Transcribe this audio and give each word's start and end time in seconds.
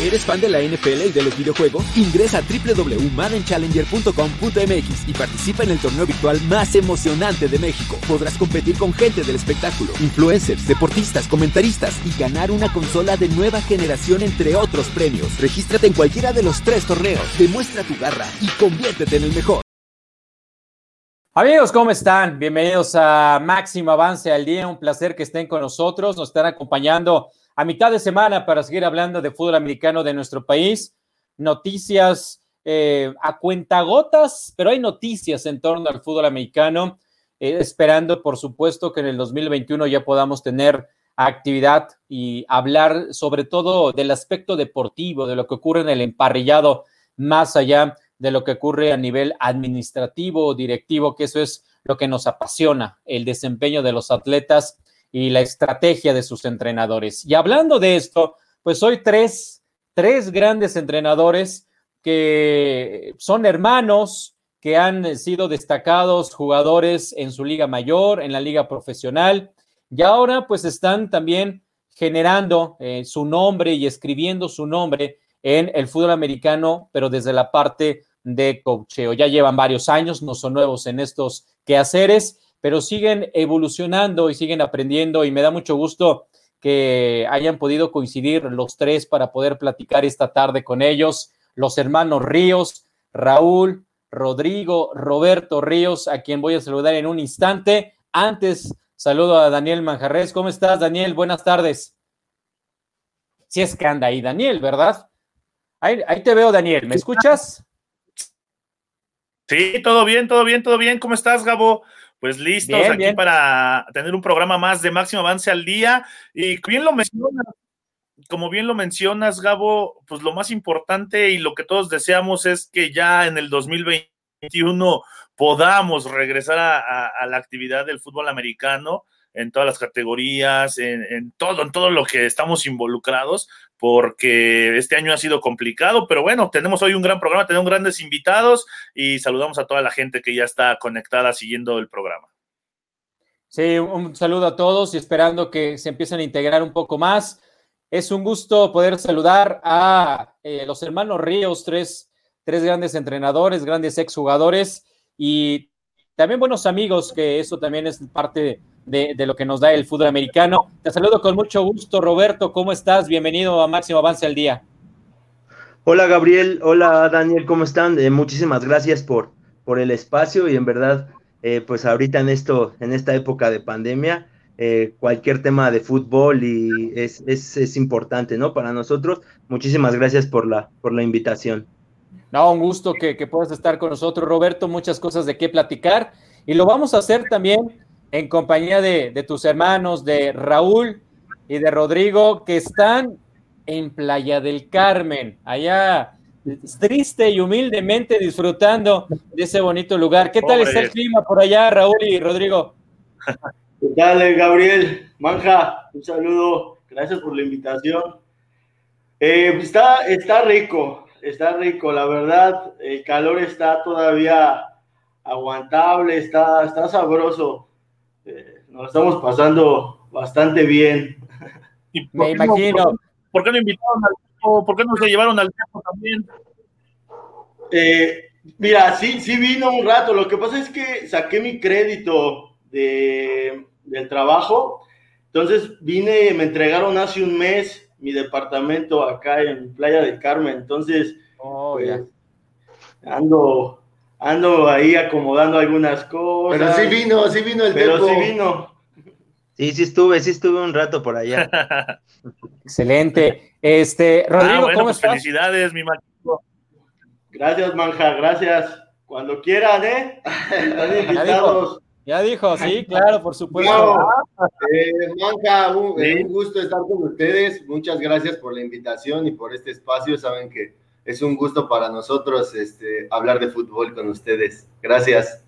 ¿Eres 0.00 0.24
fan 0.24 0.40
de 0.40 0.48
la 0.48 0.60
NFL 0.60 1.06
y 1.06 1.10
de 1.10 1.22
los 1.22 1.36
videojuegos? 1.36 1.84
Ingresa 1.96 2.38
a 2.38 2.42
www.maddenchallenger.com.mx 2.42 5.08
y 5.08 5.12
participa 5.12 5.64
en 5.64 5.70
el 5.70 5.80
torneo 5.80 6.06
virtual 6.06 6.40
más 6.42 6.76
emocionante 6.76 7.48
de 7.48 7.58
México. 7.58 7.98
Podrás 8.06 8.38
competir 8.38 8.78
con 8.78 8.92
gente 8.92 9.24
del 9.24 9.34
espectáculo, 9.34 9.90
influencers, 9.98 10.68
deportistas, 10.68 11.26
comentaristas 11.26 12.00
y 12.06 12.16
ganar 12.16 12.52
una 12.52 12.72
consola 12.72 13.16
de 13.16 13.28
nueva 13.28 13.60
generación 13.60 14.22
entre 14.22 14.54
otros 14.54 14.86
premios. 14.90 15.40
Regístrate 15.40 15.88
en 15.88 15.94
cualquiera 15.94 16.32
de 16.32 16.44
los 16.44 16.62
tres 16.62 16.86
torneos, 16.86 17.36
demuestra 17.36 17.82
tu 17.82 17.96
garra 17.98 18.26
y 18.40 18.46
conviértete 18.50 19.16
en 19.16 19.24
el 19.24 19.34
mejor. 19.34 19.62
Amigos, 21.34 21.72
¿cómo 21.72 21.90
están? 21.90 22.38
Bienvenidos 22.38 22.94
a 22.94 23.40
Máximo 23.42 23.90
Avance 23.90 24.30
al 24.30 24.44
Día. 24.44 24.68
Un 24.68 24.78
placer 24.78 25.16
que 25.16 25.24
estén 25.24 25.48
con 25.48 25.60
nosotros. 25.60 26.16
Nos 26.16 26.28
están 26.28 26.46
acompañando 26.46 27.32
a 27.58 27.64
mitad 27.64 27.90
de 27.90 27.98
semana 27.98 28.46
para 28.46 28.62
seguir 28.62 28.84
hablando 28.84 29.20
de 29.20 29.32
fútbol 29.32 29.56
americano 29.56 30.04
de 30.04 30.14
nuestro 30.14 30.46
país. 30.46 30.94
Noticias 31.36 32.40
eh, 32.64 33.12
a 33.20 33.36
cuentagotas, 33.40 34.54
pero 34.56 34.70
hay 34.70 34.78
noticias 34.78 35.44
en 35.44 35.60
torno 35.60 35.90
al 35.90 36.00
fútbol 36.00 36.26
americano, 36.26 37.00
eh, 37.40 37.56
esperando, 37.58 38.22
por 38.22 38.36
supuesto, 38.36 38.92
que 38.92 39.00
en 39.00 39.06
el 39.06 39.16
2021 39.16 39.88
ya 39.88 40.04
podamos 40.04 40.44
tener 40.44 40.86
actividad 41.16 41.88
y 42.08 42.44
hablar 42.46 43.08
sobre 43.10 43.42
todo 43.42 43.90
del 43.90 44.12
aspecto 44.12 44.54
deportivo, 44.54 45.26
de 45.26 45.34
lo 45.34 45.48
que 45.48 45.56
ocurre 45.56 45.80
en 45.80 45.88
el 45.88 46.00
emparrillado, 46.00 46.84
más 47.16 47.56
allá 47.56 47.96
de 48.18 48.30
lo 48.30 48.44
que 48.44 48.52
ocurre 48.52 48.92
a 48.92 48.96
nivel 48.96 49.34
administrativo, 49.40 50.54
directivo, 50.54 51.16
que 51.16 51.24
eso 51.24 51.40
es 51.40 51.64
lo 51.82 51.96
que 51.96 52.06
nos 52.06 52.28
apasiona, 52.28 53.00
el 53.04 53.24
desempeño 53.24 53.82
de 53.82 53.90
los 53.90 54.12
atletas 54.12 54.78
y 55.10 55.30
la 55.30 55.40
estrategia 55.40 56.14
de 56.14 56.22
sus 56.22 56.44
entrenadores. 56.44 57.24
Y 57.24 57.34
hablando 57.34 57.78
de 57.78 57.96
esto, 57.96 58.36
pues 58.62 58.82
hoy 58.82 59.02
tres, 59.02 59.62
tres 59.94 60.30
grandes 60.30 60.76
entrenadores 60.76 61.68
que 62.02 63.14
son 63.18 63.46
hermanos, 63.46 64.36
que 64.60 64.76
han 64.76 65.16
sido 65.16 65.48
destacados 65.48 66.34
jugadores 66.34 67.14
en 67.16 67.32
su 67.32 67.44
liga 67.44 67.66
mayor, 67.66 68.22
en 68.22 68.32
la 68.32 68.40
liga 68.40 68.68
profesional, 68.68 69.52
y 69.90 70.02
ahora 70.02 70.46
pues 70.46 70.64
están 70.64 71.10
también 71.10 71.64
generando 71.88 72.76
eh, 72.80 73.04
su 73.04 73.24
nombre 73.24 73.74
y 73.74 73.86
escribiendo 73.86 74.48
su 74.48 74.66
nombre 74.66 75.18
en 75.42 75.70
el 75.74 75.88
fútbol 75.88 76.10
americano, 76.10 76.90
pero 76.92 77.08
desde 77.08 77.32
la 77.32 77.50
parte 77.50 78.02
de 78.22 78.60
cocheo. 78.62 79.12
Ya 79.12 79.26
llevan 79.26 79.56
varios 79.56 79.88
años, 79.88 80.22
no 80.22 80.34
son 80.34 80.52
nuevos 80.52 80.86
en 80.86 81.00
estos 81.00 81.46
quehaceres 81.64 82.40
pero 82.60 82.80
siguen 82.80 83.30
evolucionando 83.34 84.30
y 84.30 84.34
siguen 84.34 84.60
aprendiendo 84.60 85.24
y 85.24 85.30
me 85.30 85.42
da 85.42 85.50
mucho 85.50 85.76
gusto 85.76 86.26
que 86.60 87.26
hayan 87.30 87.58
podido 87.58 87.92
coincidir 87.92 88.44
los 88.44 88.76
tres 88.76 89.06
para 89.06 89.30
poder 89.32 89.58
platicar 89.58 90.04
esta 90.04 90.32
tarde 90.32 90.64
con 90.64 90.82
ellos, 90.82 91.32
los 91.54 91.78
hermanos 91.78 92.22
Ríos, 92.22 92.88
Raúl, 93.12 93.86
Rodrigo, 94.10 94.90
Roberto 94.94 95.60
Ríos, 95.60 96.08
a 96.08 96.22
quien 96.22 96.40
voy 96.40 96.54
a 96.54 96.60
saludar 96.60 96.94
en 96.94 97.06
un 97.06 97.18
instante. 97.18 97.94
Antes, 98.12 98.74
saludo 98.96 99.38
a 99.38 99.50
Daniel 99.50 99.82
Manjarres. 99.82 100.32
¿Cómo 100.32 100.48
estás, 100.48 100.80
Daniel? 100.80 101.14
Buenas 101.14 101.44
tardes. 101.44 101.96
Si 103.46 103.62
es 103.62 103.76
que 103.76 103.86
anda 103.86 104.08
ahí, 104.08 104.20
Daniel, 104.20 104.60
¿verdad? 104.60 105.08
Ahí, 105.80 106.00
ahí 106.06 106.22
te 106.22 106.34
veo, 106.34 106.50
Daniel. 106.50 106.86
¿Me 106.86 106.96
escuchas? 106.96 107.64
Sí, 109.48 109.80
todo 109.82 110.04
bien, 110.04 110.28
todo 110.28 110.44
bien, 110.44 110.62
todo 110.62 110.76
bien. 110.76 110.98
¿Cómo 110.98 111.14
estás, 111.14 111.44
Gabo? 111.44 111.82
Pues 112.20 112.38
listos 112.38 112.80
aquí 112.88 113.12
para 113.12 113.86
tener 113.92 114.14
un 114.14 114.20
programa 114.20 114.58
más 114.58 114.82
de 114.82 114.90
máximo 114.90 115.20
avance 115.20 115.50
al 115.50 115.64
día. 115.64 116.04
Y 116.34 116.58
bien 116.66 116.84
lo 116.84 116.92
mencionas, 116.92 117.44
como 118.28 118.50
bien 118.50 118.66
lo 118.66 118.74
mencionas, 118.74 119.40
Gabo, 119.40 120.02
pues 120.06 120.22
lo 120.22 120.32
más 120.32 120.50
importante 120.50 121.30
y 121.30 121.38
lo 121.38 121.54
que 121.54 121.64
todos 121.64 121.88
deseamos 121.88 122.46
es 122.46 122.68
que 122.72 122.92
ya 122.92 123.26
en 123.26 123.38
el 123.38 123.48
2021 123.48 125.02
podamos 125.36 126.10
regresar 126.10 126.58
a, 126.58 127.26
la 127.26 127.36
actividad 127.36 127.86
del 127.86 128.00
fútbol 128.00 128.28
americano 128.28 129.04
en 129.34 129.52
todas 129.52 129.66
las 129.66 129.78
categorías, 129.78 130.78
en, 130.78 131.32
todo, 131.36 131.62
en 131.62 131.70
todo 131.70 131.90
lo 131.90 132.04
que 132.04 132.26
estamos 132.26 132.66
involucrados, 132.66 133.48
porque 133.78 134.76
este 134.76 134.96
año 134.96 135.12
ha 135.12 135.16
sido 135.16 135.40
complicado, 135.40 136.06
pero 136.08 136.22
bueno, 136.22 136.50
tenemos 136.50 136.82
hoy 136.82 136.94
un 136.94 137.02
gran 137.02 137.20
programa, 137.20 137.46
tenemos 137.46 137.68
grandes 137.68 138.00
invitados 138.00 138.66
y 138.94 139.18
saludamos 139.20 139.58
a 139.58 139.66
toda 139.66 139.82
la 139.82 139.90
gente 139.90 140.20
que 140.20 140.34
ya 140.34 140.44
está 140.44 140.78
conectada 140.80 141.32
siguiendo 141.32 141.78
el 141.78 141.88
programa. 141.88 142.28
Sí, 143.48 143.78
un 143.78 144.14
saludo 144.14 144.46
a 144.46 144.56
todos 144.56 144.94
y 144.94 144.98
esperando 144.98 145.50
que 145.50 145.78
se 145.78 145.88
empiecen 145.88 146.20
a 146.20 146.24
integrar 146.24 146.62
un 146.62 146.72
poco 146.72 146.98
más. 146.98 147.40
Es 147.90 148.10
un 148.10 148.22
gusto 148.22 148.72
poder 148.72 148.98
saludar 148.98 149.60
a 149.64 150.34
eh, 150.42 150.64
los 150.66 150.82
hermanos 150.82 151.20
Ríos, 151.20 151.64
tres, 151.64 152.12
tres 152.44 152.62
grandes 152.62 152.94
entrenadores, 152.94 153.64
grandes 153.64 153.96
exjugadores 153.96 154.84
y 155.16 155.70
también 156.14 156.40
buenos 156.40 156.66
amigos, 156.66 157.12
que 157.12 157.38
eso 157.38 157.58
también 157.58 157.86
es 157.86 158.00
parte 158.12 158.60
de, 158.88 159.26
lo 159.26 159.36
que 159.36 159.44
nos 159.44 159.60
da 159.60 159.72
el 159.72 159.84
fútbol 159.84 160.08
americano. 160.08 160.70
Te 160.82 160.90
saludo 160.90 161.20
con 161.20 161.34
mucho 161.34 161.62
gusto, 161.62 162.00
Roberto. 162.00 162.52
¿Cómo 162.52 162.72
estás? 162.72 163.08
Bienvenido 163.08 163.60
a 163.60 163.68
Máximo 163.68 163.98
Avance 163.98 164.26
al 164.26 164.34
Día. 164.34 164.62
Hola, 165.84 166.06
Gabriel. 166.06 166.60
Hola, 166.62 167.08
Daniel. 167.08 167.44
¿Cómo 167.44 167.64
están? 167.64 167.98
Eh, 167.98 168.10
muchísimas 168.10 168.64
gracias 168.64 169.02
por, 169.02 169.30
por 169.64 169.78
el 169.78 169.90
espacio 169.90 170.48
y 170.48 170.56
en 170.56 170.64
verdad, 170.64 171.08
eh, 171.42 171.62
pues 171.66 171.84
ahorita 171.84 172.20
en 172.20 172.28
esto, 172.28 172.74
en 172.80 172.92
esta 172.92 173.14
época 173.14 173.50
de 173.50 173.60
pandemia, 173.60 174.26
eh, 174.56 174.94
cualquier 174.98 175.42
tema 175.42 175.70
de 175.70 175.80
fútbol 175.80 176.42
y 176.42 176.92
es, 176.96 177.22
es, 177.26 177.76
importante, 177.76 178.38
¿no? 178.38 178.54
Para 178.54 178.72
nosotros. 178.72 179.20
Muchísimas 179.48 179.94
gracias 179.94 180.26
por 180.26 180.46
la, 180.46 180.70
por 180.80 180.92
la 180.92 181.02
invitación. 181.02 181.66
No, 182.32 182.52
un 182.52 182.60
gusto 182.60 182.92
que, 182.92 183.16
que 183.16 183.26
puedas 183.26 183.52
estar 183.52 183.78
con 183.78 183.90
nosotros, 183.90 184.28
Roberto. 184.28 184.68
Muchas 184.68 184.98
cosas 184.98 185.26
de 185.26 185.36
qué 185.36 185.48
platicar. 185.48 186.12
Y 186.44 186.54
lo 186.54 186.66
vamos 186.66 186.94
a 186.94 186.98
hacer 186.98 187.24
también 187.30 187.87
en 188.10 188.28
compañía 188.28 188.80
de, 188.80 189.24
tus 189.26 189.44
hermanos, 189.44 190.04
de 190.04 190.32
Raúl 190.32 191.02
y 191.48 191.58
de 191.58 191.70
Rodrigo, 191.70 192.44
que 192.44 192.56
están 192.56 193.18
en 193.66 193.90
Playa 193.90 194.40
del 194.40 194.68
Carmen, 194.68 195.38
allá 195.44 196.14
triste 196.80 197.28
y 197.30 197.40
humildemente 197.40 198.18
disfrutando 198.18 199.06
de 199.08 199.42
ese 199.42 199.60
bonito 199.60 199.98
lugar. 199.98 200.32
¿Qué 200.32 200.40
tal 200.40 200.60
está 200.60 200.80
el 200.80 200.90
clima 200.90 201.22
por 201.22 201.40
allá, 201.40 201.68
Raúl 201.70 201.96
y 202.00 202.18
Rodrigo? 202.18 202.74
¿Qué 203.80 203.88
tal, 203.96 204.34
Gabriel? 204.34 205.10
Manja, 205.18 205.90
un 205.92 206.02
saludo, 206.02 206.78
gracias 206.88 207.20
por 207.20 207.36
la 207.36 207.42
invitación. 207.42 208.02
Eh, 209.20 209.58
está, 209.60 210.06
está 210.06 210.42
rico, 210.42 211.06
está 211.22 211.56
rico, 211.56 211.92
la 211.92 212.06
verdad, 212.06 212.72
el 212.80 213.04
calor 213.04 213.40
está 213.40 213.82
todavía 213.82 214.64
aguantable, 215.24 216.16
está, 216.16 216.64
está 216.64 216.88
sabroso. 216.88 217.67
Este, 218.28 218.64
nos 218.68 218.88
estamos 218.88 219.22
pasando 219.22 220.06
bastante 220.10 220.64
bien. 220.64 221.16
Me 222.12 222.32
imagino. 222.32 222.94
¿Por 223.32 223.42
qué 223.42 223.52
no 223.52 223.58
invitaron 223.58 224.04
al 224.04 224.14
tiempo? 224.16 224.66
¿Por 224.66 224.76
qué 224.76 224.84
no 224.84 224.96
se 224.96 225.06
llevaron 225.06 225.38
al 225.38 225.50
tiempo 225.50 225.82
también? 225.82 226.28
Eh, 227.70 228.24
mira, 228.58 228.96
sí, 228.96 229.20
sí 229.20 229.36
vino 229.36 229.70
un 229.70 229.86
rato. 229.86 230.12
Lo 230.12 230.28
que 230.28 230.36
pasa 230.36 230.60
es 230.60 230.68
que 230.68 231.08
saqué 231.08 231.40
mi 231.40 231.58
crédito 231.58 232.56
de, 232.70 233.66
del 233.84 234.08
trabajo. 234.08 234.86
Entonces 235.26 235.72
vine, 235.80 236.32
me 236.34 236.44
entregaron 236.44 236.98
hace 236.98 237.22
un 237.22 237.38
mes 237.38 237.90
mi 237.98 238.12
departamento 238.12 239.02
acá 239.08 239.42
en 239.42 239.74
Playa 239.74 240.02
del 240.02 240.18
Carmen. 240.18 240.58
Entonces, 240.58 241.16
oh, 241.38 241.78
pues, 241.78 242.02
ando, 243.04 243.82
ando 244.18 244.68
ahí 244.68 244.96
acomodando 244.96 245.58
algunas 245.58 246.04
cosas. 246.04 246.58
Pero 246.58 246.72
sí 246.74 246.94
vino, 246.94 247.28
sí 247.28 247.42
vino 247.42 247.64
el 247.64 247.74
Pero 247.74 248.06
sí 248.06 248.14
vino. 248.20 248.74
Sí, 249.54 249.72
sí 249.72 249.82
estuve, 249.82 250.20
sí 250.20 250.30
estuve 250.30 250.60
un 250.60 250.72
rato 250.72 251.02
por 251.02 251.16
allá. 251.16 251.50
Excelente. 252.64 253.56
Este, 253.60 254.24
ah, 254.28 254.32
Rodrigo, 254.32 254.68
¿cómo 254.72 254.84
pues 254.84 254.96
estás? 254.96 255.10
Felicidades, 255.10 255.72
mi 255.72 255.82
macho. 255.82 256.02
Gracias, 257.30 257.74
Manja, 257.74 258.14
gracias. 258.14 258.82
Cuando 259.04 259.40
quieran, 259.40 259.82
¿eh? 259.84 260.22
Ya 262.06 262.22
dijo, 262.22 262.56
sí, 262.56 262.86
claro, 262.86 263.20
por 263.20 263.34
supuesto. 263.34 263.98
Eh, 264.72 264.92
Manja, 265.20 265.76
un 265.76 266.28
gusto 266.28 266.60
estar 266.60 266.80
con 266.80 267.04
ustedes. 267.04 267.66
Muchas 267.66 267.98
gracias 267.98 268.36
por 268.36 268.54
la 268.54 268.62
invitación 268.62 269.26
y 269.26 269.32
por 269.32 269.54
este 269.54 269.72
espacio. 269.72 270.16
Saben 270.16 270.48
que 270.48 270.74
es 271.08 271.22
un 271.22 271.36
gusto 271.36 271.70
para 271.70 271.88
nosotros 271.88 272.54
este, 272.54 273.08
hablar 273.10 273.40
de 273.40 273.48
fútbol 273.48 273.94
con 273.94 274.10
ustedes. 274.10 274.68
Gracias. 274.82 275.42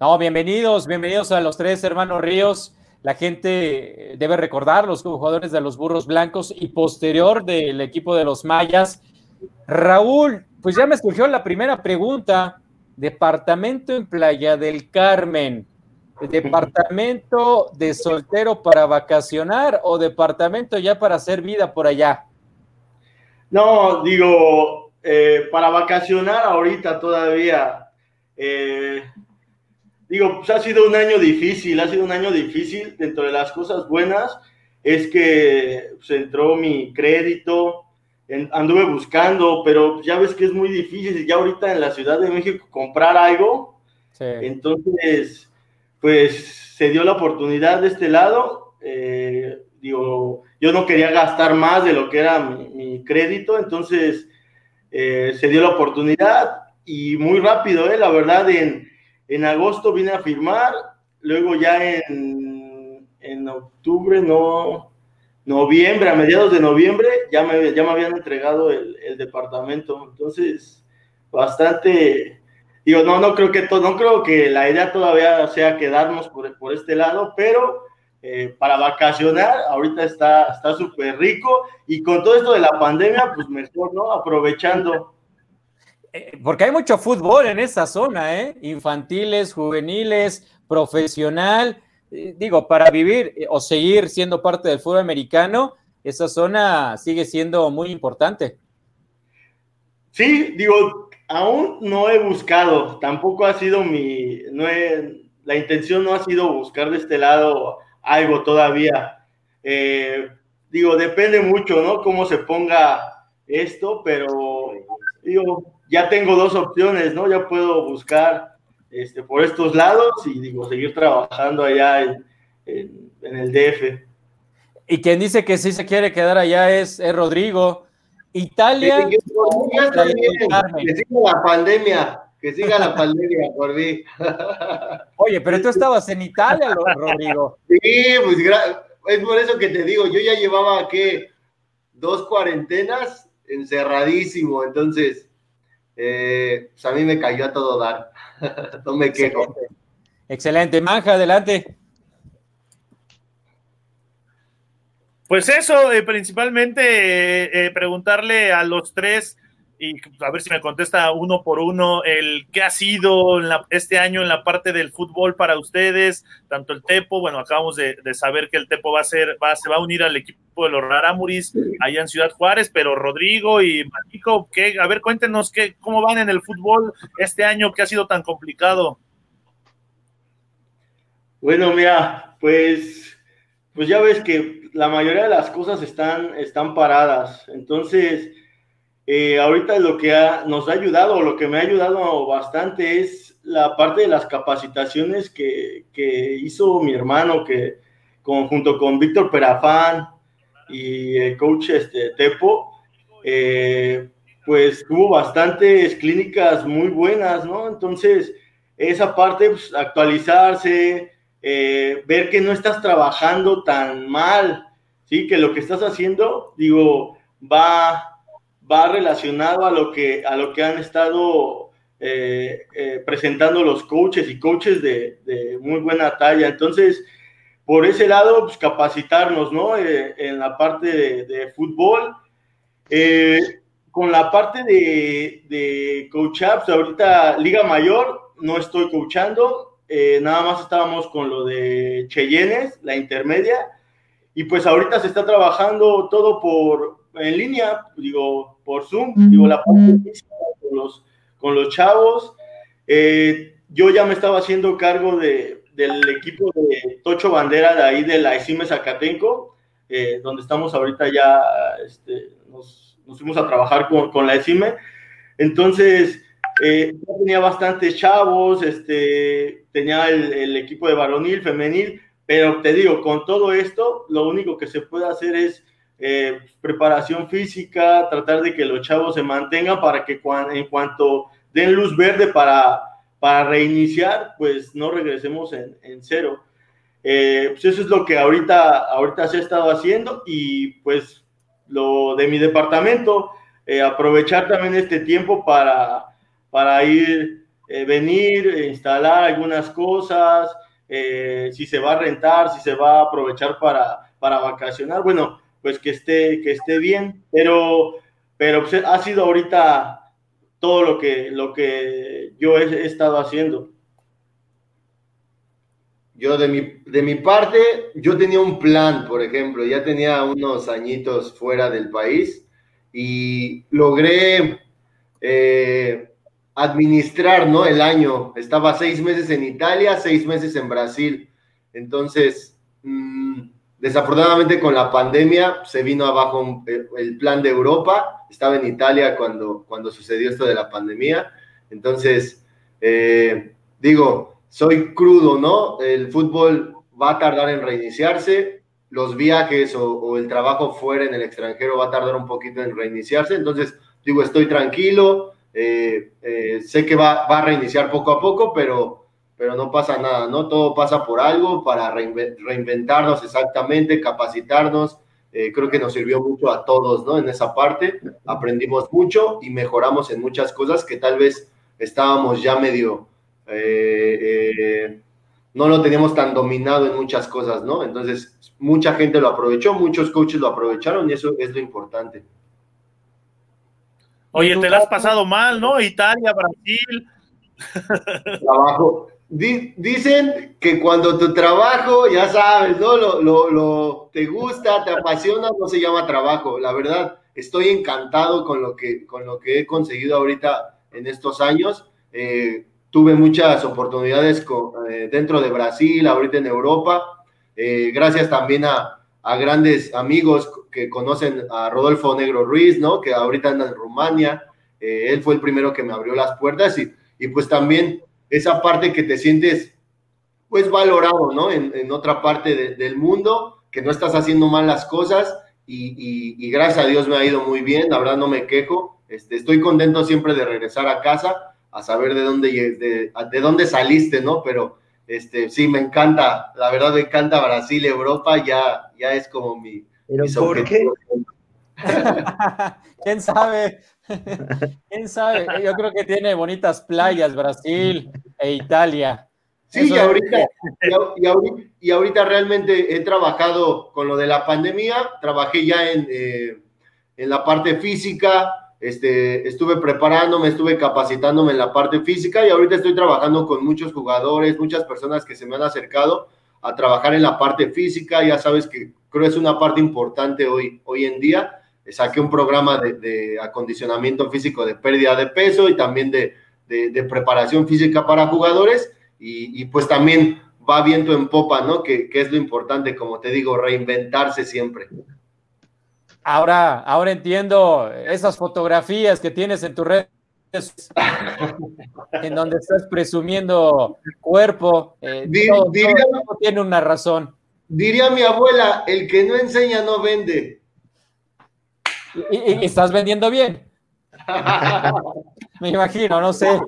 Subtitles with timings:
[0.00, 2.74] No, bienvenidos, bienvenidos a los tres hermanos Ríos.
[3.02, 8.24] La gente debe recordar los jugadores de los Burros Blancos y posterior del equipo de
[8.24, 9.02] los Mayas.
[9.66, 12.62] Raúl, pues ya me escogió la primera pregunta.
[12.96, 15.66] Departamento en Playa del Carmen.
[16.22, 22.24] ¿Departamento de soltero para vacacionar o departamento ya para hacer vida por allá?
[23.50, 27.88] No, digo, eh, para vacacionar ahorita todavía,
[28.36, 29.02] eh,
[30.08, 32.96] digo, pues ha sido un año difícil, ha sido un año difícil.
[32.96, 34.38] Dentro de las cosas buenas
[34.82, 37.84] es que se pues, entró mi crédito,
[38.52, 42.30] anduve buscando, pero ya ves que es muy difícil ya ahorita en la Ciudad de
[42.30, 43.80] México comprar algo.
[44.18, 45.50] Entonces,
[46.00, 48.74] pues se dio la oportunidad de este lado.
[48.80, 54.28] Eh, digo, yo no quería gastar más de lo que era mi, crédito, entonces
[54.92, 58.90] eh, se dio la oportunidad y muy rápido, eh, la verdad, en,
[59.26, 60.74] en agosto vine a firmar,
[61.20, 64.92] luego ya en, en octubre, no,
[65.44, 70.08] noviembre, a mediados de noviembre, ya me, ya me habían entregado el, departamento.
[70.10, 70.84] Entonces,
[71.30, 72.40] bastante,
[72.84, 76.58] digo, no, no creo que todo, no creo que la idea todavía sea quedarnos por,
[76.58, 77.84] por este lado, pero
[78.22, 83.48] eh, para vacacionar, ahorita está súper rico y con todo esto de la pandemia, pues
[83.48, 84.12] mejor, ¿no?
[84.12, 85.14] Aprovechando.
[86.12, 88.56] Eh, porque hay mucho fútbol en esa zona, ¿eh?
[88.62, 91.82] Infantiles, juveniles, profesional
[92.14, 95.74] eh, digo, para vivir o seguir siendo parte del fútbol americano,
[96.04, 98.58] esa zona sigue siendo muy importante.
[100.10, 104.64] Sí, digo, aún no he buscado, tampoco ha sido mi, no
[105.44, 109.24] la intención no ha sido buscar de este lado algo todavía.
[109.62, 110.28] Eh,
[110.70, 112.02] digo, depende mucho, ¿no?
[112.02, 114.72] Cómo se ponga esto, pero
[115.22, 117.28] digo, ya tengo dos opciones, ¿no?
[117.28, 118.56] Ya puedo buscar
[118.90, 122.24] este, por estos lados y digo, seguir trabajando allá en,
[123.22, 124.02] el DF.
[124.86, 127.86] Y quien dice que sí se quiere quedar allá es, Rodrigo.
[128.32, 129.08] Italia.
[129.08, 130.62] Que, siga
[131.22, 134.02] la pandemia, que siga la pandemia por mí.
[135.16, 137.58] Oye, pero tú estabas en Italia, Rodrigo.
[137.68, 138.36] Sí, pues
[139.06, 141.30] es por eso que te digo, yo ya llevaba que
[141.92, 145.28] dos cuarentenas encerradísimo, entonces
[145.96, 148.10] eh, pues a mí me cayó a todo dar.
[148.84, 149.54] no me quejo.
[150.28, 150.80] Excelente.
[150.80, 151.76] Manja, adelante.
[155.28, 159.38] Pues eso, eh, principalmente eh, preguntarle a los tres
[159.82, 164.22] y a ver si me contesta uno por uno el qué ha sido este año
[164.22, 168.58] en la parte del fútbol para ustedes, tanto el Tepo, bueno, acabamos de, saber que
[168.58, 171.58] el Tepo va a ser, va, se va a unir al equipo de los Raramuris
[171.80, 174.76] allá en Ciudad Juárez, pero Rodrigo y Marico, ¿qué?
[174.80, 178.22] a ver, cuéntenos qué, cómo van en el fútbol este año que ha sido tan
[178.22, 179.00] complicado.
[181.40, 183.18] Bueno, mira, pues,
[183.74, 188.30] pues ya ves que la mayoría de las cosas están, están paradas, entonces
[189.06, 190.12] eh, ahorita lo que
[190.46, 195.28] nos ha ayudado, lo que me ha ayudado bastante es la parte de las capacitaciones
[195.28, 195.84] que,
[196.40, 197.78] hizo mi hermano, que
[198.22, 200.08] junto con Víctor Perafán
[200.68, 202.70] y el coach este, Tepo,
[203.24, 204.08] eh,
[204.46, 207.68] pues tuvo bastantes clínicas muy buenas, ¿no?
[207.68, 208.32] Entonces,
[208.76, 211.12] esa parte, pues, actualizarse,
[211.42, 214.66] eh, ver que no estás trabajando tan mal,
[215.04, 215.26] ¿sí?
[215.26, 218.11] Que lo que estás haciendo, digo, va
[218.70, 221.70] va relacionado a lo que, a lo que han estado
[222.04, 226.48] eh, eh, presentando los coaches y coaches de, muy buena talla.
[226.48, 227.04] Entonces,
[227.64, 229.76] por ese lado, pues capacitarnos, ¿no?
[229.76, 232.16] Eh, en la parte de, fútbol.
[233.90, 239.78] con la parte de, de coach ups, ahorita Liga Mayor, no estoy coachando,
[240.22, 243.68] nada más estábamos con lo de Cheyennes, la intermedia,
[244.34, 249.62] y pues ahorita se está trabajando todo por, en línea, digo, por Zoom, digo, la
[249.62, 249.98] parte
[250.60, 251.04] con los,
[251.38, 252.34] con los chavos.
[252.86, 258.04] Eh, yo ya me estaba haciendo cargo de, del equipo de Tocho Bandera de ahí
[258.04, 259.56] de la ESIME Zacatenco,
[259.88, 261.40] eh, donde estamos ahorita ya,
[261.86, 264.74] este, nos, nos, fuimos a trabajar con, con la ESIME.
[265.38, 266.22] Entonces,
[266.62, 273.00] eh, tenía bastantes chavos, este, tenía el, el, equipo de varonil, femenil, pero te digo,
[273.00, 275.64] con todo esto, lo único que se puede hacer es
[276.04, 280.20] eh, preparación física, tratar de que los chavos se mantengan para que
[280.52, 282.82] en cuanto den luz verde para,
[283.20, 286.42] para reiniciar, pues no regresemos en, cero.
[287.04, 291.24] Eh, pues eso es lo que ahorita, ahorita se ha estado haciendo y pues
[291.68, 293.30] lo de mi departamento,
[293.64, 296.06] eh, aprovechar también este tiempo para,
[296.50, 297.46] para ir,
[297.86, 300.50] venir, instalar algunas cosas,
[300.88, 305.04] si se va a rentar, si se va a aprovechar para, para vacacionar.
[305.04, 307.94] Bueno, pues que esté, que esté bien, pero,
[308.36, 310.12] pero pues, ha sido ahorita
[310.58, 313.70] todo lo que, lo que yo he, estado haciendo.
[316.14, 317.58] Yo de mi, de mi parte,
[317.94, 322.46] yo tenía un plan, por ejemplo, ya tenía unos añitos fuera del país
[322.92, 324.60] y logré
[325.20, 326.12] eh,
[326.54, 327.66] administrar ¿no?
[327.66, 328.32] el año.
[328.36, 331.28] Estaba seis meses en Italia, seis meses en Brasil.
[331.72, 333.48] Entonces, mm,
[333.82, 336.64] desafortunadamente con la pandemia se vino abajo
[336.96, 338.24] el, plan de Europa.
[338.30, 341.32] Estaba en Italia cuando, cuando sucedió esto de la pandemia.
[341.68, 342.46] Entonces,
[342.80, 345.80] eh, digo, soy crudo, ¿no?
[345.80, 348.62] El fútbol va a tardar en reiniciarse.
[348.88, 352.76] Los viajes o el trabajo fuera en el extranjero va a tardar un poquito en
[352.76, 353.34] reiniciarse.
[353.34, 353.74] Entonces,
[354.04, 359.01] digo, estoy tranquilo, eh, eh, sé que va, a reiniciar poco a poco, pero,
[359.36, 360.48] pero no pasa nada, ¿no?
[360.48, 364.98] Todo pasa por algo para reinventarnos exactamente, capacitarnos.
[365.32, 367.18] Eh, creo que nos sirvió mucho a todos, ¿no?
[367.18, 372.56] En esa parte aprendimos mucho y mejoramos en muchas cosas que tal vez estábamos ya
[372.56, 373.08] medio,
[375.54, 377.82] no lo teníamos tan dominado en muchas cosas, ¿no?
[377.82, 382.24] Entonces, mucha gente lo aprovechó, muchos coaches lo aprovecharon y eso es lo importante.
[384.30, 385.78] Oye, te la has pasado mal, ¿no?
[385.78, 387.08] Italia, Brasil.
[388.40, 389.08] Trabajo.
[389.34, 392.98] Dicen que cuando tu trabajo, ya sabes, ¿no?
[392.98, 396.58] Lo, lo, te gusta, te apasiona, no se llama trabajo.
[396.58, 401.40] La verdad, estoy encantado con lo que, con lo que he conseguido ahorita en estos
[401.40, 401.86] años.
[402.12, 404.44] Eh, tuve muchas oportunidades
[404.90, 407.24] eh, dentro de Brasil, ahorita en Europa.
[407.56, 413.00] Eh, gracias también a, a grandes amigos que conocen a Rodolfo Negro Ruiz, ¿no?
[413.00, 414.44] Que ahorita anda en Rumania.
[414.78, 418.62] Eh, él fue el primero que me abrió las puertas y, y, pues también esa
[418.62, 419.74] parte que te sientes
[420.48, 421.50] pues valorado, ¿no?
[421.50, 425.94] En, otra parte del mundo, que no estás haciendo mal las cosas y,
[426.38, 429.02] y, gracias a Dios me ha ido muy bien, la verdad no me quejo.
[429.08, 433.66] Este, estoy contento siempre de regresar a casa, a saber de dónde, de, de dónde
[433.66, 434.42] saliste, ¿no?
[434.42, 439.60] Pero este, sí, me encanta, la verdad me encanta Brasil, Europa, ya, ya es como
[439.60, 439.86] mi...
[440.06, 440.86] ¿Pero por qué?
[443.04, 443.80] ¿Quién sabe?
[444.90, 445.46] ¿Quién sabe?
[445.62, 449.28] Yo creo que tiene bonitas playas Brasil e Italia.
[449.68, 450.46] Sí, y ahorita,
[451.80, 456.58] y, ahorita, realmente he trabajado con lo de la pandemia, trabajé ya en, eh,
[457.16, 458.52] en la parte física,
[458.82, 463.92] este, estuve preparándome, estuve capacitándome en la parte física y ahorita estoy trabajando con muchos
[463.92, 466.26] jugadores, muchas personas que se me han acercado
[466.60, 468.24] a trabajar en la parte física.
[468.24, 471.61] Ya sabes que creo es una parte importante hoy, hoy en día.
[471.90, 476.36] Saqué un programa de, acondicionamiento físico de pérdida de peso y también de,
[477.08, 481.82] preparación física para jugadores y, pues también va viento en popa, ¿no?
[481.82, 484.88] Que, que es lo importante, como te digo, reinventarse siempre.
[486.24, 490.08] Ahora, ahora entiendo esas fotografías que tienes en tus redes
[492.12, 495.28] en donde estás presumiendo cuerpo, eh,
[496.40, 497.34] tiene una razón.
[497.68, 500.61] Diría mi abuela, el que no enseña no vende.
[502.14, 503.68] Y, estás vendiendo bien.
[505.60, 506.60] Me imagino, no sé.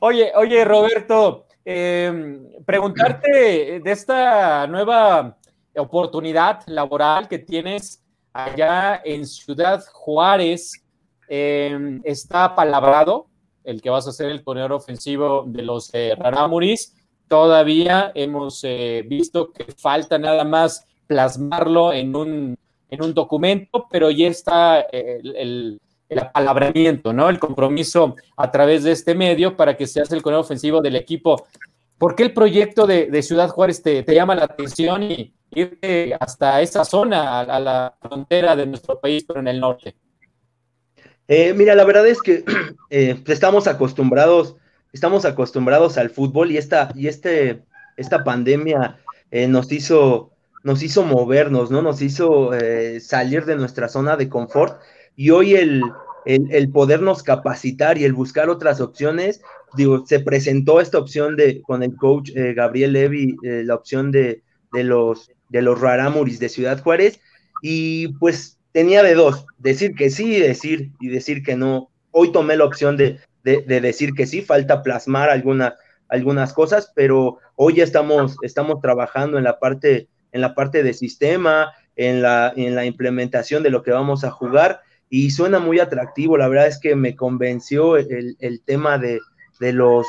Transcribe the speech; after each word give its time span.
Oye, 0.00 0.32
oye, 0.34 0.64
Roberto, 0.64 1.46
em, 1.64 2.46
preguntarte 2.64 3.80
de 3.80 3.92
esta 3.92 4.66
nueva 4.66 5.36
oportunidad 5.76 6.62
laboral 6.66 7.28
que 7.28 7.38
tienes 7.38 8.02
allá 8.32 9.00
en 9.04 9.26
Ciudad 9.26 9.84
Juárez 9.92 10.72
em, 11.28 12.00
está 12.04 12.54
palabrado 12.54 13.28
el 13.64 13.80
que 13.80 13.90
vas 13.90 14.06
a 14.06 14.12
ser 14.12 14.30
el 14.30 14.44
corredor 14.44 14.72
ofensivo 14.72 15.44
de 15.46 15.62
los 15.62 15.90
eh. 15.94 16.16
Todavía 17.26 18.12
hemos 18.14 18.62
eh, 18.64 19.02
visto 19.06 19.50
que 19.50 19.64
falta 19.72 20.18
nada 20.18 20.44
más 20.44 20.86
plasmarlo 21.06 21.92
en 21.92 22.14
un, 22.14 22.58
en 22.90 23.02
un 23.02 23.14
documento, 23.14 23.86
pero 23.90 24.10
ya 24.10 24.28
está 24.28 24.80
eh, 24.92 25.20
el, 25.22 25.80
el, 26.08 26.18
apalabramiento, 26.18 27.12
¿no? 27.12 27.28
El 27.28 27.38
compromiso 27.38 28.14
a 28.36 28.50
través 28.50 28.84
de 28.84 28.92
este 28.92 29.14
medio 29.14 29.56
para 29.56 29.76
que 29.76 29.86
seas 29.86 30.12
el 30.12 30.22
corredor 30.22 30.44
ofensivo 30.44 30.80
del 30.80 30.96
equipo. 30.96 31.46
¿Por 31.98 32.14
qué 32.14 32.24
el 32.24 32.32
proyecto 32.32 32.86
de, 32.86 33.22
Ciudad 33.22 33.48
Juárez 33.48 33.82
te, 33.82 34.02
te 34.02 34.14
llama 34.14 34.34
la 34.34 34.44
atención 34.44 35.02
y, 35.02 35.34
ir 35.54 35.78
hasta 36.18 36.60
esa 36.60 36.84
zona, 36.84 37.40
a, 37.40 37.60
la 37.60 37.94
frontera 38.00 38.56
de 38.56 38.66
nuestro 38.66 39.00
país, 39.00 39.24
pero 39.26 39.40
en 39.40 39.48
el 39.48 39.60
norte? 39.60 39.94
Eh, 41.28 41.54
mira, 41.54 41.74
la 41.74 41.84
verdad 41.84 42.06
es 42.06 42.20
que 42.20 42.44
eh, 42.90 43.22
estamos 43.26 43.66
acostumbrados, 43.66 44.56
estamos 44.92 45.24
acostumbrados 45.24 45.96
al 45.96 46.10
fútbol 46.10 46.50
y 46.50 46.58
esta, 46.58 46.90
y 46.94 47.08
este, 47.08 47.62
esta 47.96 48.24
pandemia 48.24 48.98
eh, 49.30 49.46
nos 49.46 49.70
hizo, 49.72 50.32
nos 50.64 50.82
hizo 50.82 51.04
movernos, 51.04 51.70
¿no? 51.70 51.80
Nos 51.82 52.02
hizo 52.02 52.50
salir 53.00 53.44
de 53.44 53.54
nuestra 53.56 53.88
zona 53.88 54.16
de 54.16 54.28
confort 54.28 54.80
y 55.14 55.30
hoy 55.30 55.54
el, 55.54 55.82
el, 56.26 56.72
podernos 56.72 57.22
capacitar 57.22 57.96
y 57.98 58.04
el 58.04 58.14
buscar 58.14 58.48
otras 58.48 58.80
opciones, 58.80 59.42
digo, 59.76 60.04
se 60.04 60.18
presentó 60.18 60.80
esta 60.80 60.98
opción 60.98 61.36
de 61.36 61.62
con 61.62 61.82
el 61.82 61.94
coach 61.94 62.30
Gabriel 62.34 62.94
Levy, 62.94 63.36
la 63.42 63.76
opción 63.76 64.10
de, 64.10 64.42
de 64.72 64.84
los 64.84 65.30
de 65.48 65.62
los 65.62 65.80
Raramuris 65.80 66.40
de 66.40 66.48
Ciudad 66.48 66.82
Juárez, 66.82 67.20
y 67.62 68.08
pues 68.18 68.58
tenía 68.72 69.04
de 69.04 69.14
dos, 69.14 69.46
decir 69.58 69.94
que 69.94 70.10
sí 70.10 70.34
y 70.34 70.40
decir, 70.40 70.90
y 71.00 71.08
decir 71.08 71.44
que 71.44 71.54
no. 71.54 71.90
Hoy 72.10 72.32
tomé 72.32 72.56
la 72.56 72.64
opción 72.64 72.96
de, 72.96 73.20
decir 73.44 74.14
que 74.14 74.26
sí, 74.26 74.42
falta 74.42 74.82
plasmar 74.82 75.30
alguna, 75.30 75.76
algunas 76.08 76.52
cosas, 76.52 76.92
pero 76.94 77.38
hoy 77.54 77.76
ya 77.76 77.84
estamos, 77.84 78.36
estamos 78.42 78.80
trabajando 78.80 79.38
en 79.38 79.44
la 79.44 79.60
parte, 79.60 80.08
en 80.34 80.42
la 80.42 80.54
parte 80.54 80.82
de 80.82 80.92
sistema, 80.92 81.72
en 81.96 82.20
la, 82.20 82.52
en 82.54 82.74
la 82.74 82.84
implementación 82.84 83.62
de 83.62 83.70
lo 83.70 83.82
que 83.82 83.92
vamos 83.92 84.24
a 84.24 84.30
jugar, 84.30 84.82
y 85.08 85.30
suena 85.30 85.58
muy 85.58 85.80
atractivo, 85.80 86.36
la 86.36 86.48
verdad 86.48 86.66
es 86.66 86.78
que 86.78 86.94
me 86.94 87.16
convenció 87.16 87.96
el, 87.96 88.36
el 88.38 88.60
tema 88.60 88.98
de, 88.98 89.20
de, 89.60 89.72
los, 89.72 90.06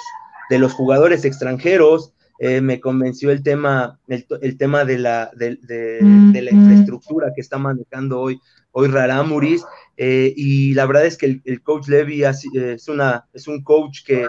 de 0.49 0.59
los 0.59 0.73
jugadores 0.73 1.23
extranjeros, 1.23 2.11
eh, 2.37 2.59
me 2.59 2.81
convenció 2.81 3.31
el 3.31 3.43
tema, 3.43 3.97
el, 4.07 4.57
tema 4.57 4.83
de 4.83 4.97
la, 4.97 5.31
de, 5.35 5.57
la 5.61 6.51
infraestructura 6.51 7.31
que 7.33 7.39
está 7.39 7.57
manejando 7.57 8.19
hoy, 8.19 8.39
hoy 8.71 8.89
Raramuris, 8.89 9.63
eh, 9.95 10.33
y 10.35 10.73
la 10.73 10.85
verdad 10.85 11.05
es 11.05 11.17
que 11.17 11.41
el, 11.45 11.61
coach 11.63 11.87
Levy 11.87 12.23
es, 12.23 12.89
una, 12.89 13.25
es 13.33 13.47
un 13.47 13.63
coach 13.63 14.03
que, 14.05 14.27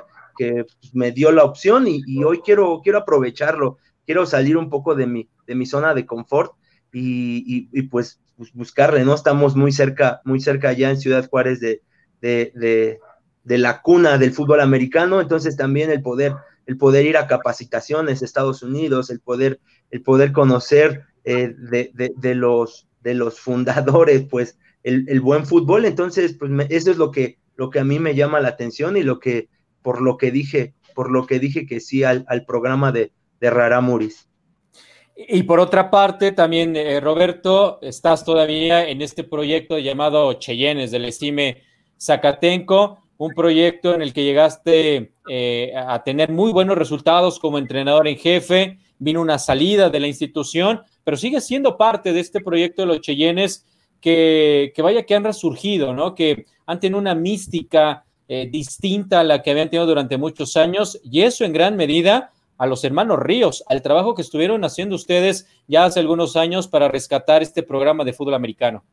me 0.93 1.13
dio 1.13 1.33
la 1.33 1.45
opción 1.45 1.87
y, 1.89 2.23
hoy 2.23 2.43
quiero, 2.45 2.83
quiero 2.85 2.99
aprovecharlo, 2.99 3.79
quiero 4.07 4.25
salir 4.25 4.57
un 4.57 4.71
poco 4.71 4.95
de 4.95 5.07
mi, 5.07 5.29
de 5.47 5.55
mi 5.55 5.67
zona 5.67 5.93
de 5.93 6.07
confort 6.07 6.53
y, 6.93 7.83
pues, 7.89 8.21
pues, 8.37 8.53
buscarle, 8.55 9.05
¿no? 9.05 9.15
Estamos 9.15 9.55
muy 9.55 9.71
cerca, 9.71 10.23
muy 10.25 10.41
cerca 10.41 10.73
ya 10.73 10.89
en 10.89 10.99
Ciudad 10.99 11.29
Juárez 11.29 11.61
de, 11.61 11.83
de, 12.23 12.99
de, 13.45 13.59
la 13.59 13.83
cuna 13.83 14.17
del 14.17 14.33
fútbol 14.33 14.61
americano, 14.61 15.21
entonces 15.21 15.57
también 15.57 15.91
el 15.91 16.01
poder, 16.01 16.35
el 16.65 16.79
poder 16.79 17.05
ir 17.05 17.19
a 17.19 17.27
capacitaciones 17.27 18.23
Estados 18.23 18.63
Unidos, 18.63 19.11
el 19.11 19.21
poder, 19.21 19.61
el 19.91 20.03
poder 20.03 20.33
conocer 20.33 21.03
eh, 21.25 21.55
de, 21.55 22.35
los, 22.35 22.89
de 23.03 23.15
los 23.15 23.41
fundadores, 23.41 24.27
pues, 24.31 24.59
el, 24.83 25.21
buen 25.21 25.45
fútbol, 25.45 25.85
entonces, 25.85 26.35
pues 26.39 26.51
eso 26.71 26.91
es 26.91 26.97
lo 26.97 27.11
que, 27.11 27.39
lo 27.57 27.69
que 27.69 27.81
a 27.81 27.85
mí 27.85 27.99
me 27.99 28.15
llama 28.15 28.41
la 28.41 28.49
atención 28.49 28.97
y 28.97 29.03
lo 29.03 29.19
que, 29.19 29.51
por 29.83 30.01
lo 30.01 30.17
que 30.17 30.31
dije, 30.31 30.75
por 30.95 31.11
lo 31.11 31.27
que 31.27 31.39
dije 31.41 31.67
que 31.67 31.81
sí 31.81 32.05
al 32.05 32.47
programa 32.47 32.91
de, 32.93 33.13
de 33.41 33.51
Raramuris. 33.51 34.29
Y 35.17 35.45
por 35.45 35.61
otra 35.61 35.91
parte, 35.91 36.33
también, 36.33 36.77
eh, 36.77 37.01
Roberto, 37.01 37.79
estás 37.81 38.25
todavía 38.25 38.87
en 38.87 39.01
este 39.01 39.25
proyecto 39.25 39.79
llamado 39.79 40.35
Cheyennes 40.35 40.91
del 40.91 41.07
Estime 41.07 41.63
Zacatenco, 41.99 42.99
un 43.17 43.33
proyecto 43.33 43.95
en 43.95 44.03
el 44.03 44.13
que 44.13 44.25
llegaste 44.25 45.13
eh, 45.29 45.73
a 45.75 46.03
tener 46.03 46.31
muy 46.31 46.53
buenos 46.53 46.77
resultados 46.77 47.39
como 47.39 47.57
entrenador 47.57 48.07
en 48.09 48.19
jefe, 48.19 48.79
vino 48.99 49.23
una 49.23 49.39
salida 49.39 49.89
de 49.89 50.01
la 50.01 50.07
institución, 50.07 50.83
pero 51.03 51.17
sigue 51.17 51.41
siendo 51.41 51.79
parte 51.79 52.13
de 52.13 52.21
este 52.21 52.41
proyecto 52.41 52.83
de 52.83 52.89
los 52.89 53.01
Cheyennes 53.01 53.65
que, 54.03 54.73
vaya 54.79 55.05
que 55.05 55.15
han 55.15 55.25
resurgido, 55.25 55.95
¿no? 55.95 56.15
Que 56.15 56.45
han 56.67 56.79
tenido 56.79 56.99
una 56.99 57.15
mística 57.15 58.05
eh, 58.29 58.49
distinta 58.51 59.21
a 59.21 59.25
la 59.25 59.43
que 59.43 59.51
habían 59.51 59.71
tenido 59.71 59.87
durante 59.87 60.19
muchos 60.19 60.57
años 60.57 61.01
y 61.03 61.23
eso 61.23 61.45
en 61.45 61.53
gran 61.53 61.77
medida 61.77 62.33
a 62.59 62.67
los 62.67 62.85
hermanos 62.85 63.19
Ríos, 63.19 63.65
al 63.69 63.83
trabajo 63.83 64.15
que 64.15 64.23
estuvieron 64.23 64.65
haciendo 64.65 64.97
ustedes 64.97 65.47
ya 65.67 65.85
hace 65.85 66.01
algunos 66.01 66.37
años 66.37 66.69
para 66.69 66.89
rescatar 66.89 67.43
este 67.43 67.63
programa 67.63 68.05
de 68.05 68.13
fútbol 68.13 68.35
americano. 68.35 68.85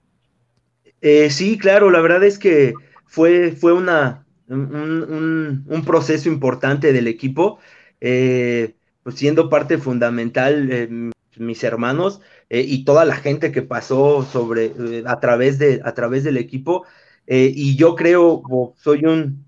Eh, 1.01 1.29
sí, 1.29 1.57
claro, 1.57 1.89
la 1.89 1.99
verdad 1.99 2.23
es 2.23 2.39
que 2.39 2.73
fue, 3.05 3.51
fue 3.51 3.73
una, 3.73 4.25
un, 4.47 5.83
proceso 5.85 6.29
importante 6.29 6.93
del 6.93 7.07
equipo, 7.07 7.59
eh, 7.99 8.75
pues 9.03 9.15
siendo 9.15 9.49
parte 9.49 9.77
fundamental 9.77 10.69
eh, 10.71 11.11
mis 11.37 11.63
hermanos 11.63 12.21
y 12.49 12.85
toda 12.85 13.03
la 13.03 13.15
gente 13.15 13.51
que 13.51 13.63
pasó 13.63 14.23
sobre, 14.23 14.71
a, 15.07 15.19
través 15.19 15.57
de, 15.57 15.81
a 15.83 15.93
través 15.95 16.23
del 16.23 16.37
equipo. 16.37 16.85
y 17.25 17.75
yo 17.75 17.95
creo, 17.95 18.43
soy 18.77 19.05
un 19.05 19.43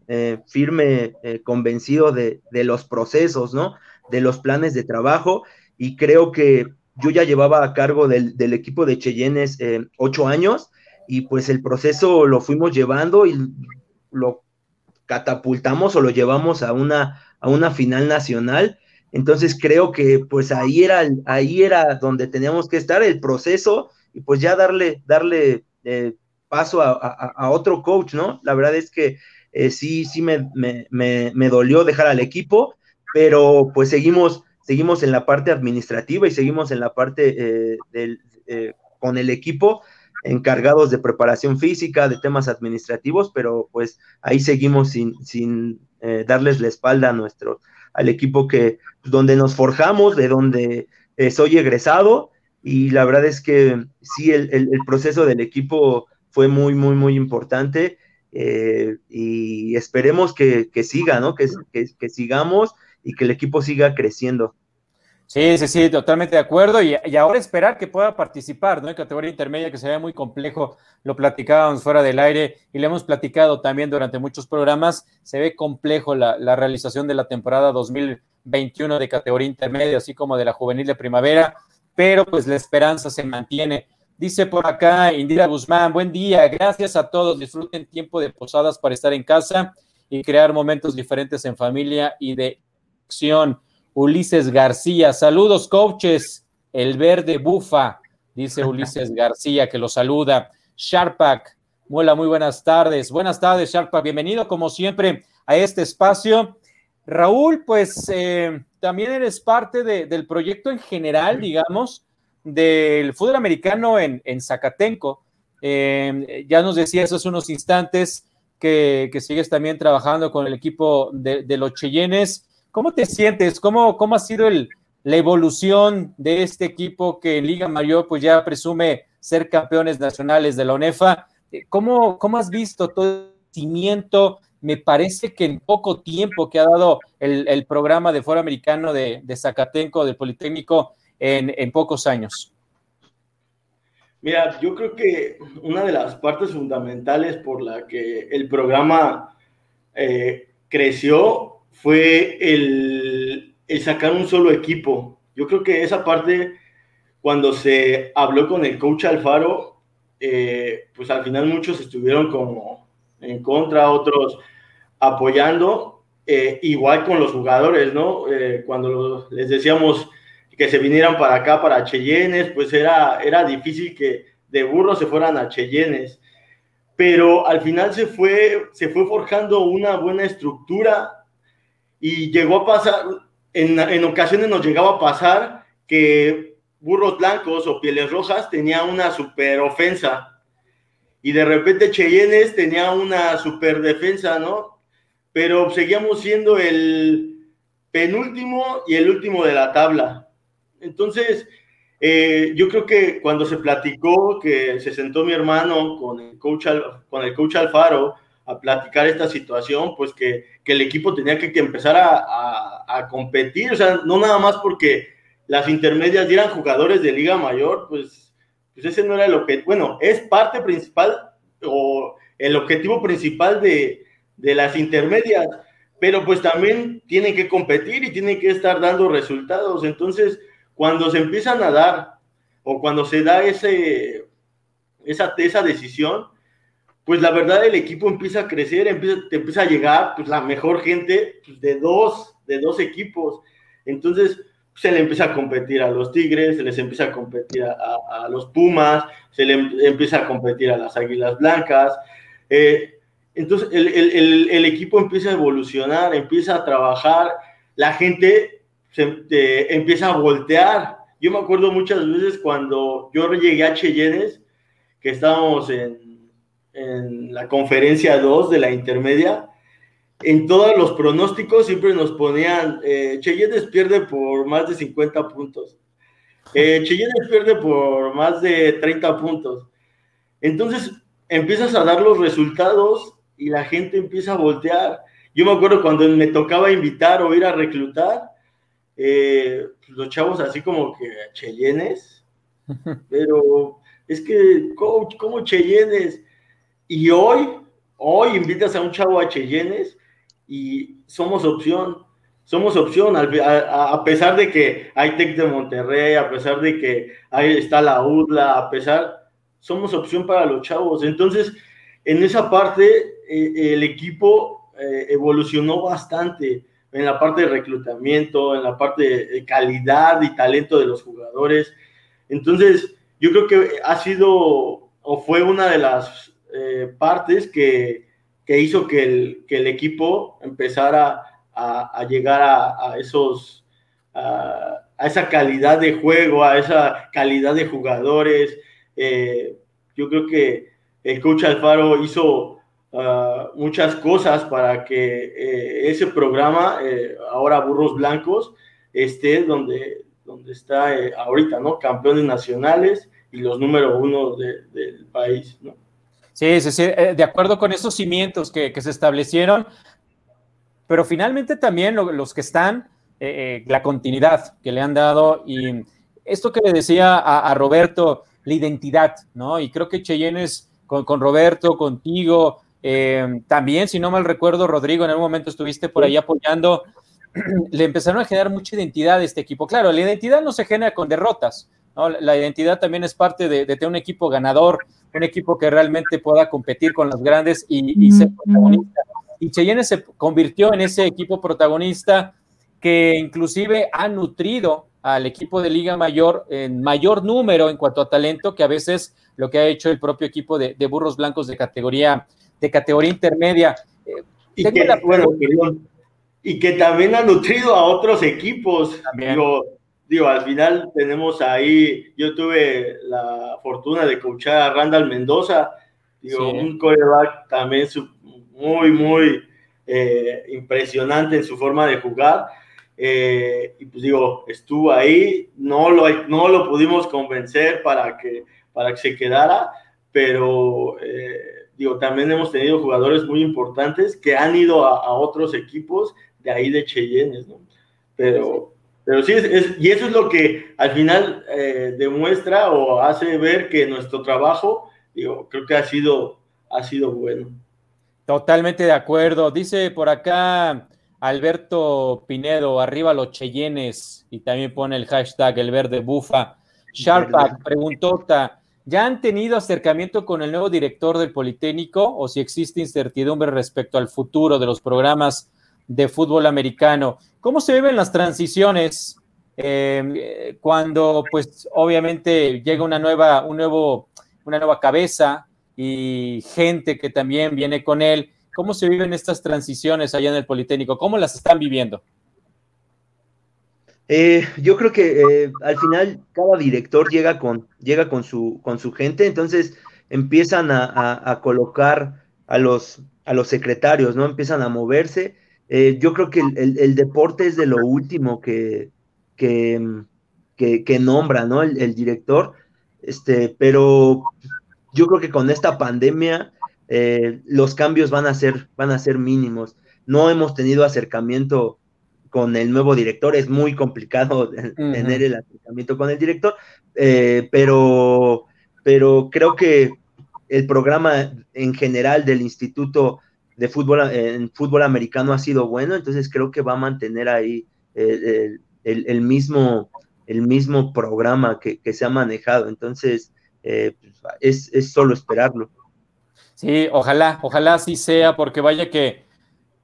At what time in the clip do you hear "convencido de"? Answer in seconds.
1.44-2.42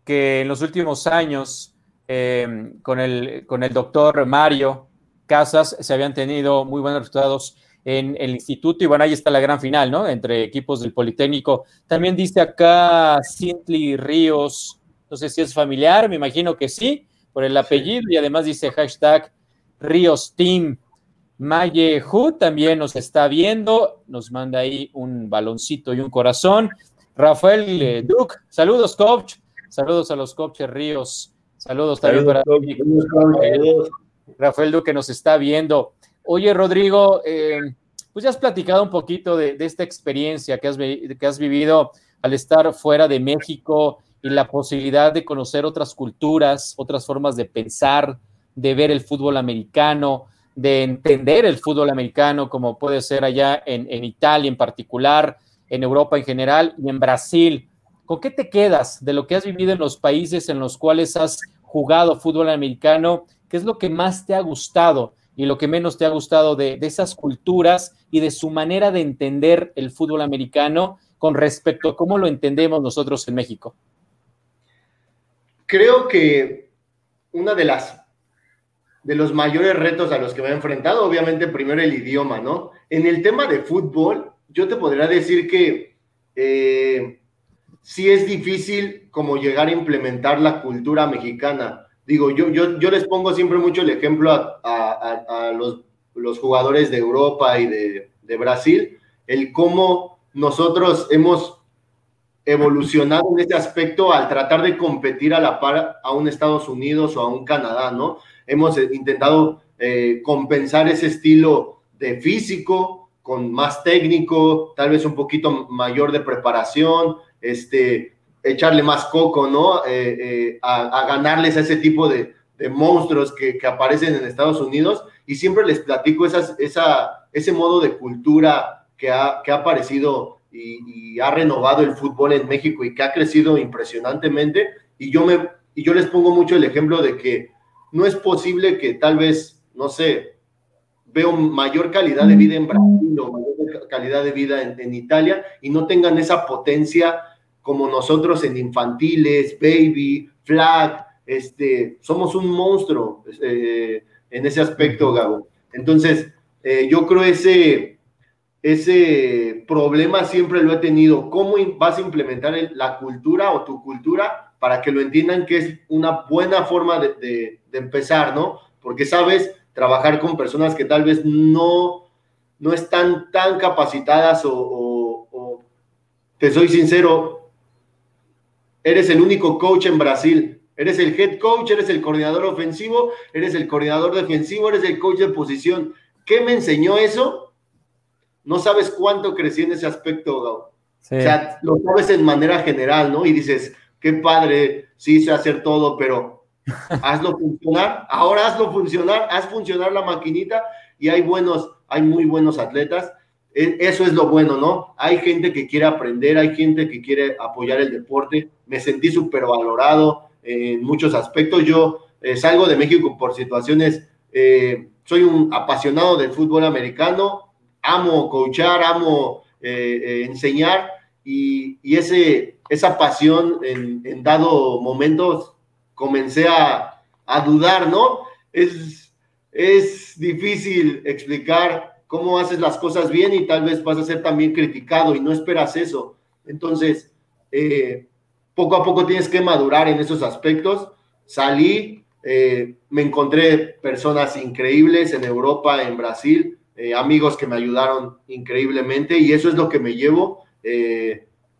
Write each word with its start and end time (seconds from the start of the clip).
que 0.05 0.41
en 0.41 0.47
los 0.47 0.61
últimos 0.61 1.07
años, 1.07 1.75
eh, 2.07 2.73
con, 2.83 2.99
el, 2.99 3.45
con 3.47 3.63
el 3.63 3.73
doctor 3.73 4.25
Mario 4.25 4.87
Casas, 5.25 5.75
se 5.79 5.93
habían 5.93 6.13
tenido 6.13 6.63
muy 6.63 6.81
buenos 6.81 6.99
resultados 6.99 7.57
en 7.83 8.15
el 8.19 8.31
instituto 8.31 8.83
y 8.83 8.87
bueno, 8.87 9.03
ahí 9.03 9.13
está 9.13 9.31
la 9.31 9.39
gran 9.39 9.59
final, 9.59 9.89
¿no? 9.89 10.07
Entre 10.07 10.43
equipos 10.43 10.81
del 10.81 10.93
Politécnico. 10.93 11.65
También 11.87 12.15
dice 12.15 12.41
acá 12.41 13.19
Cintley 13.23 13.97
Ríos, 13.97 14.79
no 15.09 15.17
sé 15.17 15.29
si 15.29 15.41
es 15.41 15.53
familiar, 15.53 16.07
me 16.07 16.15
imagino 16.15 16.55
que 16.55 16.69
sí, 16.69 17.07
por 17.33 17.43
el 17.43 17.57
apellido 17.57 18.03
y 18.09 18.17
además 18.17 18.45
dice 18.45 18.71
hashtag 18.71 19.31
Ríos 19.79 20.33
Team. 20.35 20.77
Maye 21.37 22.03
Hu 22.03 22.33
también 22.33 22.77
nos 22.77 22.95
está 22.95 23.27
viendo, 23.27 24.03
nos 24.05 24.31
manda 24.31 24.59
ahí 24.59 24.91
un 24.93 25.27
baloncito 25.27 25.91
y 25.93 25.99
un 25.99 26.11
corazón. 26.11 26.69
Rafael 27.15 28.05
Duke, 28.07 28.35
saludos 28.47 28.95
coach, 28.95 29.35
saludos 29.67 30.11
a 30.11 30.15
los 30.15 30.35
coaches 30.35 30.69
Ríos, 30.69 31.33
saludos 31.57 31.99
también 31.99 32.25
para 32.25 32.43
Rafael 34.37 34.71
Duque 34.71 34.93
nos 34.93 35.09
está 35.09 35.37
viendo. 35.37 35.93
Oye, 36.23 36.53
Rodrigo, 36.53 37.21
eh, 37.25 37.73
pues 38.13 38.23
ya 38.23 38.29
has 38.29 38.37
platicado 38.37 38.83
un 38.83 38.89
poquito 38.89 39.35
de, 39.35 39.55
esta 39.59 39.83
experiencia 39.83 40.57
que 40.57 40.67
has, 40.67 40.77
que 40.77 41.27
has, 41.27 41.39
vivido 41.39 41.91
al 42.21 42.33
estar 42.33 42.73
fuera 42.73 43.07
de 43.07 43.19
México 43.19 43.99
y 44.21 44.29
la 44.29 44.47
posibilidad 44.47 45.11
de 45.11 45.25
conocer 45.25 45.65
otras 45.65 45.95
culturas, 45.95 46.73
otras 46.77 47.05
formas 47.05 47.35
de 47.35 47.45
pensar, 47.45 48.19
de 48.53 48.75
ver 48.75 48.91
el 48.91 49.01
fútbol 49.01 49.37
americano, 49.37 50.25
de 50.55 50.83
entender 50.83 51.45
el 51.45 51.57
fútbol 51.57 51.89
americano, 51.89 52.49
como 52.49 52.77
puede 52.77 53.01
ser 53.01 53.23
allá 53.23 53.63
en, 53.65 53.87
en 53.89 54.03
Italia 54.03 54.49
en 54.49 54.57
particular, 54.57 55.37
en 55.69 55.83
Europa 55.83 56.17
en 56.17 56.25
general 56.25 56.75
y 56.77 56.89
en 56.89 56.99
Brasil. 56.99 57.69
¿Con 58.05 58.19
qué 58.19 58.29
te 58.29 58.49
quedas 58.49 59.03
de 59.03 59.13
lo 59.13 59.25
que 59.25 59.35
has 59.35 59.45
vivido 59.45 59.71
en 59.71 59.79
los 59.79 59.97
países 59.97 60.49
en 60.49 60.59
los 60.59 60.77
cuales 60.77 61.15
has 61.15 61.39
jugado 61.61 62.19
fútbol 62.19 62.49
americano? 62.49 63.25
¿Qué 63.47 63.57
es 63.57 63.63
lo 63.63 63.77
que 63.77 63.89
más 63.89 64.25
te 64.25 64.35
ha 64.35 64.41
gustado? 64.41 65.13
Y 65.35 65.45
lo 65.45 65.57
que 65.57 65.67
menos 65.67 65.97
te 65.97 66.05
ha 66.05 66.09
gustado 66.09 66.55
de, 66.55 66.77
esas 66.81 67.15
culturas 67.15 67.95
y 68.11 68.19
de 68.19 68.31
su 68.31 68.49
manera 68.49 68.91
de 68.91 69.01
entender 69.01 69.71
el 69.75 69.91
fútbol 69.91 70.21
americano 70.21 70.99
con 71.17 71.35
respecto 71.35 71.89
a 71.89 71.95
cómo 71.95 72.17
lo 72.17 72.27
entendemos 72.27 72.81
nosotros 72.81 73.27
en 73.27 73.35
México? 73.35 73.75
Creo 75.65 76.07
que 76.07 76.69
una 77.31 77.53
de 77.53 77.65
las 77.65 78.01
de 79.03 79.15
los 79.15 79.33
mayores 79.33 79.75
retos 79.75 80.11
a 80.11 80.19
los 80.19 80.33
que 80.33 80.43
me 80.43 80.49
he 80.49 80.53
enfrentado, 80.53 81.03
obviamente 81.03 81.47
primero 81.47 81.81
el 81.81 81.93
idioma, 81.93 82.39
¿no? 82.39 82.71
En 82.89 83.07
el 83.07 83.23
tema 83.23 83.47
de 83.47 83.63
fútbol, 83.63 84.31
yo 84.49 84.67
te 84.67 84.75
podría 84.75 85.07
decir 85.07 85.49
que 85.49 85.97
eh, 86.35 87.19
sí 87.81 88.11
es 88.11 88.27
difícil 88.27 89.09
como 89.09 89.37
llegar 89.37 89.69
a 89.69 89.71
implementar 89.71 90.39
la 90.39 90.61
cultura 90.61 91.07
mexicana 91.07 91.87
digo, 92.05 92.31
yo, 92.31 92.49
yo, 92.49 92.79
yo 92.79 92.91
les 92.91 93.07
pongo 93.07 93.33
siempre 93.33 93.57
mucho 93.57 93.81
el 93.81 93.89
ejemplo 93.89 94.31
a, 94.31 95.53
los, 95.55 96.39
jugadores 96.39 96.91
de 96.91 96.97
Europa 96.97 97.59
y 97.59 97.67
de, 97.67 98.37
Brasil, 98.37 98.97
el 99.27 99.51
cómo 99.51 100.19
nosotros 100.33 101.07
hemos 101.11 101.59
evolucionado 102.45 103.23
en 103.33 103.39
este 103.39 103.55
aspecto 103.55 104.13
al 104.13 104.29
tratar 104.29 104.61
de 104.61 104.77
competir 104.77 105.33
a 105.33 105.41
la 105.41 105.59
par 105.59 105.97
a 106.01 106.11
un 106.13 106.29
Estados 106.29 106.69
Unidos 106.69 107.17
o 107.17 107.21
a 107.21 107.27
un 107.27 107.43
Canadá, 107.43 107.91
¿no? 107.91 108.19
Hemos 108.47 108.77
intentado 108.77 109.61
eh, 109.77 110.21
compensar 110.23 110.87
ese 110.87 111.07
estilo 111.07 111.81
de 111.99 112.21
físico 112.21 113.09
con 113.21 113.51
más 113.51 113.83
técnico, 113.83 114.73
tal 114.75 114.91
vez 114.91 115.05
un 115.05 115.13
poquito 115.13 115.67
mayor 115.69 116.11
de 116.11 116.21
preparación, 116.21 117.17
este, 117.41 118.15
echarle 118.43 118.83
más 118.83 119.05
coco, 119.05 119.47
¿no? 119.47 119.85
Eh, 119.85 120.17
eh, 120.19 120.59
a, 120.61 121.05
ganarles 121.07 121.57
a 121.57 121.61
ese 121.61 121.77
tipo 121.77 122.07
de, 122.07 122.33
monstruos 122.69 123.33
que, 123.33 123.59
aparecen 123.65 124.13
en 124.13 124.23
Estados 124.23 124.61
Unidos 124.61 125.03
y 125.25 125.35
siempre 125.35 125.65
les 125.65 125.79
platico 125.79 126.27
esas, 126.27 126.55
esa, 126.59 127.27
ese 127.33 127.51
modo 127.51 127.79
de 127.79 127.97
cultura 127.97 128.85
que 128.97 129.09
ha, 129.09 129.41
que 129.43 129.51
ha 129.51 129.55
aparecido 129.55 130.41
y, 130.51 131.19
ha 131.19 131.31
renovado 131.31 131.81
el 131.81 131.95
fútbol 131.95 132.33
en 132.33 132.47
México 132.47 132.83
y 132.83 132.93
que 132.93 133.03
ha 133.03 133.13
crecido 133.13 133.57
impresionantemente 133.57 134.69
y 134.97 135.11
yo, 135.11 135.25
me, 135.25 135.49
y 135.73 135.83
yo 135.83 135.93
les 135.93 136.05
pongo 136.07 136.35
mucho 136.35 136.55
el 136.55 136.63
ejemplo 136.63 137.01
de 137.01 137.17
que 137.17 137.51
no 137.91 138.05
es 138.05 138.15
posible 138.15 138.77
que 138.77 138.93
tal 138.93 139.17
vez, 139.17 139.63
no 139.73 139.89
sé, 139.89 140.35
veo 141.05 141.31
mayor 141.31 141.91
calidad 141.91 142.27
de 142.27 142.35
vida 142.35 142.55
en 142.55 142.67
Brasil 142.67 143.19
o 143.19 143.31
mayor 143.31 143.87
calidad 143.89 144.23
de 144.23 144.31
vida 144.31 144.61
en, 144.61 144.79
en 144.79 144.93
Italia 144.93 145.43
y 145.61 145.69
no 145.69 145.87
tengan 145.87 146.17
esa 146.17 146.45
potencia 146.45 147.21
como 147.61 147.87
nosotros 147.87 148.43
en 148.43 148.57
infantiles, 148.57 149.57
baby, 149.59 150.29
flag, 150.43 151.05
este, 151.25 151.97
somos 152.01 152.35
un 152.35 152.49
monstruo 152.49 153.23
eh, 153.41 154.03
en 154.29 154.45
ese 154.45 154.61
aspecto, 154.61 155.13
Gabo. 155.13 155.47
Entonces, 155.73 156.33
eh, 156.63 156.87
yo 156.89 157.05
creo 157.05 157.23
ese, 157.23 157.99
ese 158.61 159.63
problema 159.67 160.25
siempre 160.25 160.63
lo 160.63 160.73
he 160.73 160.77
tenido. 160.77 161.29
¿Cómo 161.29 161.55
vas 161.77 161.97
a 161.97 162.01
implementar 162.01 162.55
la 162.73 162.97
cultura 162.97 163.51
o 163.51 163.63
tu 163.63 163.81
cultura 163.83 164.53
para 164.59 164.81
que 164.81 164.91
lo 164.91 165.01
entiendan 165.01 165.45
que 165.45 165.57
es 165.57 165.79
una 165.87 166.25
buena 166.29 166.65
forma 166.65 166.99
de, 166.99 167.59
empezar, 167.71 168.35
¿no? 168.35 168.59
Porque 168.81 169.05
sabes 169.05 169.55
trabajar 169.73 170.19
con 170.19 170.35
personas 170.35 170.75
que 170.75 170.85
tal 170.85 171.03
vez 171.03 171.23
no, 171.23 172.03
no 172.59 172.73
están 172.73 173.31
tan 173.31 173.57
capacitadas 173.57 174.41
o 174.43 174.81
te 176.41 176.49
soy 176.49 176.67
sincero, 176.69 177.40
Eres 178.83 179.09
el 179.09 179.21
único 179.21 179.57
coach 179.59 179.85
en 179.85 179.97
Brasil. 179.97 180.61
Eres 180.75 180.97
el 180.99 181.19
head 181.19 181.37
coach, 181.39 181.71
eres 181.71 181.89
el 181.89 182.01
coordinador 182.01 182.45
ofensivo, 182.45 183.11
eres 183.33 183.53
el 183.53 183.67
coordinador 183.67 184.15
defensivo, 184.15 184.69
eres 184.69 184.83
el 184.83 184.97
coach 184.97 185.19
de 185.19 185.27
posición. 185.29 185.93
¿Qué 186.25 186.41
me 186.41 186.53
enseñó 186.53 186.97
eso? 186.97 187.53
No 188.43 188.57
sabes 188.57 188.89
cuánto 188.89 189.35
crecí 189.35 189.63
en 189.63 189.73
ese 189.73 189.85
aspecto, 189.85 190.41
Gau. 190.41 190.53
O 190.53 190.73
sea, 191.03 191.59
lo 191.63 191.77
sabes 191.83 192.09
en 192.09 192.23
manera 192.23 192.59
general, 192.59 193.11
¿no? 193.11 193.25
Y 193.25 193.33
dices, 193.33 193.73
qué 193.99 194.13
padre, 194.13 194.89
sí 194.97 195.21
sé 195.21 195.31
hacer 195.31 195.61
todo, 195.61 195.97
pero 195.97 196.45
hazlo 197.01 197.37
funcionar. 197.37 198.07
Ahora 198.09 198.47
hazlo 198.47 198.71
funcionar, 198.71 199.27
haz 199.29 199.45
funcionar 199.45 199.91
la 199.91 200.03
maquinita 200.03 200.63
y 200.97 201.09
hay 201.09 201.21
buenos, 201.21 201.71
hay 201.87 202.01
muy 202.01 202.25
buenos 202.25 202.59
atletas 202.59 203.11
eso 203.53 204.05
es 204.05 204.13
lo 204.13 204.27
bueno, 204.27 204.57
¿no? 204.57 204.95
Hay 204.97 205.17
gente 205.17 205.51
que 205.51 205.67
quiere 205.67 205.85
aprender, 205.85 206.37
hay 206.37 206.55
gente 206.55 206.87
que 206.87 207.01
quiere 207.01 207.35
apoyar 207.39 207.81
el 207.81 207.91
deporte. 207.91 208.49
Me 208.65 208.79
sentí 208.79 209.11
súper 209.11 209.45
valorado 209.45 210.29
en 210.43 210.83
muchos 210.83 211.13
aspectos. 211.13 211.65
Yo 211.65 212.05
eh, 212.21 212.37
salgo 212.37 212.65
de 212.65 212.77
México 212.77 213.17
por 213.17 213.33
situaciones, 213.33 214.07
eh, 214.31 214.89
soy 215.03 215.23
un 215.23 215.53
apasionado 215.53 216.17
del 216.17 216.31
fútbol 216.31 216.63
americano, 216.63 217.53
amo 217.81 218.29
coachar, 218.29 218.83
amo 218.83 219.43
eh, 219.59 220.25
enseñar 220.25 220.89
y, 221.23 221.79
ese, 221.83 222.59
esa 222.69 222.97
pasión 222.97 223.59
en, 223.63 224.01
en 224.05 224.23
dado 224.23 224.79
momentos 224.81 225.53
comencé 225.93 226.47
a, 226.47 227.01
a 227.25 227.41
dudar, 227.41 227.89
¿no? 227.89 228.19
Es, 228.53 229.13
es 229.51 230.17
difícil 230.17 231.01
explicar 231.05 231.90
cómo 232.11 232.37
haces 232.37 232.59
las 232.59 232.77
cosas 232.77 233.09
bien 233.09 233.33
y 233.33 233.47
tal 233.47 233.63
vez 233.63 233.81
vas 233.85 233.97
a 233.97 234.03
ser 234.03 234.21
también 234.21 234.51
criticado 234.51 235.15
y 235.15 235.21
no 235.21 235.31
esperas 235.31 235.77
eso. 235.77 236.17
Entonces, 236.45 237.09
eh, 237.53 238.05
poco 238.53 238.75
a 238.75 238.83
poco 238.83 239.05
tienes 239.05 239.29
que 239.29 239.39
madurar 239.39 239.87
en 239.87 239.97
esos 239.97 240.21
aspectos. 240.21 240.89
Salí, 241.25 242.03
eh, 242.21 242.75
me 242.89 243.03
encontré 243.03 243.77
personas 243.81 244.35
increíbles 244.35 245.13
en 245.13 245.23
Europa, 245.23 245.81
en 245.83 245.95
Brasil, 245.95 246.57
eh, 246.75 246.93
amigos 246.93 247.37
que 247.37 247.47
me 247.47 247.55
ayudaron 247.55 248.17
increíblemente 248.27 249.17
y 249.17 249.31
eso 249.31 249.47
es 249.47 249.55
lo 249.55 249.69
que 249.69 249.79
me 249.79 249.95
llevo, 249.95 250.43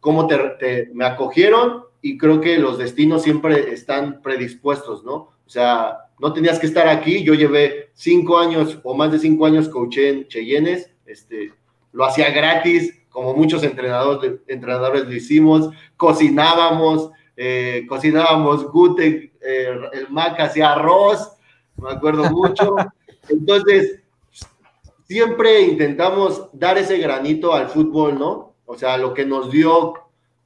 cómo 0.01 0.27
te, 0.27 0.89
me 0.93 1.05
acogieron 1.05 1.85
y 2.01 2.17
creo 2.17 2.41
que 2.41 2.59
los 2.59 2.77
destinos 2.77 3.23
siempre 3.23 3.71
están 3.71 4.21
predispuestos, 4.21 5.05
¿no? 5.05 5.13
O 5.13 5.49
sea, 5.49 5.97
no 6.21 6.31
tenías 6.33 6.59
que 6.59 6.67
estar 6.67 6.87
aquí. 6.87 7.23
Yo 7.23 7.33
llevé 7.33 7.89
cinco 7.93 8.37
años 8.37 8.79
o 8.83 8.93
más 8.93 9.11
de 9.11 9.17
cinco 9.19 9.47
años 9.47 9.67
coaché 9.67 10.09
en 10.09 10.27
Cheyennes. 10.27 10.91
Este, 11.05 11.51
lo 11.91 12.05
hacía 12.05 12.29
gratis, 12.29 12.95
como 13.09 13.33
muchos 13.33 13.63
entrenadores, 13.63 14.33
entrenadores 14.47 15.05
lo 15.05 15.13
hicimos. 15.13 15.71
Cocinábamos, 15.97 17.09
eh, 17.35 17.85
cocinábamos 17.89 18.71
gute, 18.71 19.33
eh, 19.41 19.75
el 19.93 20.09
Mac 20.09 20.39
hacía 20.39 20.73
arroz, 20.73 21.33
me 21.77 21.89
acuerdo 21.89 22.29
mucho. 22.29 22.75
Entonces, 23.29 23.99
siempre 25.05 25.61
intentamos 25.61 26.49
dar 26.53 26.77
ese 26.77 26.99
granito 26.99 27.53
al 27.53 27.67
fútbol, 27.67 28.19
¿no? 28.19 28.53
O 28.65 28.77
sea, 28.77 28.95
lo 28.97 29.13
que 29.13 29.25
nos 29.25 29.49
dio 29.49 29.95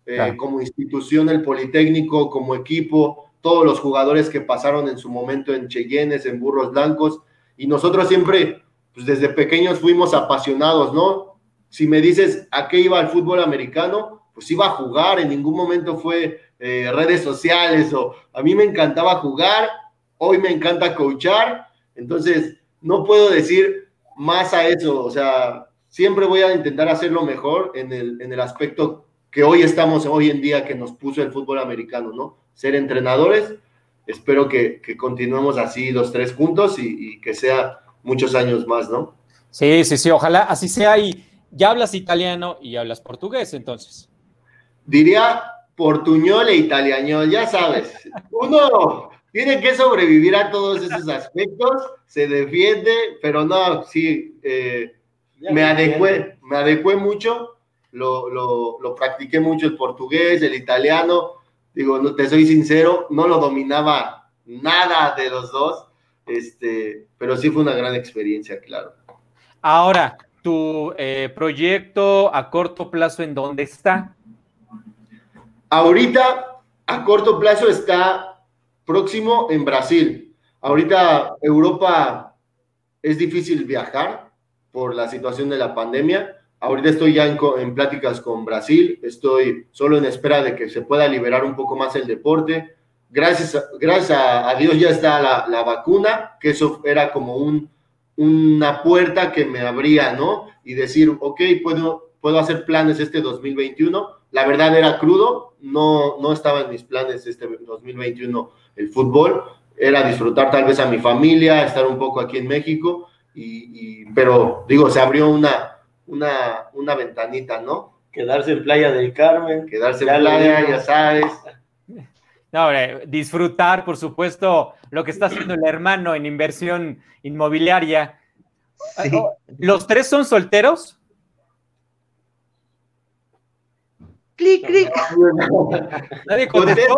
eh, 0.05 0.35
como 0.38 0.61
institución 0.61 1.27
el 1.29 1.41
Politécnico, 1.41 2.29
como 2.29 2.55
equipo, 2.55 3.24
todos 3.45 3.63
los 3.63 3.79
jugadores 3.79 4.27
que 4.27 4.41
pasaron 4.41 4.89
en 4.89 4.97
su 4.97 5.08
momento 5.08 5.53
en 5.53 5.67
Cheyennes, 5.67 6.25
en 6.25 6.39
Burros 6.39 6.71
Blancos, 6.71 7.21
y 7.55 7.67
nosotros 7.67 8.08
siempre, 8.08 8.63
pues 8.91 9.05
desde 9.05 9.29
pequeños 9.29 9.77
fuimos 9.77 10.15
apasionados, 10.15 10.95
¿no? 10.95 11.39
Si 11.69 11.86
me 11.86 12.01
dices 12.01 12.47
a 12.49 12.67
qué 12.67 12.79
iba 12.79 12.99
el 12.99 13.10
fútbol 13.10 13.39
americano, 13.43 14.31
pues 14.34 14.49
iba 14.49 14.65
a 14.65 14.71
jugar, 14.71 15.19
en 15.19 15.29
ningún 15.29 15.55
momento 15.55 15.95
fue 15.95 16.41
eh, 16.58 16.91
redes 16.91 17.21
sociales 17.21 17.93
o 17.93 18.15
a 18.34 18.41
mí 18.41 18.55
me 18.55 18.63
encantaba 18.63 19.17
jugar, 19.17 19.69
hoy 20.17 20.39
me 20.39 20.49
encanta 20.49 20.95
coachar, 20.95 21.67
entonces 21.93 22.58
no 22.81 23.03
puedo 23.03 23.29
decir 23.29 23.89
más 24.17 24.55
a 24.55 24.67
eso, 24.67 25.05
o 25.05 25.12
sea, 25.12 25.67
siempre 25.88 26.25
voy 26.25 26.41
a 26.41 26.55
intentar 26.55 26.89
hacerlo 26.89 27.21
mejor 27.21 27.73
en 27.75 27.93
el, 27.93 28.19
en 28.23 28.34
el 28.34 28.39
aspecto 28.39 29.05
que 29.29 29.43
hoy 29.43 29.62
estamos, 29.62 30.08
hoy 30.08 30.31
en 30.31 30.41
día, 30.41 30.65
que 30.65 30.73
nos 30.73 30.93
puso 30.93 31.21
el 31.21 31.31
fútbol 31.31 31.60
americano, 31.60 32.12
¿no? 32.12 32.44
Ser 32.56 32.74
entrenadores, 32.74 33.54
espero 34.08 34.50
que, 34.50 34.82
continuemos 34.98 35.60
así 35.60 35.91
los 35.91 36.12
tres 36.12 36.34
juntos 36.34 36.80
y, 36.80 37.22
que 37.22 37.36
sea 37.36 37.82
muchos 38.02 38.34
años 38.34 38.65
más, 38.65 38.89
¿no? 38.89 39.13
Sí, 39.52 39.84
sí, 39.84 39.98
sí, 39.98 40.10
ojalá 40.10 40.41
así 40.41 40.68
sea 40.68 40.98
y 40.98 41.24
ya 41.52 41.70
hablas 41.70 41.94
italiano 41.94 42.58
y 42.62 42.76
hablas 42.76 43.00
portugués 43.00 43.54
entonces. 43.54 44.10
Diría 44.86 45.44
portuñol 45.76 46.50
e 46.50 46.56
italiano, 46.56 47.24
ya 47.26 47.46
sabes, 47.46 47.94
uno 48.32 49.10
tiene 49.32 49.60
que 49.60 49.76
sobrevivir 49.76 50.36
a 50.36 50.50
todos 50.50 50.82
esos 50.82 51.08
aspectos, 51.10 51.91
se 52.08 52.28
defiende, 52.28 52.94
pero 53.22 53.44
no, 53.44 53.84
sí, 53.84 54.39
eh, 54.41 54.96
me 55.52 55.63
adecué, 55.63 56.38
me 56.41 56.58
adecué 56.58 56.96
mucho, 56.96 57.58
lo, 57.91 58.30
lo, 58.30 58.96
practiqué 58.96 59.39
mucho 59.39 59.68
el 59.68 59.76
portugués, 59.76 60.41
el 60.41 60.56
italiano, 60.56 61.34
digo, 61.75 61.99
no, 61.99 62.15
te 62.15 62.27
soy 62.29 62.47
sincero, 62.47 63.07
no 63.09 63.27
lo 63.27 63.38
dominaba 63.38 64.31
nada 64.45 65.13
de 65.15 65.29
los 65.29 65.51
dos, 65.51 65.88
este, 66.25 67.07
pero 67.17 67.38
sí 67.38 67.49
fue 67.49 67.61
una 67.61 67.75
gran 67.75 67.93
experiencia, 67.93 68.59
claro. 68.59 68.93
Ahora, 69.61 70.17
tu 70.41 70.93
eh, 70.97 71.31
proyecto 71.35 72.33
a 72.33 72.49
corto 72.49 72.89
plazo, 72.89 73.23
¿en 73.23 73.35
dónde 73.35 73.63
está? 73.63 74.15
Ahorita, 75.69 76.61
a 76.85 77.03
corto 77.03 77.39
plazo 77.39 77.67
está 77.67 78.43
próximo 78.85 79.47
en 79.49 79.65
Brasil. 79.65 80.35
Ahorita 80.61 81.35
Europa 81.41 82.35
es 83.01 83.17
difícil 83.17 83.65
viajar 83.65 84.31
por 84.71 84.95
la 84.95 85.09
situación 85.09 85.49
de 85.49 85.57
la 85.57 85.73
pandemia. 85.73 86.35
Ahorita 86.60 86.89
estoy 86.89 87.13
ya 87.13 87.26
en, 87.28 87.76
pláticas 87.76 88.22
con 88.22 88.46
Brasil, 88.46 89.00
estoy 89.04 89.68
solo 89.72 89.98
en 89.98 90.06
espera 90.06 90.41
de 90.41 90.56
que 90.56 90.70
se 90.70 90.82
pueda 90.82 91.08
liberar 91.08 91.44
un 91.44 91.56
poco 91.56 91.76
más 91.76 91.96
el 91.96 92.08
deporte. 92.08 92.76
Gracias, 93.10 93.70
gracias 93.80 94.18
a, 94.18 94.56
Dios 94.56 94.80
ya 94.80 94.89
está 94.89 95.48
la, 95.48 95.63
vacuna, 95.63 96.38
que 96.39 96.50
eso 96.52 96.82
era 96.86 97.12
como 97.12 97.38
un, 97.38 97.70
una 98.15 98.82
puerta 98.82 99.32
que 99.32 99.46
me 99.46 99.60
abría, 99.60 100.13
¿no? 100.13 100.48
Y 100.63 100.74
decir, 100.74 101.15
ok, 101.20 101.41
puedo, 101.62 102.12
puedo 102.20 102.39
hacer 102.39 102.65
planes 102.65 103.00
este 103.00 103.22
2021. 103.22 104.10
La 104.32 104.48
verdad 104.48 104.78
era 104.78 104.98
crudo, 104.98 105.56
no, 105.62 106.18
no 106.20 106.34
estaba 106.34 106.62
en 106.62 106.72
mis 106.72 106.84
planes 106.84 107.28
este 107.28 107.48
2021 107.48 108.52
el 108.76 108.89
fútbol, 108.89 109.44
era 109.78 110.08
disfrutar 110.08 110.52
tal 110.52 110.65
vez 110.65 110.80
a 110.80 110.86
mi 110.86 111.00
familia, 111.00 111.65
estar 111.65 111.86
un 111.86 111.98
poco 111.98 112.20
aquí 112.20 112.38
en 112.38 112.48
México, 112.48 113.08
y, 113.34 114.06
pero 114.13 114.63
digo, 114.68 114.89
se 114.89 115.02
abrió 115.02 115.30
una, 115.30 115.74
una, 116.08 116.65
una 116.74 116.96
ventanita, 116.96 117.62
¿no? 117.62 118.00
Quedarse 118.12 118.54
en 118.54 118.63
Playa 118.63 118.91
del 118.91 119.13
Carmen. 119.13 119.65
Quedarse 119.68 120.04
en 120.04 120.20
Playa, 120.22 120.68
ya 120.68 120.80
sabes. 120.80 121.32
No, 122.52 122.70
disfrutar, 123.06 123.84
por 123.84 123.98
supuesto, 123.98 124.76
lo 124.89 125.04
que 125.04 125.12
está 125.12 125.26
haciendo 125.26 125.56
el 125.56 125.65
hermano 125.65 126.15
en 126.15 126.26
inversión 126.26 127.02
inmobiliaria. 127.22 128.20
¿Los 129.58 129.88
tres 129.88 130.08
son 130.08 130.24
solteros? 130.24 130.98
Clic, 134.45 134.63
clic. 134.67 134.91
Nadie 136.27 136.47
contestó. 136.47 136.95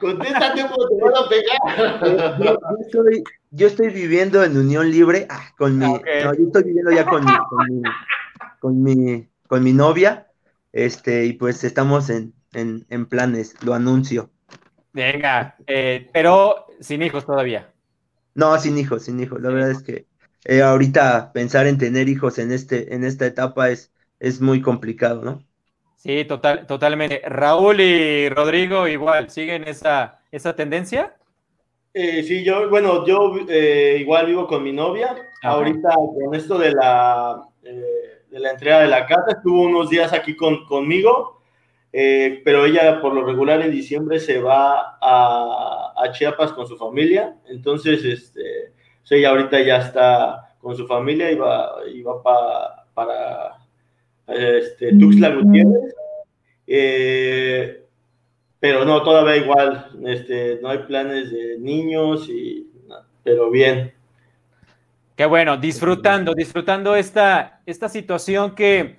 Contéstate 0.00 0.64
porque 0.64 0.94
te 0.96 1.02
van 1.02 1.12
a 1.14 1.28
pegar. 1.28 2.38
Yo, 2.42 2.58
estoy, 2.80 3.24
yo, 3.50 3.66
estoy, 3.66 3.90
viviendo 3.90 4.42
en 4.42 4.56
unión 4.56 4.90
libre 4.90 5.26
ah, 5.28 5.50
con 5.58 5.76
mi. 5.78 5.84
Ah, 5.84 6.00
no, 6.24 6.34
yo 6.34 6.46
estoy 6.46 6.62
viviendo 6.62 6.90
ya 6.90 7.04
con 7.04 7.22
mi, 7.26 7.32
con 8.60 8.82
mi, 8.82 9.28
con 9.46 9.62
mi, 9.62 9.74
novia. 9.74 10.28
Este, 10.72 11.26
y 11.26 11.34
pues 11.34 11.64
estamos 11.64 12.08
en, 12.08 12.32
en, 12.54 12.86
en 12.88 13.04
planes, 13.04 13.54
lo 13.62 13.74
anuncio. 13.74 14.30
Venga, 14.94 15.56
eh, 15.66 16.08
pero 16.14 16.66
sin 16.80 17.02
hijos 17.02 17.26
todavía. 17.26 17.70
No, 18.34 18.58
sin 18.58 18.78
hijos, 18.78 19.04
sin 19.04 19.20
hijos. 19.20 19.42
La 19.42 19.50
verdad 19.50 19.72
es 19.72 19.82
que 19.82 20.06
eh, 20.44 20.62
ahorita 20.62 21.34
pensar 21.34 21.66
en 21.66 21.76
tener 21.76 22.08
hijos 22.08 22.38
en 22.38 22.52
este, 22.52 22.94
en 22.94 23.04
esta 23.04 23.26
etapa 23.26 23.68
es, 23.68 23.92
es 24.18 24.40
muy 24.40 24.62
complicado, 24.62 25.22
¿no? 25.22 25.44
Sí, 26.02 26.24
total, 26.24 26.66
totalmente. 26.66 27.22
Raúl 27.24 27.80
y 27.80 28.28
Rodrigo 28.28 28.88
igual, 28.88 29.30
¿siguen 29.30 29.68
esa, 29.68 30.18
esa 30.32 30.56
tendencia? 30.56 31.14
Eh, 31.94 32.24
sí, 32.24 32.42
yo, 32.42 32.68
bueno, 32.68 33.06
yo 33.06 33.36
eh, 33.48 33.98
igual 34.00 34.26
vivo 34.26 34.48
con 34.48 34.64
mi 34.64 34.72
novia. 34.72 35.14
Ahorita 35.44 35.90
con 35.94 36.34
esto 36.34 36.58
de 36.58 36.72
la, 36.72 37.40
eh, 37.62 38.24
de 38.28 38.40
la 38.40 38.50
entrega 38.50 38.80
de 38.80 38.88
la 38.88 39.06
casa, 39.06 39.26
estuvo 39.28 39.62
unos 39.62 39.90
días 39.90 40.12
aquí 40.12 40.34
con, 40.34 40.66
conmigo, 40.66 41.40
pero 41.92 42.64
ella 42.64 43.00
por 43.00 43.14
lo 43.14 43.24
regular 43.24 43.60
en 43.60 43.70
diciembre 43.70 44.18
se 44.18 44.40
va 44.40 44.98
a, 45.00 45.92
a 45.96 46.10
Chiapas 46.10 46.52
con 46.52 46.66
su 46.66 46.76
familia. 46.76 47.36
Entonces, 47.46 48.04
este, 48.04 48.72
ella 49.08 49.30
ahorita 49.30 49.60
ya 49.60 49.76
está 49.76 50.56
con 50.58 50.76
su 50.76 50.84
familia 50.84 51.30
y 51.30 51.36
va, 51.36 51.76
y 51.94 52.02
va 52.02 52.20
para 52.92 53.61
este, 54.26 54.92
Tuxtla 54.96 55.36
Gutiérrez. 55.36 55.94
Eh, 56.66 57.82
pero 58.60 58.84
no, 58.84 59.02
todavía 59.02 59.36
igual, 59.36 59.90
este, 60.06 60.60
no 60.62 60.68
hay 60.68 60.78
planes 60.78 61.32
de 61.32 61.58
niños, 61.58 62.28
y, 62.28 62.70
pero 63.24 63.50
bien. 63.50 63.92
Qué 65.16 65.26
bueno, 65.26 65.56
disfrutando, 65.56 66.32
disfrutando 66.32 66.94
esta, 66.94 67.60
esta 67.66 67.88
situación 67.88 68.54
que 68.54 68.96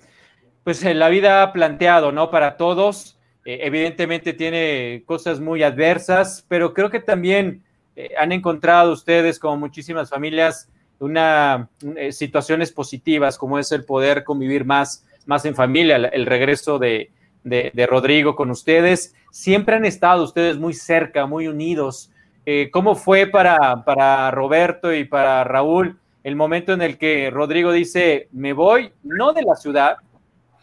pues 0.62 0.84
la 0.84 1.08
vida 1.08 1.42
ha 1.42 1.52
planteado, 1.52 2.12
¿no? 2.12 2.30
Para 2.30 2.56
todos. 2.56 3.18
Eh, 3.44 3.60
evidentemente 3.62 4.32
tiene 4.32 5.02
cosas 5.06 5.40
muy 5.40 5.62
adversas, 5.62 6.44
pero 6.48 6.72
creo 6.72 6.90
que 6.90 7.00
también 7.00 7.64
eh, 7.96 8.10
han 8.18 8.32
encontrado 8.32 8.92
ustedes, 8.92 9.38
como 9.38 9.56
muchísimas 9.56 10.10
familias, 10.10 10.68
una 10.98 11.68
situaciones 12.10 12.70
positivas, 12.70 13.36
como 13.36 13.58
es 13.58 13.72
el 13.72 13.84
poder 13.84 14.24
convivir 14.24 14.64
más 14.64 15.04
más 15.26 15.44
en 15.44 15.54
familia, 15.54 15.96
el 15.96 16.26
regreso 16.26 16.78
de, 16.78 17.10
Rodrigo 17.88 18.36
con 18.36 18.50
ustedes. 18.50 19.14
Siempre 19.30 19.76
han 19.76 19.84
estado 19.84 20.24
ustedes 20.24 20.58
muy 20.58 20.74
cerca, 20.74 21.26
muy 21.26 21.48
unidos. 21.48 22.10
Eh, 22.46 22.70
¿Cómo 22.70 22.94
fue 22.94 23.26
para, 23.26 23.84
para 23.84 24.30
Roberto 24.30 24.92
y 24.94 25.04
para 25.04 25.44
Raúl 25.44 25.98
el 26.22 26.36
momento 26.36 26.72
en 26.72 26.80
el 26.80 26.96
que 26.96 27.30
Rodrigo 27.30 27.70
dice, 27.70 28.28
me 28.32 28.54
voy, 28.54 28.92
no 29.02 29.34
de 29.34 29.42
la 29.42 29.54
ciudad, 29.56 29.98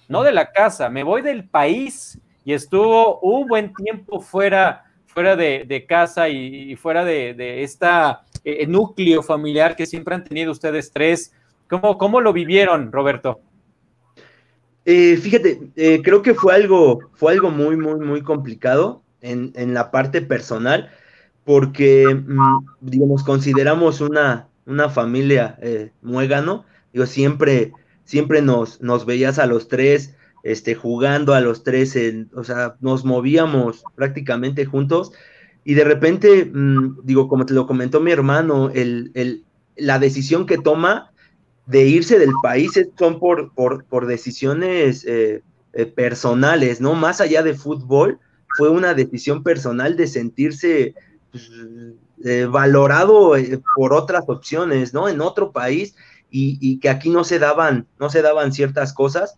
no 0.08 0.24
de 0.24 0.32
la 0.32 0.52
casa, 0.52 0.90
me 0.90 1.04
voy 1.04 1.22
del 1.22 1.48
país 1.48 2.20
y 2.44 2.54
estuvo 2.54 3.20
un 3.20 3.48
buen 3.48 3.72
tiempo 3.74 4.20
fuera, 4.20 4.86
fuera 5.06 5.36
de, 5.36 5.86
casa 5.88 6.30
y, 6.30 6.76
fuera 6.76 7.06
de, 7.06 7.36
de 7.36 7.62
esta 7.62 8.24
eh, 8.44 8.66
núcleo 8.66 9.22
familiar 9.22 9.76
que 9.76 9.86
siempre 9.86 10.16
han 10.16 10.24
tenido 10.24 10.52
ustedes 10.52 10.92
tres. 10.92 11.32
¿Cómo, 11.70 11.98
cómo 12.00 12.22
lo 12.22 12.34
vivieron, 12.34 12.92
Roberto? 12.92 13.40
Eh, 14.86 15.18
fíjate, 15.18 15.72
eh, 15.76 16.02
creo 16.04 16.22
que 16.22 16.34
fue 16.34 16.56
algo, 16.56 17.00
fue 17.14 17.34
algo 17.34 17.52
muy, 17.52 17.78
muy, 17.78 18.00
muy 18.00 18.22
complicado 18.22 19.04
en, 19.22 19.52
la 19.74 19.92
parte 19.92 20.22
personal, 20.22 20.90
porque, 21.44 22.08
mm, 22.08 22.66
digamos, 22.82 23.24
consideramos 23.24 24.02
una, 24.02 24.48
una 24.66 24.90
familia 24.90 25.58
eh, 25.62 25.92
muégano, 26.02 26.66
digo, 26.94 27.06
siempre, 27.06 27.74
siempre 28.06 28.42
nos, 28.42 28.82
nos 28.82 29.06
veías 29.06 29.38
a 29.38 29.46
los 29.46 29.68
tres, 29.68 30.16
este, 30.44 30.74
jugando 30.74 31.36
a 31.36 31.42
los 31.42 31.64
tres, 31.64 31.96
o 32.34 32.44
sea, 32.44 32.76
nos 32.80 33.06
movíamos 33.06 33.84
prácticamente 33.96 34.66
juntos, 34.66 35.12
y 35.64 35.76
de 35.76 35.84
repente, 35.84 36.50
mm, 36.52 37.02
digo, 37.04 37.28
como 37.28 37.46
te 37.46 37.54
lo 37.54 37.68
comentó 37.68 38.00
mi 38.00 38.12
hermano, 38.12 38.72
el, 38.74 39.12
el, 39.14 39.46
la 39.76 40.00
decisión 40.00 40.48
que 40.48 40.58
toma 40.58 41.11
de 41.66 41.86
irse 41.86 42.20
del 42.20 42.32
país 42.42 42.72
son 42.98 43.20
por, 43.20 43.54
por, 43.54 44.06
decisiones 44.08 45.06
eh, 45.06 45.42
eh, 45.74 45.86
personales, 45.86 46.82
¿no? 46.82 46.96
Más 46.96 47.22
allá 47.22 47.44
de 47.44 47.54
fútbol, 47.54 48.20
fue 48.58 48.70
una 48.70 48.94
decisión 48.94 49.44
personal 49.44 49.96
de 49.96 50.08
sentirse 50.08 50.96
pues, 51.32 51.50
eh, 52.26 52.46
valorado 52.50 53.34
por 53.76 53.94
otras 53.94 54.26
opciones, 54.28 54.94
¿no? 54.94 55.08
En 55.08 55.22
otro 55.22 55.52
país 55.52 55.96
y, 56.30 56.80
que 56.80 56.90
aquí 56.90 57.10
no 57.10 57.24
se 57.24 57.40
daban, 57.40 57.88
no 58.00 58.10
se 58.10 58.22
daban 58.22 58.54
ciertas 58.54 58.94
cosas. 58.94 59.36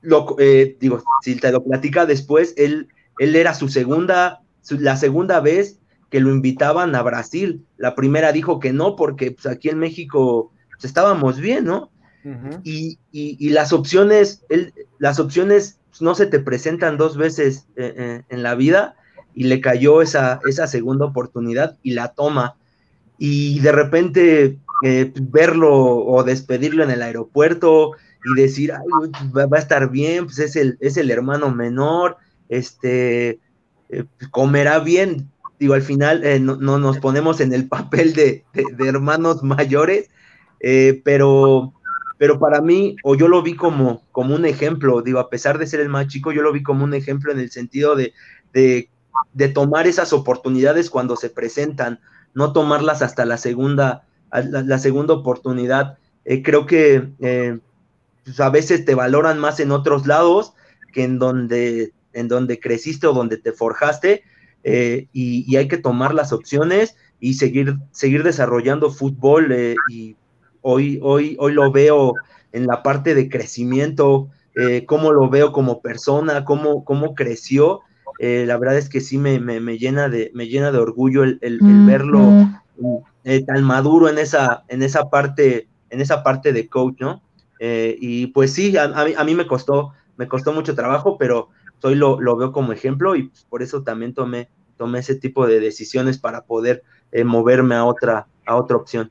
Lo, 0.00 0.36
digo, 0.78 1.02
si 1.22 1.36
te 1.36 1.52
lo 1.52 1.64
platica 1.64 2.06
después, 2.06 2.54
él, 2.56 2.88
él 3.18 3.36
era 3.36 3.54
su 3.54 3.68
segunda, 3.68 4.42
la 4.70 4.96
segunda 4.96 5.40
vez 5.40 5.78
que 6.14 6.20
lo 6.20 6.30
invitaban 6.30 6.94
a 6.94 7.02
Brasil. 7.02 7.66
La 7.76 7.96
primera 7.96 8.30
dijo 8.30 8.60
que 8.60 8.72
no, 8.72 8.94
porque 8.94 9.32
pues, 9.32 9.46
aquí 9.46 9.68
en 9.68 9.80
México 9.80 10.52
pues, 10.70 10.84
estábamos 10.84 11.40
bien, 11.40 11.64
¿no? 11.64 11.90
y, 12.62 13.00
y, 13.10 13.50
las 13.50 13.72
opciones, 13.72 14.44
las 15.00 15.18
opciones 15.18 15.80
pues, 15.90 16.02
no 16.02 16.14
se 16.14 16.26
te 16.26 16.38
presentan 16.38 16.96
dos 16.96 17.16
veces 17.16 17.66
eh, 17.74 18.22
en 18.28 18.42
la 18.44 18.54
vida 18.54 18.94
y 19.34 19.42
le 19.44 19.60
cayó 19.60 20.02
esa, 20.02 20.38
esa 20.48 20.68
segunda 20.68 21.04
oportunidad 21.04 21.78
y 21.82 21.94
la 21.94 22.12
toma. 22.12 22.54
Y 23.18 23.58
de 23.58 23.72
repente 23.72 24.58
eh, 24.84 25.12
verlo 25.20 25.74
o 25.74 26.22
despedirlo 26.22 26.84
en 26.84 26.92
el 26.92 27.02
aeropuerto 27.02 27.90
y 28.24 28.40
decir, 28.40 28.72
va, 28.72 29.48
a 29.50 29.58
estar 29.58 29.90
bien, 29.90 30.26
pues 30.26 30.38
es 30.38 30.54
el, 30.54 30.78
es 30.78 30.96
el 30.96 31.10
hermano 31.10 31.50
menor, 31.50 32.18
este, 32.48 33.40
eh, 33.88 34.04
comerá 34.30 34.78
bien. 34.78 35.28
Digo, 35.58 35.74
al 35.74 35.82
final 35.82 36.24
eh, 36.24 36.40
no, 36.40 36.56
nos 36.56 36.98
ponemos 36.98 37.40
en 37.40 37.52
el 37.52 37.68
papel 37.68 38.12
de, 38.14 38.44
hermanos 38.80 39.42
mayores, 39.42 40.10
pero, 41.04 41.72
pero 42.18 42.38
para 42.38 42.60
mí, 42.60 42.96
o 43.04 43.14
yo 43.14 43.28
lo 43.28 43.42
vi 43.42 43.54
como, 43.54 44.02
como 44.12 44.34
un 44.34 44.46
ejemplo, 44.46 45.02
digo, 45.02 45.18
a 45.18 45.30
pesar 45.30 45.58
de 45.58 45.66
ser 45.66 45.80
el 45.80 45.88
más 45.88 46.08
chico, 46.08 46.32
yo 46.32 46.42
lo 46.42 46.52
vi 46.52 46.62
como 46.62 46.84
un 46.84 46.94
ejemplo 46.94 47.30
en 47.32 47.38
el 47.38 47.50
sentido 47.50 47.94
de, 47.96 48.14
de 49.32 49.48
tomar 49.48 49.86
esas 49.86 50.12
oportunidades 50.12 50.90
cuando 50.90 51.16
se 51.16 51.30
presentan, 51.30 52.00
no 52.34 52.52
tomarlas 52.52 53.02
hasta 53.02 53.24
la 53.24 53.38
segunda, 53.38 54.04
la, 54.30 54.78
segunda 54.78 55.14
oportunidad. 55.14 55.98
Eh, 56.24 56.42
creo 56.42 56.66
que 56.66 57.08
eh, 57.20 57.58
pues, 58.24 58.40
a 58.40 58.50
veces 58.50 58.84
te 58.84 58.94
valoran 58.94 59.38
más 59.38 59.60
en 59.60 59.70
otros 59.70 60.06
lados 60.06 60.54
que 60.92 61.04
en 61.04 61.18
donde, 61.18 61.92
en 62.12 62.28
donde 62.28 62.60
creciste 62.60 63.06
o 63.06 63.12
donde 63.12 63.36
te 63.36 63.52
forjaste 63.52 64.24
eh, 64.64 65.06
y, 65.12 65.56
hay 65.56 65.68
que 65.68 65.78
tomar 65.78 66.14
las 66.14 66.32
opciones 66.32 66.96
y 67.20 67.34
seguir, 67.34 67.76
seguir 67.92 68.22
desarrollando 68.22 68.90
fútbol 68.90 69.54
y 69.90 70.16
hoy, 70.62 70.98
hoy, 71.02 71.36
hoy 71.38 71.52
lo 71.52 71.70
veo 71.70 72.14
en 72.52 72.66
la 72.66 72.82
parte 72.82 73.14
de 73.14 73.28
crecimiento, 73.28 74.28
cómo 74.86 75.12
lo 75.12 75.28
veo 75.28 75.52
como 75.52 75.80
persona, 75.80 76.44
cómo, 76.44 76.84
cómo 76.84 77.14
creció 77.14 77.82
eh, 78.18 78.44
la 78.46 78.56
verdad 78.58 78.78
es 78.78 78.88
que 78.88 79.00
sí 79.00 79.18
me, 79.18 79.38
llena, 79.78 80.08
de, 80.08 80.30
me 80.34 80.46
llena 80.46 80.70
de 80.70 80.78
orgullo 80.78 81.24
el, 81.24 81.58
verlo 81.86 82.48
eh, 83.24 83.44
tan 83.44 83.64
maduro 83.64 84.08
en 84.08 84.18
esa, 84.18 84.64
en 84.68 84.82
esa 84.82 85.10
parte, 85.10 85.68
en 85.90 86.00
esa 86.00 86.22
parte 86.22 86.52
de 86.52 86.68
coach, 86.68 87.00
¿no? 87.00 87.22
Eh, 87.58 87.96
y 88.00 88.28
pues 88.28 88.52
sí, 88.52 88.76
a, 88.76 88.84
a, 88.84 89.24
mí, 89.24 89.34
me 89.34 89.46
costó, 89.46 89.92
me 90.16 90.28
costó 90.28 90.52
mucho 90.52 90.74
trabajo, 90.74 91.16
pero 91.18 91.48
hoy 91.84 91.94
lo, 91.94 92.18
veo 92.36 92.52
como 92.52 92.72
ejemplo 92.72 93.16
y 93.16 93.30
por 93.48 93.62
eso 93.62 93.82
también 93.82 94.14
tomé, 94.14 94.48
tomé 94.76 95.00
ese 95.00 95.14
tipo 95.14 95.46
de 95.46 95.60
decisiones 95.60 96.18
para 96.18 96.42
poder 96.44 96.82
moverme 97.24 97.76
a 97.76 97.84
otra, 97.84 98.26
a 98.44 98.56
otra 98.56 98.76
opción. 98.76 99.10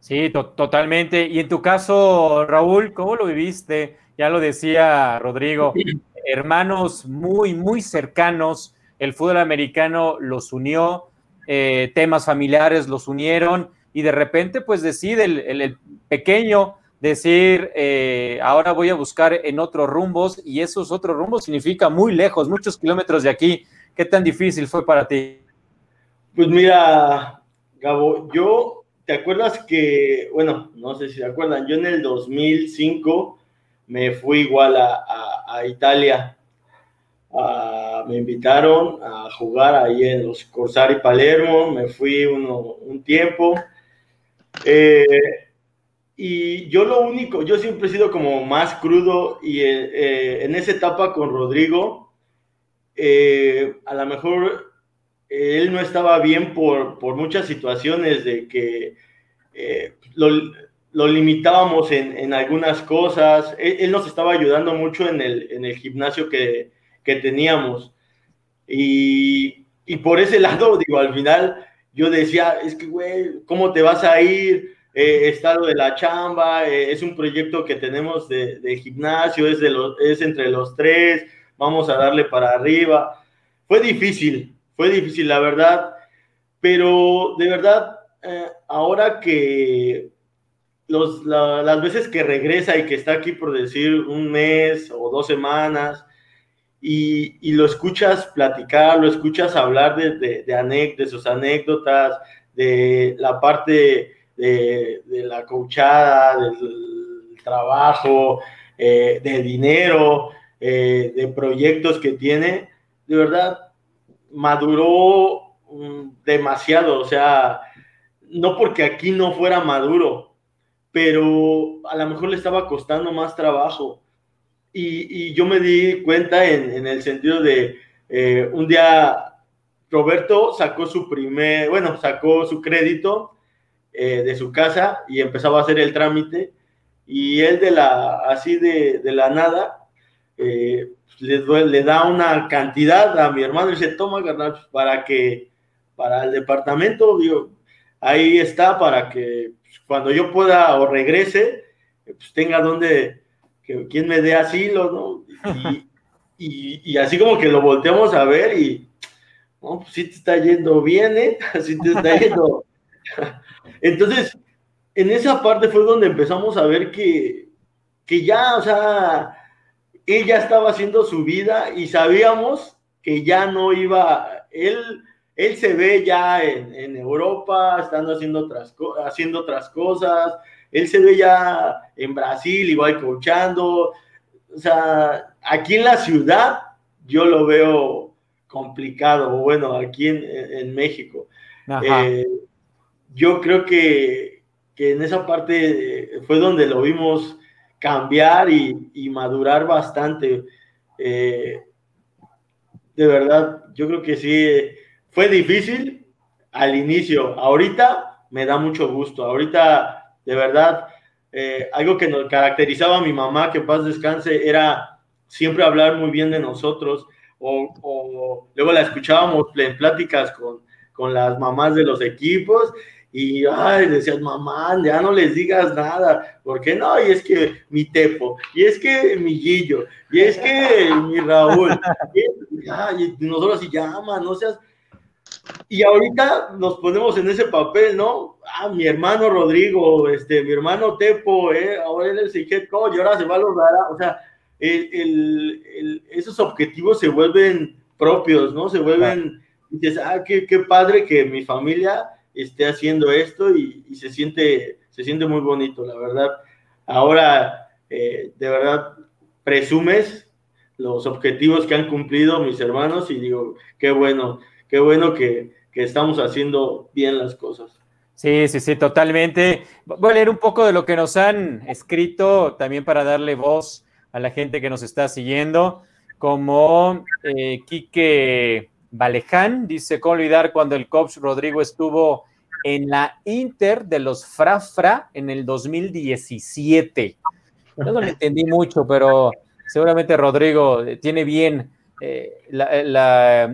Sí, 0.00 0.30
totalmente. 0.30 1.28
Y 1.28 1.40
en 1.40 1.48
tu 1.48 1.62
caso, 1.62 2.44
Raúl, 2.46 2.92
¿cómo 2.92 3.16
lo 3.16 3.24
viviste? 3.24 3.96
Ya 4.18 4.28
lo 4.28 4.38
decía 4.38 5.18
Rodrigo, 5.18 5.72
hermanos 6.26 7.06
muy, 7.06 7.54
muy 7.54 7.80
cercanos. 7.80 8.74
El 8.98 9.14
fútbol 9.14 9.38
americano 9.38 10.18
los 10.20 10.52
unió, 10.52 11.04
eh, 11.46 11.90
temas 11.94 12.26
familiares 12.26 12.86
los 12.88 13.08
unieron 13.08 13.70
y 13.94 14.02
de 14.02 14.12
repente 14.12 14.60
pues 14.60 14.82
decide 14.82 15.24
el, 15.24 15.78
pequeño 16.08 16.74
decir, 17.08 17.70
eh, 17.74 18.38
ahora 18.42 18.72
voy 18.72 18.88
a 18.88 18.94
buscar 18.94 19.32
en 19.44 19.58
otros 19.58 19.88
rumbos 19.88 20.40
y 20.44 20.60
esos 20.60 20.90
otros 20.90 21.16
rumbos 21.16 21.44
significa 21.44 21.88
muy 21.88 22.14
lejos, 22.14 22.48
muchos 22.48 22.78
kilómetros 22.78 23.22
de 23.22 23.30
aquí. 23.30 23.64
¿Qué 23.94 24.04
tan 24.04 24.24
difícil 24.24 24.66
fue 24.66 24.84
para 24.84 25.06
ti? 25.06 25.38
Pues 26.34 26.48
mira, 26.48 27.42
Gabo, 27.78 28.28
yo, 28.32 28.84
¿te 29.04 29.12
acuerdas 29.12 29.64
que, 29.64 30.30
bueno, 30.32 30.70
no 30.74 30.94
sé 30.94 31.08
si 31.10 31.18
te 31.18 31.26
acuerdan, 31.26 31.66
yo 31.66 31.76
en 31.76 31.86
el 31.86 32.02
2005 32.02 33.38
me 33.86 34.12
fui 34.12 34.40
igual 34.40 34.76
a, 34.76 35.66
Italia. 35.66 36.36
me 38.08 38.16
invitaron 38.16 38.98
a 39.02 39.30
jugar 39.30 39.74
ahí 39.74 40.02
en 40.04 40.26
los 40.26 40.44
Corsari 40.44 41.00
Palermo, 41.00 41.70
me 41.70 41.88
fui 41.88 42.24
un 42.24 43.02
tiempo. 43.04 43.54
Eh, 44.64 45.43
y 46.16 46.68
yo 46.68 46.84
lo 46.84 47.00
único, 47.00 47.42
yo 47.42 47.58
siempre 47.58 47.88
he 47.88 47.92
sido 47.92 48.10
como 48.10 48.44
más 48.44 48.74
crudo 48.76 49.40
y 49.42 49.60
eh, 49.60 49.90
eh, 49.92 50.44
en 50.44 50.54
esa 50.54 50.72
etapa 50.72 51.12
con 51.12 51.30
Rodrigo, 51.30 52.12
a 52.96 53.94
lo 53.94 54.06
mejor 54.06 54.72
él 55.28 55.72
no 55.72 55.80
estaba 55.80 56.18
bien 56.20 56.54
por, 56.54 56.98
por 56.98 57.16
muchas 57.16 57.46
situaciones 57.46 58.24
de 58.24 58.46
que 58.46 58.96
lo, 60.14 60.28
lo 60.94 61.08
limitábamos 61.08 61.90
en, 61.90 62.32
algunas 62.32 62.80
cosas. 62.82 63.54
Él, 63.58 63.90
nos 63.90 64.06
estaba 64.06 64.32
ayudando 64.32 64.74
mucho 64.74 65.08
en 65.08 65.20
el, 65.20 65.48
en 65.50 65.64
el 65.64 65.76
gimnasio 65.76 66.28
que, 66.28 66.70
teníamos. 67.04 67.92
Y, 68.66 69.66
por 70.02 70.20
ese 70.20 70.38
lado, 70.46 70.78
digo, 70.78 70.98
al 70.98 71.12
final 71.12 71.66
yo 71.92 72.10
decía, 72.10 72.58
es 72.64 72.76
que, 72.76 72.86
güey, 72.86 73.44
¿cómo 73.44 73.72
te 73.72 73.82
vas 73.82 74.04
a 74.04 74.20
ir? 74.22 74.73
Eh, 74.94 75.28
está 75.28 75.54
lo 75.54 75.66
de 75.66 75.74
la 75.74 75.96
chamba, 75.96 76.68
eh, 76.68 76.92
es 76.92 77.02
un 77.02 77.16
proyecto 77.16 77.64
que 77.64 77.74
tenemos 77.74 78.28
de, 78.28 78.80
gimnasio, 78.80 79.48
es, 79.48 79.58
de 79.58 79.70
los, 79.70 79.96
es 80.00 80.20
entre 80.20 80.48
los 80.50 80.76
tres, 80.76 81.26
vamos 81.56 81.88
a 81.88 81.96
darle 81.96 82.24
para 82.24 82.50
arriba. 82.50 83.20
Fue 83.66 83.80
difícil, 83.80 84.54
fue 84.76 84.90
difícil, 84.90 85.26
la 85.26 85.40
verdad, 85.40 85.94
pero 86.60 87.34
de 87.38 87.48
verdad, 87.48 87.98
eh, 88.22 88.46
ahora 88.68 89.18
que 89.18 90.10
las 90.86 91.82
veces 91.82 92.06
que 92.08 92.22
regresa 92.22 92.76
y 92.76 92.86
que 92.86 92.94
está 92.94 93.12
aquí 93.12 93.32
por 93.32 93.52
decir 93.52 93.94
un 93.94 94.30
mes 94.30 94.92
o 94.94 95.10
dos 95.10 95.26
semanas 95.26 96.04
y, 96.80 97.52
lo 97.52 97.64
escuchas 97.64 98.26
platicar, 98.34 99.00
lo 99.00 99.08
escuchas 99.08 99.56
hablar 99.56 99.96
de, 99.96 100.18
de, 100.18 100.94
de, 100.96 101.06
sus 101.06 101.26
anécdotas, 101.26 102.18
de 102.52 103.16
la 103.18 103.40
parte 103.40 104.12
de, 104.36 105.02
la 105.06 105.44
coachada, 105.46 106.36
del 106.38 107.36
trabajo, 107.42 108.40
eh, 108.76 109.20
de 109.22 109.42
dinero, 109.42 110.30
eh, 110.60 111.12
de 111.14 111.28
proyectos 111.28 111.98
que 111.98 112.12
tiene, 112.12 112.70
de 113.06 113.16
verdad 113.16 113.58
maduró 114.30 115.56
mm, 115.70 116.24
demasiado, 116.24 117.00
o 117.00 117.04
sea, 117.04 117.60
no 118.22 118.56
porque 118.56 118.82
aquí 118.82 119.10
no 119.10 119.32
fuera 119.32 119.60
maduro, 119.60 120.34
pero 120.90 121.80
a 121.88 121.96
lo 121.96 122.06
mejor 122.08 122.30
le 122.30 122.36
estaba 122.36 122.66
costando 122.66 123.12
más 123.12 123.36
trabajo. 123.36 124.02
Y, 124.72 125.32
yo 125.34 125.46
me 125.46 125.60
di 125.60 126.02
cuenta 126.02 126.44
en, 126.44 126.84
el 126.84 127.02
sentido 127.02 127.40
de 127.40 127.76
eh, 128.08 128.50
un 128.52 128.66
día 128.66 129.34
Roberto 129.88 130.52
sacó 130.52 130.86
su 130.86 131.08
primer, 131.08 131.70
bueno, 131.70 131.96
sacó 132.00 132.44
su 132.46 132.60
crédito 132.60 133.33
eh, 133.96 134.22
de 134.24 134.34
su 134.34 134.50
casa 134.50 135.04
y 135.08 135.20
empezaba 135.20 135.60
a 135.60 135.62
hacer 135.62 135.78
el 135.78 135.92
trámite 135.92 136.52
y 137.06 137.40
él 137.42 137.60
de 137.60 137.70
la, 137.70 138.16
así 138.26 138.56
de, 138.56 139.00
la 139.04 139.30
nada, 139.30 139.86
eh, 140.36 140.90
le, 141.20 141.82
da 141.82 142.08
una 142.08 142.48
cantidad 142.48 143.18
a 143.18 143.30
mi 143.30 143.42
hermano 143.42 143.68
y 143.68 143.74
dice, 143.74 143.88
toma, 143.88 144.24
carnal, 144.24 144.66
para 144.72 145.04
que, 145.04 145.50
para 145.96 146.24
el 146.24 146.32
departamento, 146.32 147.18
ahí 148.00 148.38
está 148.38 148.78
para 148.78 149.10
que 149.10 149.52
cuando 149.86 150.10
yo 150.10 150.32
pueda 150.32 150.74
o 150.80 150.86
regrese, 150.86 151.64
pues 152.04 152.32
tenga 152.32 152.60
donde, 152.60 153.22
que 153.62 153.86
quien 153.88 154.08
me 154.08 154.20
dé 154.20 154.34
asilo, 154.34 154.90
¿no? 154.90 155.24
Y, 156.36 156.96
así 156.96 157.18
como 157.18 157.38
que 157.38 157.48
lo 157.48 157.60
volteamos 157.60 158.12
a 158.12 158.24
ver 158.24 158.58
y, 158.58 158.88
no, 159.62 159.80
pues 159.80 159.92
te 159.92 160.02
está 160.02 160.36
yendo 160.36 160.82
bien, 160.82 161.16
¿eh? 161.16 161.38
Así 161.54 161.78
te 161.78 161.92
está 161.92 162.18
yendo. 162.18 162.64
Entonces, 163.84 164.36
en 164.94 165.10
esa 165.10 165.42
parte 165.42 165.68
fue 165.68 165.84
donde 165.84 166.06
empezamos 166.06 166.56
a 166.56 166.66
ver 166.66 166.90
que, 166.90 167.50
que 168.06 168.24
ya, 168.24 168.56
o 168.56 168.62
sea, 168.62 169.36
ella 170.06 170.38
estaba 170.38 170.70
haciendo 170.70 171.04
su 171.04 171.22
vida 171.22 171.70
y 171.74 171.86
sabíamos 171.86 172.76
que 173.02 173.22
ya 173.22 173.46
no 173.46 173.72
iba, 173.72 174.46
él 174.50 175.02
él 175.36 175.56
se 175.56 175.74
ve 175.74 176.04
ya 176.04 176.42
en, 176.42 176.96
Europa, 176.96 177.80
estando 177.82 178.14
haciendo 178.14 178.40
otras, 178.40 178.74
haciendo 179.04 179.40
otras 179.40 179.68
cosas, 179.70 180.34
él 180.70 180.86
se 180.88 181.00
ve 181.00 181.16
ya 181.16 181.80
en 181.96 182.14
Brasil, 182.14 182.70
igual 182.70 183.00
coachando, 183.00 183.92
o 184.54 184.58
sea, 184.58 185.34
aquí 185.42 185.74
en 185.74 185.84
la 185.84 185.96
ciudad 185.96 186.58
yo 187.04 187.24
lo 187.24 187.46
veo 187.46 188.14
complicado, 188.46 189.38
bueno, 189.38 189.74
aquí 189.74 190.06
en, 190.08 190.74
México. 190.74 191.26
Eh, 191.82 192.24
yo 193.14 193.40
creo 193.40 193.64
que 193.64 194.34
que 194.74 194.92
en 194.92 195.02
esa 195.02 195.26
parte 195.26 196.20
fue 196.26 196.38
donde 196.38 196.66
lo 196.66 196.82
vimos 196.82 197.38
cambiar 197.78 198.50
y, 198.50 199.08
madurar 199.10 199.66
bastante. 199.66 200.44
Eh, 200.98 201.60
de 202.96 203.06
verdad, 203.06 203.64
yo 203.74 203.86
creo 203.86 204.02
que 204.02 204.16
sí, 204.16 204.76
fue 205.10 205.28
difícil 205.28 206.06
al 206.52 206.74
inicio. 206.74 207.38
Ahorita 207.38 208.26
me 208.30 208.46
da 208.46 208.56
mucho 208.56 208.88
gusto. 208.88 209.24
Ahorita, 209.24 210.16
de 210.24 210.34
verdad, 210.34 210.88
eh, 211.30 211.68
algo 211.72 211.96
que 211.96 212.08
nos 212.08 212.28
caracterizaba 212.28 212.98
a 212.98 213.02
mi 213.02 213.12
mamá, 213.12 213.52
que 213.52 213.60
paz 213.60 213.84
descanse, 213.84 214.48
era 214.48 215.00
siempre 215.26 215.64
hablar 215.64 215.96
muy 215.96 216.10
bien 216.10 216.30
de 216.30 216.40
nosotros. 216.40 217.06
O, 217.38 218.48
luego 218.54 218.72
la 218.72 218.80
escuchábamos 218.80 219.48
en 219.56 219.76
pláticas 219.76 220.32
con, 220.32 220.62
con 220.92 221.12
las 221.12 221.38
mamás 221.38 221.74
de 221.74 221.84
los 221.84 222.00
equipos 222.00 222.72
y 223.16 223.46
ay, 223.46 223.86
decías, 223.86 224.20
mamá, 224.20 224.76
ya 224.84 225.00
no 225.00 225.12
les 225.12 225.36
digas 225.36 225.72
nada, 225.72 226.40
porque 226.42 226.74
no, 226.74 227.00
y 227.00 227.12
es 227.12 227.22
que 227.22 227.62
mi 227.70 227.84
Tepo, 227.84 228.36
y 228.52 228.64
es 228.64 228.76
que 228.76 229.16
mi 229.16 229.38
Guillo, 229.38 229.84
y 230.10 230.18
es 230.18 230.36
que 230.36 230.90
mi 231.06 231.20
Raúl, 231.20 231.70
y, 232.12 233.24
nosotros 233.24 233.60
si 233.60 233.70
llama, 233.70 234.18
no 234.18 234.34
seas. 234.34 234.58
Y 235.68 235.84
ahorita 235.84 236.56
nos 236.58 236.78
ponemos 236.80 237.16
en 237.16 237.30
ese 237.30 237.44
papel, 237.44 237.96
¿no? 237.96 238.40
Ah, 238.58 238.68
mi 238.68 238.84
hermano 238.84 239.30
Rodrigo, 239.30 240.08
este, 240.08 240.42
mi 240.42 240.50
hermano 240.50 240.96
Tepo, 240.96 241.52
eh, 241.52 241.78
ahora 241.80 242.10
él 242.10 242.18
es 242.18 242.34
el 242.34 242.52
head 242.52 242.68
coach, 242.68 242.96
y 242.96 242.98
ahora 242.98 243.16
se 243.16 243.26
va 243.26 243.36
a 243.36 243.38
lograr, 243.38 243.70
o 243.92 243.96
sea, 243.96 244.18
el, 244.58 246.02
esos 246.10 246.40
objetivos 246.40 246.98
se 246.98 247.06
vuelven 247.06 247.76
propios, 247.96 248.52
¿no? 248.52 248.68
Se 248.68 248.80
vuelven, 248.80 249.40
dices, 249.70 250.02
ah, 250.04 250.24
qué, 250.24 250.46
qué 250.46 250.58
padre 250.58 251.06
que 251.06 251.24
mi 251.24 251.44
familia 251.44 252.10
esté 252.34 252.66
haciendo 252.66 253.10
esto 253.10 253.56
y, 253.56 253.94
se, 253.94 254.10
siente, 254.10 254.80
se 254.90 255.04
siente 255.04 255.26
muy 255.26 255.40
bonito, 255.40 255.84
la 255.84 255.96
verdad. 255.96 256.30
Ahora, 256.86 257.68
eh, 257.88 258.32
de 258.36 258.48
verdad, 258.48 258.94
presumes 259.42 260.28
los 260.76 261.06
objetivos 261.06 261.66
que 261.66 261.74
han 261.74 261.88
cumplido 261.88 262.40
mis 262.40 262.60
hermanos 262.60 263.10
y 263.10 263.20
digo, 263.20 263.56
qué 263.78 263.92
bueno, 263.92 264.40
qué 264.68 264.80
bueno 264.80 265.14
que, 265.14 265.54
que 265.70 265.82
estamos 265.82 266.18
haciendo 266.18 266.90
bien 266.94 267.18
las 267.18 267.36
cosas. 267.36 267.78
Sí, 268.14 268.46
sí, 268.48 268.60
sí, 268.60 268.76
totalmente. 268.76 269.64
Voy 269.84 270.12
a 270.12 270.14
leer 270.14 270.30
un 270.30 270.38
poco 270.38 270.64
de 270.64 270.72
lo 270.72 270.84
que 270.84 270.96
nos 270.96 271.16
han 271.16 271.62
escrito 271.68 272.54
también 272.54 272.84
para 272.84 273.04
darle 273.04 273.34
voz 273.34 273.84
a 274.12 274.20
la 274.20 274.30
gente 274.30 274.60
que 274.60 274.70
nos 274.70 274.82
está 274.82 275.08
siguiendo, 275.08 275.82
como 276.18 277.04
eh, 277.24 277.60
Quique 277.66 278.70
Valeján 278.96 279.66
dice, 279.66 279.98
¿cómo 279.98 280.12
olvidar 280.12 280.52
cuando 280.52 280.76
el 280.76 280.88
coach 280.88 281.16
Rodrigo 281.16 281.60
estuvo 281.60 282.26
en 282.62 282.88
la 282.88 283.18
Inter 283.24 283.84
de 283.86 283.98
los 283.98 284.24
Frafra 284.24 285.10
en 285.12 285.30
el 285.30 285.44
2017? 285.44 287.16
Yo 287.76 287.84
no 287.84 288.00
lo 288.00 288.06
entendí 288.06 288.44
mucho, 288.44 288.86
pero 288.86 289.32
seguramente 289.66 290.16
Rodrigo 290.16 290.84
tiene 291.02 291.24
bien 291.24 291.70
eh, 292.00 292.44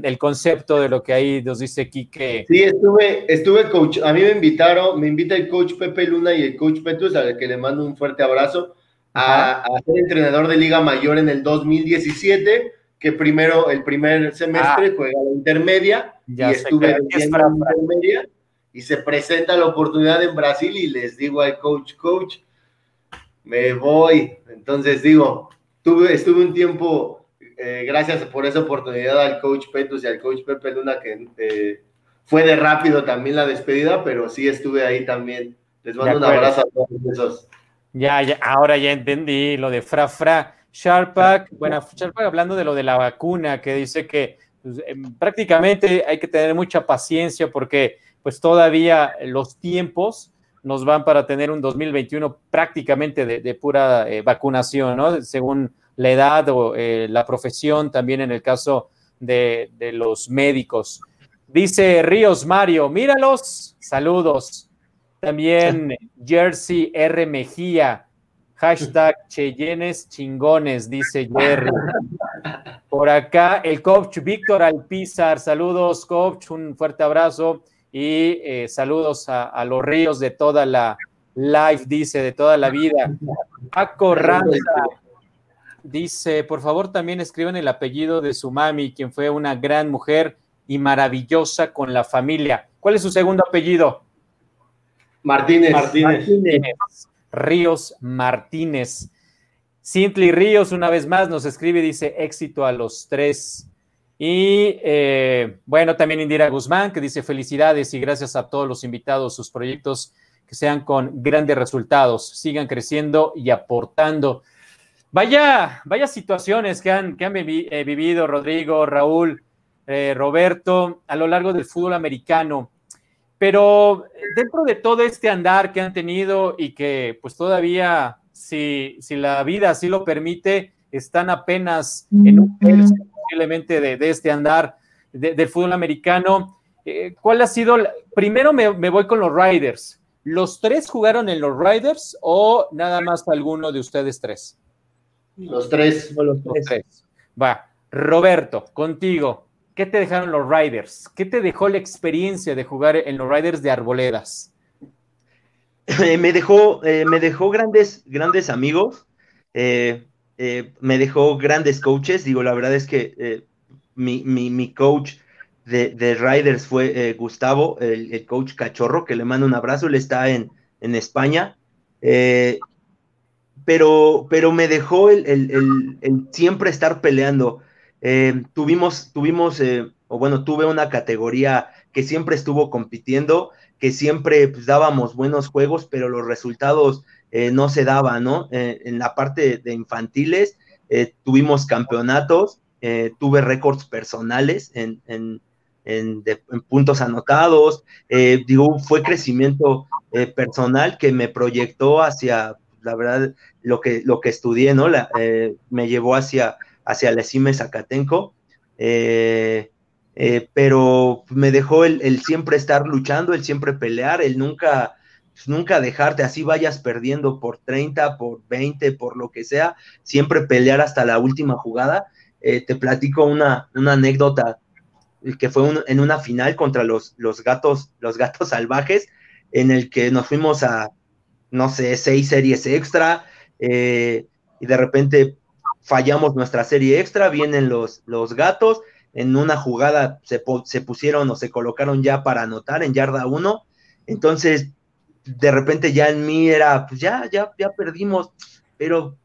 el 0.03 0.18
concepto 0.18 0.78
de 0.78 0.91
lo 0.91 1.03
que 1.03 1.14
ahí 1.14 1.43
nos 1.43 1.61
dice 1.61 1.88
Quique. 1.88 2.45
Sí, 2.47 2.62
estuve, 2.62 3.24
estuve 3.32 3.70
coach, 3.70 3.99
a 4.05 4.12
mí 4.12 4.20
me 4.20 4.32
invitaron, 4.32 5.01
me 5.01 5.09
invita 5.09 5.36
el 5.36 5.49
coach 5.49 5.72
Pepe 5.78 6.05
Luna 6.05 6.34
y 6.34 6.43
el 6.43 6.57
coach 6.57 6.82
Petrus, 6.84 7.16
al 7.16 7.38
que 7.38 7.49
le 7.49 7.57
mando 7.57 7.86
un 7.86 7.97
fuerte 7.97 8.22
abrazo, 8.22 8.74
a, 9.14 9.62
a, 9.62 9.82
ser 9.86 10.01
entrenador 10.01 10.49
de 10.49 10.59
Liga 10.59 10.82
Mayor 10.82 11.16
en 11.16 11.30
el 11.30 11.43
2017 11.43 12.80
que 13.01 13.13
primero, 13.13 13.71
el 13.71 13.83
primer 13.83 14.35
semestre 14.35 14.89
ah. 14.89 14.95
juega 14.95 15.19
la 15.25 15.31
intermedia 15.33 16.15
y 16.27 16.43
estuve 16.43 16.91
en 16.91 17.31
la 17.31 17.49
intermedia 17.49 18.29
y 18.73 18.83
se 18.83 18.99
presenta 18.99 19.57
la 19.57 19.67
oportunidad 19.67 20.23
en 20.23 20.37
Brasil 20.37 20.77
y 20.77 20.87
les 20.87 21.17
digo 21.17 21.41
al 21.41 21.59
coach, 21.59 21.97
coach, 21.97 22.37
me 23.43 23.73
voy. 23.73 24.37
Entonces 24.51 25.03
digo, 25.03 25.49
tuve, 25.83 26.13
estuve 26.13 26.45
un 26.45 26.53
tiempo, 26.53 27.27
eh, 27.41 27.85
gracias 27.87 28.23
por 28.27 28.45
esa 28.45 28.61
oportunidad 28.61 29.19
al 29.19 29.41
coach 29.41 29.67
Petus 29.73 30.05
y 30.05 30.07
al 30.07 30.21
coach 30.21 30.45
Pepe 30.45 30.71
Luna, 30.73 31.01
que 31.01 31.27
eh, 31.39 31.83
fue 32.25 32.45
de 32.45 32.55
rápido 32.55 33.05
también 33.05 33.35
la 33.35 33.47
despedida, 33.47 34.05
pero 34.05 34.29
sí 34.29 34.47
estuve 34.47 34.85
ahí 34.85 35.07
también. 35.07 35.57
Les 35.83 35.97
mando 35.97 36.19
un 36.19 36.25
abrazo 36.25 36.61
a 36.61 36.65
todos 36.65 36.89
esos. 37.11 37.49
Ya, 37.95 38.23
ya, 38.23 38.39
ahora 38.43 38.77
ya 38.77 38.93
entendí 38.93 39.57
lo 39.57 39.71
de 39.71 39.81
Fra 39.81 40.07
Fra. 40.07 40.60
Sharpak, 40.73 41.51
bueno, 41.53 41.81
Sharpak 41.95 42.25
hablando 42.25 42.57
de 42.57 42.64
lo 42.64 42.75
de 42.75 42.83
la 42.83 42.97
vacuna, 42.97 43.61
que 43.61 43.75
dice 43.75 44.07
que 44.07 44.39
pues, 44.62 44.81
em, 44.87 45.14
prácticamente 45.14 46.05
hay 46.07 46.18
que 46.18 46.29
tener 46.29 46.55
mucha 46.55 46.87
paciencia 46.87 47.51
porque 47.51 47.99
pues 48.23 48.41
todavía 48.41 49.14
los 49.25 49.57
tiempos 49.57 50.33
nos 50.62 50.85
van 50.85 51.05
para 51.05 51.27
tener 51.27 51.51
un 51.51 51.61
2021 51.61 52.37
prácticamente 52.51 53.25
de, 53.25 53.55
pura 53.55 54.09
eh, 54.09 54.21
vacunación, 54.21 54.97
¿no? 54.97 55.23
Según 55.23 55.73
la 55.97 56.11
edad 56.11 56.49
o 56.51 56.75
eh, 56.77 57.07
la 57.09 57.25
profesión, 57.25 57.91
también 57.91 58.21
en 58.21 58.31
el 58.31 58.43
caso 58.43 58.91
de, 59.18 59.71
de 59.79 59.93
los 59.93 60.29
médicos. 60.29 61.01
Dice 61.47 62.03
Ríos 62.03 62.45
Mario, 62.45 62.89
míralos, 62.91 63.75
saludos. 63.81 64.68
También 65.18 65.97
Jersey 66.27 66.93
R. 66.95 67.27
Mejía, 67.27 68.07
Hashtag 68.61 69.17
Cheyennes 69.29 70.07
chingones, 70.11 70.91
dice 70.91 71.27
Jerry. 71.35 71.71
Por 72.91 73.09
acá, 73.09 73.63
el 73.65 73.81
coach 73.81 74.19
Víctor 74.19 74.63
Alpizar. 74.63 75.39
Saludos, 75.39 76.05
coach. 76.05 76.51
Un 76.51 76.77
fuerte 76.77 77.03
abrazo 77.03 77.65
y 77.91 78.39
eh, 78.45 78.67
saludos 78.69 79.31
a, 79.31 79.65
los 79.65 79.83
ríos 79.83 80.21
de 80.21 80.31
toda 80.31 80.67
la 80.67 80.99
life, 81.35 81.85
dice, 81.87 82.21
de 82.21 82.33
toda 82.33 82.59
la 82.59 82.69
vida. 82.69 83.17
Paco 83.73 84.15
Ranza 84.15 84.59
dice: 85.83 86.45
por 86.45 86.61
favor, 86.61 86.93
también 86.93 87.23
escriban 87.23 87.57
el 87.57 87.67
apellido 87.67 88.21
de 88.21 88.35
su 88.35 88.51
mami, 88.51 88.93
quien 88.93 89.11
fue 89.11 89.31
una 89.31 89.55
gran 89.55 89.91
mujer 89.91 90.37
y 90.67 90.77
maravillosa 90.77 91.73
con 91.73 91.95
la 91.95 92.05
familia. 92.05 92.69
¿Cuál 92.79 92.97
es 92.97 93.01
su 93.01 93.11
segundo 93.11 93.43
apellido? 93.49 94.03
Martínez. 95.23 95.73
Martínez. 95.73 96.29
Martínez. 96.29 97.09
Ríos 97.33 97.95
Martínez. 98.01 99.11
Simply 99.81 100.33
Ríos, 100.33 100.72
una 100.72 100.91
vez 100.91 101.07
más, 101.07 101.28
nos 101.28 101.45
escribe 101.45 101.81
y 101.81 101.83
dice 101.83 102.14
éxito 102.18 102.66
a 102.66 102.72
los 102.72 103.09
tres. 103.09 103.68
Y 104.18 104.76
eh, 104.83 105.59
bueno, 105.64 105.97
también 105.97 106.20
Indira 106.20 106.51
Guzmán, 106.51 106.93
que 106.93 107.01
dice 107.01 107.22
felicidades 107.22 107.95
y 107.95 108.01
gracias 108.01 108.37
a 108.37 108.51
todos 108.51 108.68
los 108.68 108.85
invitados, 108.85 109.35
sus 109.35 109.51
proyectos 109.51 110.12
que 110.47 110.55
sean 110.55 110.85
con 110.85 111.22
grandes 111.22 111.57
resultados, 111.57 112.28
sigan 112.39 112.66
creciendo 112.66 113.33
y 113.37 113.51
aportando. 113.51 114.43
Vaya, 115.12 115.81
vaya 115.85 116.07
situaciones 116.07 116.83
que 116.83 116.91
han, 116.91 117.16
que 117.16 117.24
han 117.24 117.35
eh, 117.37 117.85
vivido 117.85 118.26
Rodrigo, 118.26 118.85
Raúl, 118.85 119.43
eh, 119.87 120.12
Roberto 120.14 121.03
a 121.07 121.16
lo 121.16 121.26
largo 121.26 121.53
del 121.53 121.64
fútbol 121.64 121.95
americano. 121.95 122.70
Pero 123.41 124.05
dentro 124.36 124.64
de 124.64 124.74
todo 124.74 125.03
este 125.03 125.30
andar 125.30 125.72
que 125.72 125.80
han 125.80 125.95
tenido 125.95 126.57
y 126.59 126.74
que 126.74 127.18
pues 127.22 127.38
todavía, 127.38 128.18
si, 128.32 128.99
si 129.01 129.16
la 129.16 129.43
vida 129.45 129.70
así 129.70 129.88
lo 129.88 130.05
permite, 130.05 130.74
están 130.93 131.30
apenas 131.30 132.07
en 132.12 132.38
un 132.38 132.59
tercio 132.59 133.07
posiblemente 133.11 133.80
de, 133.80 134.11
este 134.11 134.30
andar 134.30 134.76
del 135.14 135.49
fútbol 135.49 135.72
americano, 135.72 136.59
eh, 136.84 137.14
¿cuál 137.18 137.41
ha 137.41 137.47
sido? 137.47 137.78
Primero 138.14 138.53
me, 138.53 138.91
voy 138.91 139.07
con 139.07 139.20
los 139.20 139.32
Riders. 139.34 139.99
¿Los 140.22 140.61
tres 140.61 140.91
jugaron 140.91 141.30
en 141.30 141.41
los 141.41 141.59
Riders 141.59 142.18
o 142.20 142.68
nada 142.72 143.01
más 143.01 143.26
alguno 143.26 143.72
de 143.72 143.80
ustedes 143.80 144.20
tres? 144.20 144.59
Los 145.38 145.70
tres. 145.70 146.14
Los 146.14 146.43
tres. 146.43 147.07
Va, 147.41 147.70
Roberto, 147.91 148.66
contigo. 148.74 149.47
¿Qué 149.81 149.87
te 149.87 149.99
dejaron 149.99 150.31
los 150.31 150.47
Riders? 150.47 151.09
¿Qué 151.16 151.24
te 151.24 151.41
dejó 151.41 151.70
la 151.70 151.78
experiencia 151.78 152.55
de 152.55 152.64
jugar 152.64 152.97
en 152.97 153.16
los 153.16 153.31
Riders 153.31 153.62
de 153.62 153.70
Arboledas? 153.70 154.53
Eh, 155.87 156.18
me 156.18 156.35
dejó, 156.35 156.85
eh, 156.85 157.07
me 157.07 157.18
dejó 157.18 157.49
grandes, 157.49 158.03
grandes 158.05 158.51
amigos, 158.51 159.07
eh, 159.55 160.05
me 160.81 160.99
dejó 160.99 161.39
grandes 161.39 161.81
coaches. 161.81 162.24
Digo, 162.24 162.43
la 162.43 162.53
verdad 162.53 162.74
es 162.74 162.87
que 162.87 163.47
mi, 163.95 164.74
coach 164.74 165.14
de, 165.64 166.14
Riders 166.14 166.66
fue 166.66 167.14
Gustavo, 167.14 167.78
el, 167.81 168.26
coach 168.26 168.57
cachorro, 168.57 169.07
que 169.07 169.16
le 169.16 169.24
mando 169.24 169.47
un 169.47 169.55
abrazo, 169.55 169.87
él 169.87 169.95
está 169.95 170.28
en, 170.28 170.51
en 170.83 170.95
España. 170.95 171.57
pero, 173.64 174.26
pero 174.28 174.53
me 174.53 174.68
dejó 174.68 175.09
el, 175.09 175.24
el 175.26 176.28
siempre 176.33 176.68
estar 176.68 177.01
peleando. 177.01 177.62
Eh, 178.03 178.45
tuvimos, 178.55 179.13
tuvimos, 179.13 179.61
eh, 179.61 179.87
o 180.09 180.19
bueno, 180.19 180.45
tuve 180.45 180.67
una 180.67 180.89
categoría 180.89 181.71
que 181.93 182.03
siempre 182.03 182.37
estuvo 182.37 182.71
compitiendo, 182.71 183.51
que 183.79 183.93
siempre 183.93 184.49
pues, 184.49 184.67
dábamos 184.67 185.15
buenos 185.15 185.49
juegos, 185.49 185.87
pero 185.87 186.09
los 186.09 186.27
resultados 186.27 187.05
eh, 187.31 187.51
no 187.51 187.69
se 187.69 187.85
daban, 187.85 188.25
¿no? 188.25 188.49
en 188.51 188.99
la 188.99 189.15
parte 189.15 189.59
de 189.59 189.73
infantiles 189.73 190.59
tuvimos 191.23 191.67
campeonatos, 191.67 192.61
tuve 193.19 193.41
récords 193.41 193.85
personales 193.85 194.73
en, 194.75 195.01
en, 195.07 195.41
puntos 196.69 197.01
anotados. 197.01 197.85
Eh, 198.09 198.43
digo, 198.47 198.79
fue 198.81 199.03
crecimiento 199.03 199.87
eh, 200.13 200.27
personal 200.27 200.99
que 200.99 201.13
me 201.13 201.29
proyectó 201.29 202.03
hacia, 202.03 202.57
la 202.83 202.97
verdad, 202.97 203.35
lo 203.63 203.81
que, 203.81 204.03
lo 204.05 204.21
que 204.21 204.31
estudié, 204.31 204.75
¿no? 204.75 204.89
La, 204.89 205.09
me 205.71 205.89
llevó 205.89 206.17
hacia, 206.17 206.57
hacia 206.85 207.12
la 207.12 207.22
CIME 207.22 207.55
Zacatenco. 207.55 208.35
pero 210.55 211.24
me 211.31 211.51
dejó 211.51 211.85
el, 211.85 212.20
siempre 212.22 212.57
estar 212.57 212.87
luchando, 212.87 213.35
el 213.35 213.45
siempre 213.45 213.72
pelear, 213.72 214.22
el 214.22 214.39
nunca, 214.39 214.97
pues, 215.33 215.49
nunca 215.49 215.81
dejarte, 215.81 216.22
así 216.22 216.43
vayas 216.43 216.78
perdiendo 216.78 217.41
por 217.41 217.59
30, 217.59 218.18
por 218.18 218.43
20, 218.49 218.93
por 218.93 219.16
lo 219.16 219.31
que 219.31 219.45
sea, 219.45 219.76
siempre 220.03 220.43
pelear 220.43 220.81
hasta 220.81 221.05
la 221.05 221.18
última 221.18 221.57
jugada. 221.57 222.07
Eh, 222.41 222.64
te 222.64 222.76
platico 222.76 223.24
una, 223.24 223.70
una 223.74 223.93
anécdota 223.93 224.59
que 225.39 225.51
fue 225.51 225.83
en 225.87 226.01
una 226.01 226.18
final 226.18 226.57
contra 226.57 226.85
los, 226.85 227.14
los, 227.18 227.45
gatos, 227.45 227.91
los 228.01 228.16
gatos 228.16 228.51
salvajes, 228.51 229.09
en 229.53 229.70
el 229.70 229.91
que 229.91 230.11
nos 230.11 230.26
fuimos 230.26 230.62
a, 230.62 230.91
no 231.51 231.68
sé, 231.68 231.97
seis 231.97 232.28
series 232.28 232.66
extra, 232.66 233.24
eh, 233.59 234.26
y 234.61 234.66
de 234.66 234.76
repente 234.76 235.37
fallamos 235.81 236.35
nuestra 236.35 236.64
serie 236.64 237.01
extra, 237.01 237.28
vienen 237.28 237.68
los, 237.68 238.03
los 238.07 238.35
gatos, 238.35 238.81
en 239.12 239.35
una 239.35 239.57
jugada 239.57 240.20
se, 240.22 240.43
se 240.64 240.81
pusieron 240.81 241.28
o 241.31 241.37
se 241.37 241.51
colocaron 241.51 242.03
ya 242.03 242.22
para 242.22 242.43
anotar 242.43 242.83
en 242.83 242.95
yarda 242.95 243.26
uno, 243.26 243.64
entonces 244.07 244.68
de 245.24 245.51
repente 245.51 245.93
ya 245.93 246.09
en 246.09 246.26
mí 246.26 246.49
era, 246.49 246.87
pues 246.87 247.01
ya, 247.01 247.28
ya, 247.31 247.53
ya 247.59 247.70
perdimos, 247.72 248.31
pero 248.76 249.16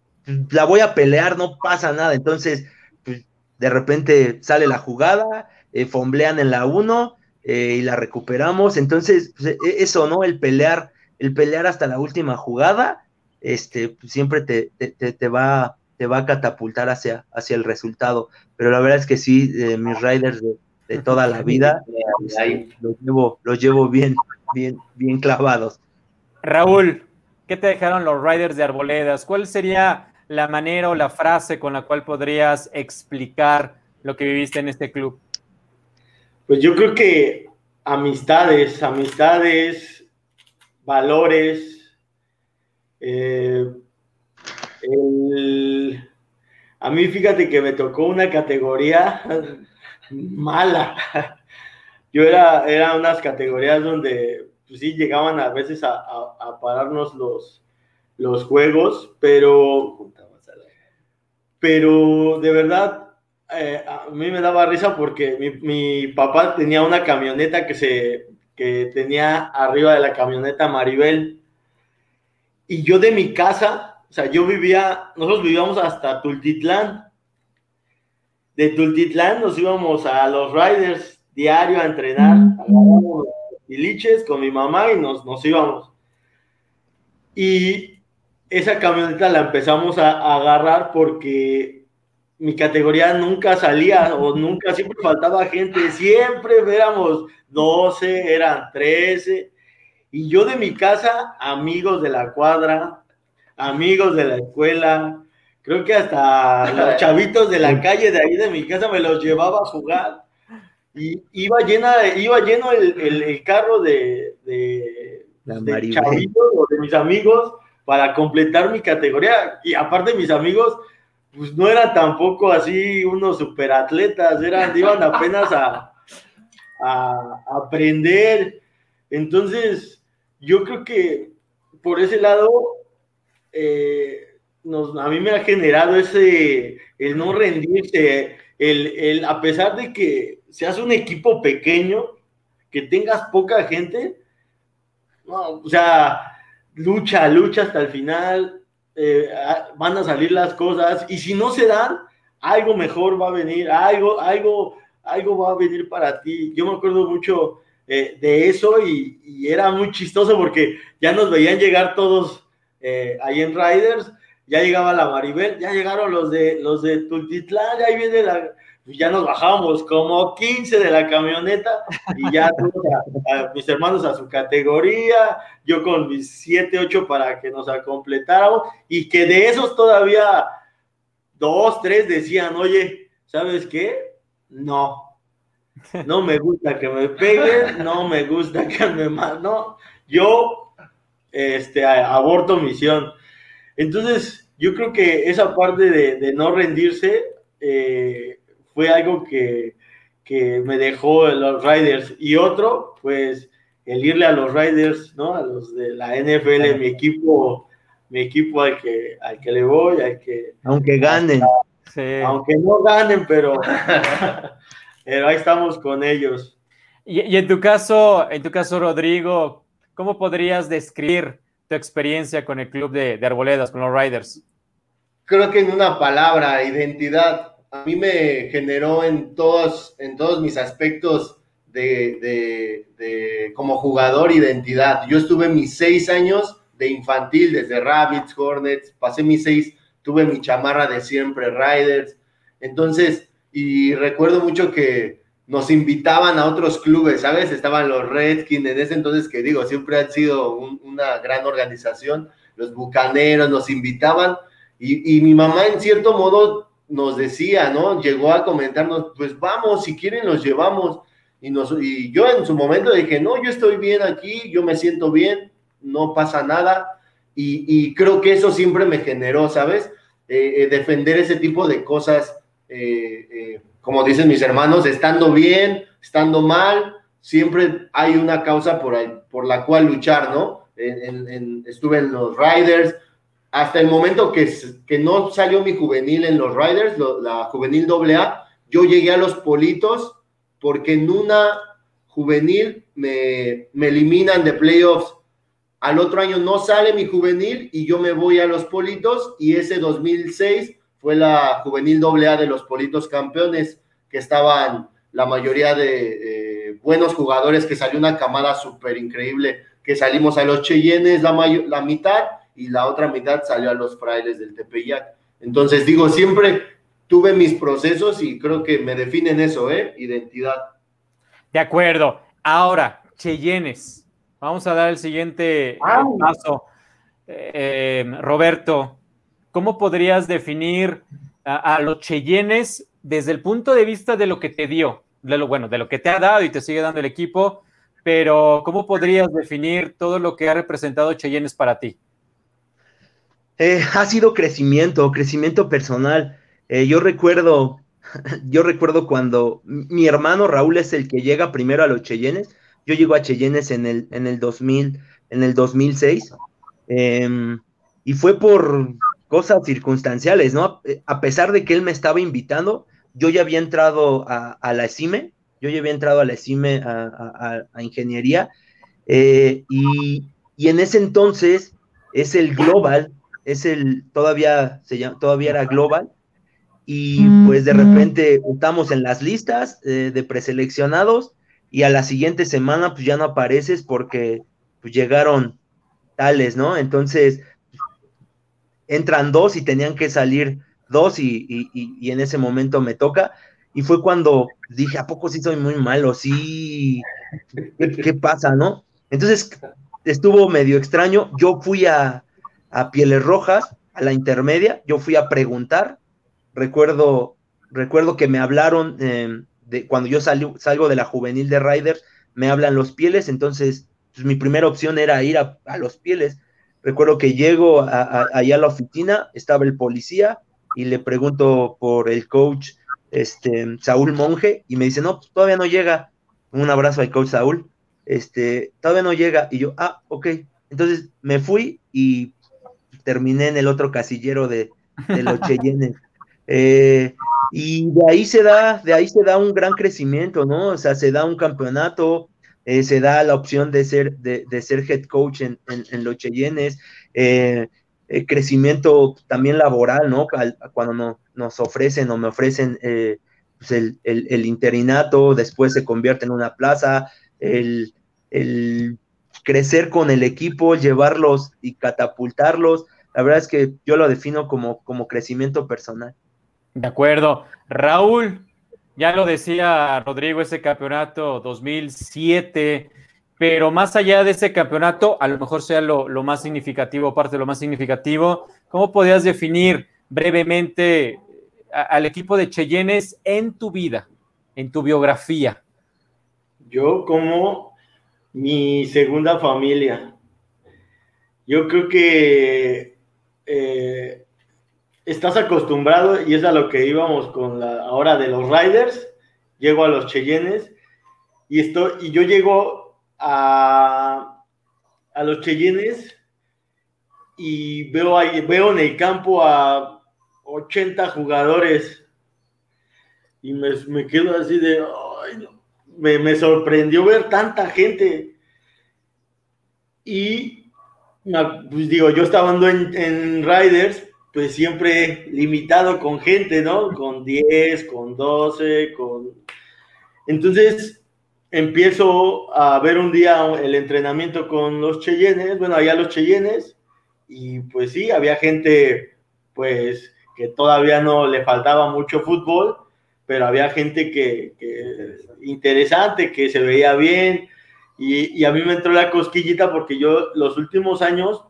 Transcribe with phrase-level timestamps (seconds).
[0.50, 2.14] la voy a pelear, no pasa nada.
[2.14, 2.66] Entonces,
[3.04, 3.26] pues,
[3.58, 8.78] de repente sale la jugada, eh, fomblean en la 1 eh, y la recuperamos.
[8.78, 10.24] Entonces, pues, e, eso, ¿no?
[10.24, 13.06] El pelear, el pelear hasta la última jugada,
[13.42, 18.30] este, pues, siempre te, te, va, te va a catapultar hacia, hacia el resultado.
[18.58, 20.42] Pero la verdad es que sí, mis riders
[20.88, 21.84] de, toda la vida,
[22.26, 24.16] este, los, llevo, los llevo bien,
[24.54, 25.80] bien, bien clavados.
[26.44, 27.04] Raúl,
[27.48, 29.26] ¿qué te dejaron los Riders de Arboledas?
[29.26, 34.60] ¿Cuál sería la manera o la frase con la cual podrías explicar lo que viviste
[34.60, 35.20] en este club?
[36.48, 37.48] Pues yo creo que
[37.84, 40.06] amistades, amistades,
[40.84, 41.98] valores.
[43.00, 43.66] Eh,
[46.80, 49.22] a mí fíjate que me tocó una categoría
[50.12, 50.96] mala.
[52.14, 56.04] Yo era, era unas categorías donde pues sí llegaban a veces a,
[56.62, 57.64] pararnos los,
[58.18, 60.12] los juegos, pero,
[61.60, 63.06] pero de verdad
[63.54, 68.92] eh, a mí me daba risa porque mi, papá tenía una camioneta que, se, que
[68.94, 71.42] tenía arriba de la camioneta Maribel
[72.68, 77.12] y yo de mi casa, sea, yo vivía, nosotros vivíamos hasta Tultitlán.
[78.56, 82.38] De Tultitlán nos íbamos a los Riders diario a entrenar,
[83.68, 85.92] y liches con mi mamá y nos, nos íbamos.
[87.36, 88.00] Y
[88.50, 91.86] esa camioneta la empezamos a, agarrar porque
[92.38, 99.52] mi categoría nunca salía o nunca, siempre faltaba gente, siempre éramos 12, eran 13.
[100.12, 103.05] Y yo de mi casa, amigos de la cuadra,
[103.58, 105.24] amigos de la escuela,
[105.62, 109.24] creo que hasta los chavitos de la calle de ahí de mi casa me los
[109.24, 110.24] llevaba a jugar.
[110.94, 115.26] Y iba, llena, iba lleno el, carro de, de,
[115.92, 117.54] chavitos o de mis amigos
[117.84, 119.60] para completar mi categoría.
[119.64, 120.78] Y aparte mis amigos,
[121.36, 125.92] pues no eran tampoco así unos superatletas, eran, iban apenas a,
[126.82, 128.62] a, aprender.
[129.10, 130.02] Entonces,
[130.40, 131.32] yo creo que
[131.84, 132.50] por ese lado,
[133.56, 139.76] eh, nos, a mí me ha generado ese, el no rendirse, el, el, a pesar
[139.76, 142.06] de que seas un equipo pequeño,
[142.70, 144.18] que tengas poca gente,
[145.26, 146.34] o sea,
[146.74, 148.62] lucha, lucha hasta el final,
[148.96, 149.30] eh,
[149.78, 152.00] van a salir las cosas, y si no se dan,
[152.42, 156.54] algo mejor va a venir, algo, algo, algo va a venir para ti.
[156.56, 161.60] Yo me acuerdo mucho eh, de eso y, era muy chistoso porque ya nos veían
[161.60, 162.45] llegar todos
[162.88, 164.12] eh, ahí en Riders,
[164.46, 168.52] ya llegaba la Maribel, ya llegaron los de los de Tultitlán, ahí viene la,
[168.86, 171.84] pues ya nos bajamos como 15 de la camioneta
[172.16, 172.52] y ya
[173.56, 179.10] mis hermanos a su categoría, yo con mis 7, 8 para que nos completáramos y
[179.10, 180.46] que de esos todavía
[181.34, 184.14] dos, tres decían, oye, ¿sabes qué?
[184.48, 185.18] No,
[186.06, 189.78] no me gusta que me peguen, no me gusta que me no,
[190.08, 190.65] yo
[191.36, 193.12] este, aborto misión.
[193.76, 197.26] Entonces, yo creo que esa parte de, no rendirse,
[197.60, 198.40] eh,
[198.74, 199.76] fue algo que,
[200.30, 202.16] me dejó los Riders.
[202.20, 203.50] Y otro, pues,
[203.86, 205.36] el irle a los Riders, ¿no?
[205.36, 207.70] A los de la NFL, mi equipo,
[208.10, 210.54] mi equipo al que, al que le voy, al que...
[210.64, 211.42] Aunque ganen.
[212.26, 213.60] Aunque no ganen, pero,
[215.06, 216.58] pero ahí estamos con ellos.
[217.06, 219.65] Y, en tu caso, en tu caso, Rodrigo,
[219.96, 224.44] ¿cómo podrías describir tu experiencia con el club de, de Arboledas, con los Riders?
[225.26, 230.58] Creo que en una palabra, identidad a mí me generó en todos, en todos mis
[230.58, 232.88] aspectos de,
[233.54, 235.06] como jugador identidad.
[235.10, 240.40] Yo estuve mis seis años de infantil, desde Rabbits, Hornets, pasé mis seis, tuve mi
[240.40, 242.18] chamarra de siempre, Riders.
[242.62, 247.52] Entonces, y recuerdo mucho que, nos invitaban a otros clubes, ¿sabes?
[247.52, 252.74] Estaban los Redskins en ese entonces que digo, siempre han sido una gran organización, los
[252.74, 254.38] Bucaneros nos invitaban
[254.80, 258.02] y, mi mamá en cierto modo nos decía, ¿no?
[258.02, 261.00] Llegó a comentarnos, pues vamos, si quieren los llevamos.
[261.42, 265.52] Y, yo en su momento dije, no, yo estoy bien aquí, yo me siento bien,
[265.82, 267.00] no pasa nada.
[267.36, 269.90] Y, creo que eso siempre me generó, ¿sabes?
[270.28, 272.36] Eh, eh, defender ese tipo de cosas,
[272.68, 279.64] eh, como dicen mis hermanos, estando bien, estando mal, siempre hay una causa por, la
[279.64, 280.66] cual luchar, ¿no?
[280.76, 282.96] estuve en los Riders,
[283.52, 288.84] hasta el momento que, no salió mi juvenil en los Riders, la juvenil AA, yo
[288.84, 290.16] llegué a los Politos
[290.60, 291.52] porque en una
[292.08, 295.14] juvenil me, me eliminan de playoffs.
[295.80, 299.56] Al otro año no sale mi juvenil y yo me voy a los Politos y
[299.56, 300.76] ese 2006
[301.06, 303.80] fue la juvenil AA de los Politos campeones,
[304.10, 310.40] que estaban la mayoría de buenos jugadores, que salió una camada súper increíble, que salimos
[310.40, 311.32] a los Cheyennes la,
[311.68, 312.24] la mitad
[312.56, 315.14] y la otra mitad salió a los frailes del Tepeyac.
[315.42, 316.64] Entonces, digo, siempre
[317.06, 319.94] tuve mis procesos y creo que me definen eso, ¿eh?
[320.00, 320.58] Identidad.
[321.54, 322.20] De acuerdo.
[322.42, 324.08] Ahora, Cheyennes.
[324.40, 325.78] Vamos a dar el siguiente
[326.18, 326.64] paso.
[327.28, 328.98] Eh, Roberto,
[329.56, 331.04] ¿cómo podrías definir
[331.46, 335.06] a, los Cheyennes desde el punto de vista de lo que te dio?
[335.22, 337.64] De lo, bueno, de lo que te ha dado y te sigue dando el equipo,
[338.04, 341.96] pero ¿cómo podrías definir todo lo que ha representado Cheyennes para ti?
[343.58, 346.38] Eh, ha sido crecimiento, crecimiento personal.
[346.68, 347.80] Eh, yo recuerdo,
[348.50, 352.50] yo recuerdo cuando mi hermano Raúl es el que llega primero a los Cheyennes.
[352.86, 355.00] Yo llego a Cheyennes en el, en el 2000,
[355.30, 356.34] en el 2006.
[356.90, 357.60] Em,
[358.04, 358.96] y fue por
[359.28, 360.82] cosas circunstanciales, ¿no?
[360.84, 364.86] Eh, a pesar de que él me estaba invitando, yo ya había entrado a, la
[364.86, 368.50] ESIME, yo ya había entrado a la ESIME a, ingeniería,
[369.08, 371.74] y, y, en ese entonces
[372.14, 373.14] es el Global,
[373.46, 376.10] es el, todavía, se llama, todavía era Global,
[376.86, 381.34] y pues de repente estamos en las listas eh, de preseleccionados
[381.72, 384.44] y a la siguiente semana pues ya no apareces porque
[384.82, 385.58] pues, llegaron
[386.16, 386.78] tales, ¿no?
[386.78, 387.42] Entonces
[388.88, 390.60] entran dos y tenían que salir
[390.90, 393.32] dos y, y, en ese momento me toca
[393.74, 396.14] y fue cuando dije, ¿a poco sí soy muy malo?
[396.14, 397.02] Sí,
[397.78, 398.86] ¿qué, pasa, no?
[399.10, 399.50] Entonces
[400.06, 402.24] estuvo medio extraño, yo fui a,
[402.70, 406.00] a Pieles Rojas, a la intermedia, yo fui a preguntar,
[406.54, 407.36] recuerdo,
[407.72, 412.50] recuerdo que me hablaron em, de cuando yo salgo de la juvenil de Riders, me
[412.50, 416.38] hablan los pieles, entonces pues, mi primera opción era ir a, los pieles.
[416.86, 420.38] Recuerdo que llego a, allá a la oficina, estaba el policía
[420.76, 422.74] y le pregunto por el coach
[423.10, 426.12] este, Saúl Monje y me dice, no, pues, todavía no llega.
[426.52, 427.68] Un abrazo al coach Saúl.
[428.06, 429.48] Este, todavía no llega.
[429.50, 430.28] Y yo, ah, ok.
[430.70, 432.34] Entonces me fui y
[433.04, 434.70] terminé en el otro casillero de,
[435.08, 435.96] los Cheyennes.
[436.46, 437.16] Eh,
[437.52, 440.68] y de ahí se da, de ahí se da un gran crecimiento, ¿no?
[440.68, 442.30] O sea, se da un campeonato,
[442.66, 445.60] eh, se da la opción de ser, de, ser head coach en,
[446.04, 446.80] los Cheyennes,
[447.14, 447.68] eh,
[448.28, 450.28] crecimiento también laboral, ¿no?
[450.74, 452.78] cuando no, nos ofrecen o me ofrecen
[453.58, 457.94] pues el, interinato, después se convierte en una plaza, el,
[458.32, 459.00] el
[459.44, 462.86] crecer con el equipo, llevarlos y catapultarlos
[463.16, 466.14] la verdad es que yo lo defino como, como crecimiento personal.
[466.74, 467.46] De acuerdo.
[467.70, 468.46] Raúl,
[468.96, 472.90] ya lo decía Rodrigo, ese campeonato 2007,
[473.38, 477.40] pero más allá de ese campeonato, a lo mejor sea lo, más significativo, parte de
[477.40, 481.20] lo más significativo, ¿cómo podías definir brevemente
[481.72, 484.08] al equipo de Cheyennes en tu vida,
[484.56, 485.62] en tu biografía?
[486.70, 487.76] Yo como
[488.36, 490.14] mi segunda familia.
[491.48, 492.98] Yo creo que
[493.46, 494.25] eh,
[495.06, 499.08] estás acostumbrado, y es a lo que íbamos con la ahora de los Riders,
[499.60, 500.72] llego a los Cheyennes,
[501.48, 504.44] y, esto, y yo llego a,
[505.14, 506.16] a los Cheyennes
[507.38, 510.04] y veo, ahí, veo en el campo a
[510.44, 512.04] 80 jugadores
[513.42, 514.84] y me, quedo así de,
[515.98, 518.36] me, me, sorprendió ver tanta gente.
[520.04, 520.72] Y
[521.24, 526.92] pues digo, yo estando en, en Riders, pues siempre limitado con gente, ¿no?
[526.92, 529.32] Con 10, con 12, con...
[530.28, 531.02] Entonces
[531.52, 536.76] empiezo a ver un día el entrenamiento con los Cheyennes, bueno, allá los Cheyennes,
[537.30, 539.16] y pues sí, había gente,
[539.54, 542.76] pues, que todavía no le faltaba mucho fútbol,
[543.26, 544.54] pero había gente que,
[545.44, 547.48] interesante, que se veía bien,
[547.98, 551.46] y, a mí me entró la cosquillita porque yo los últimos años,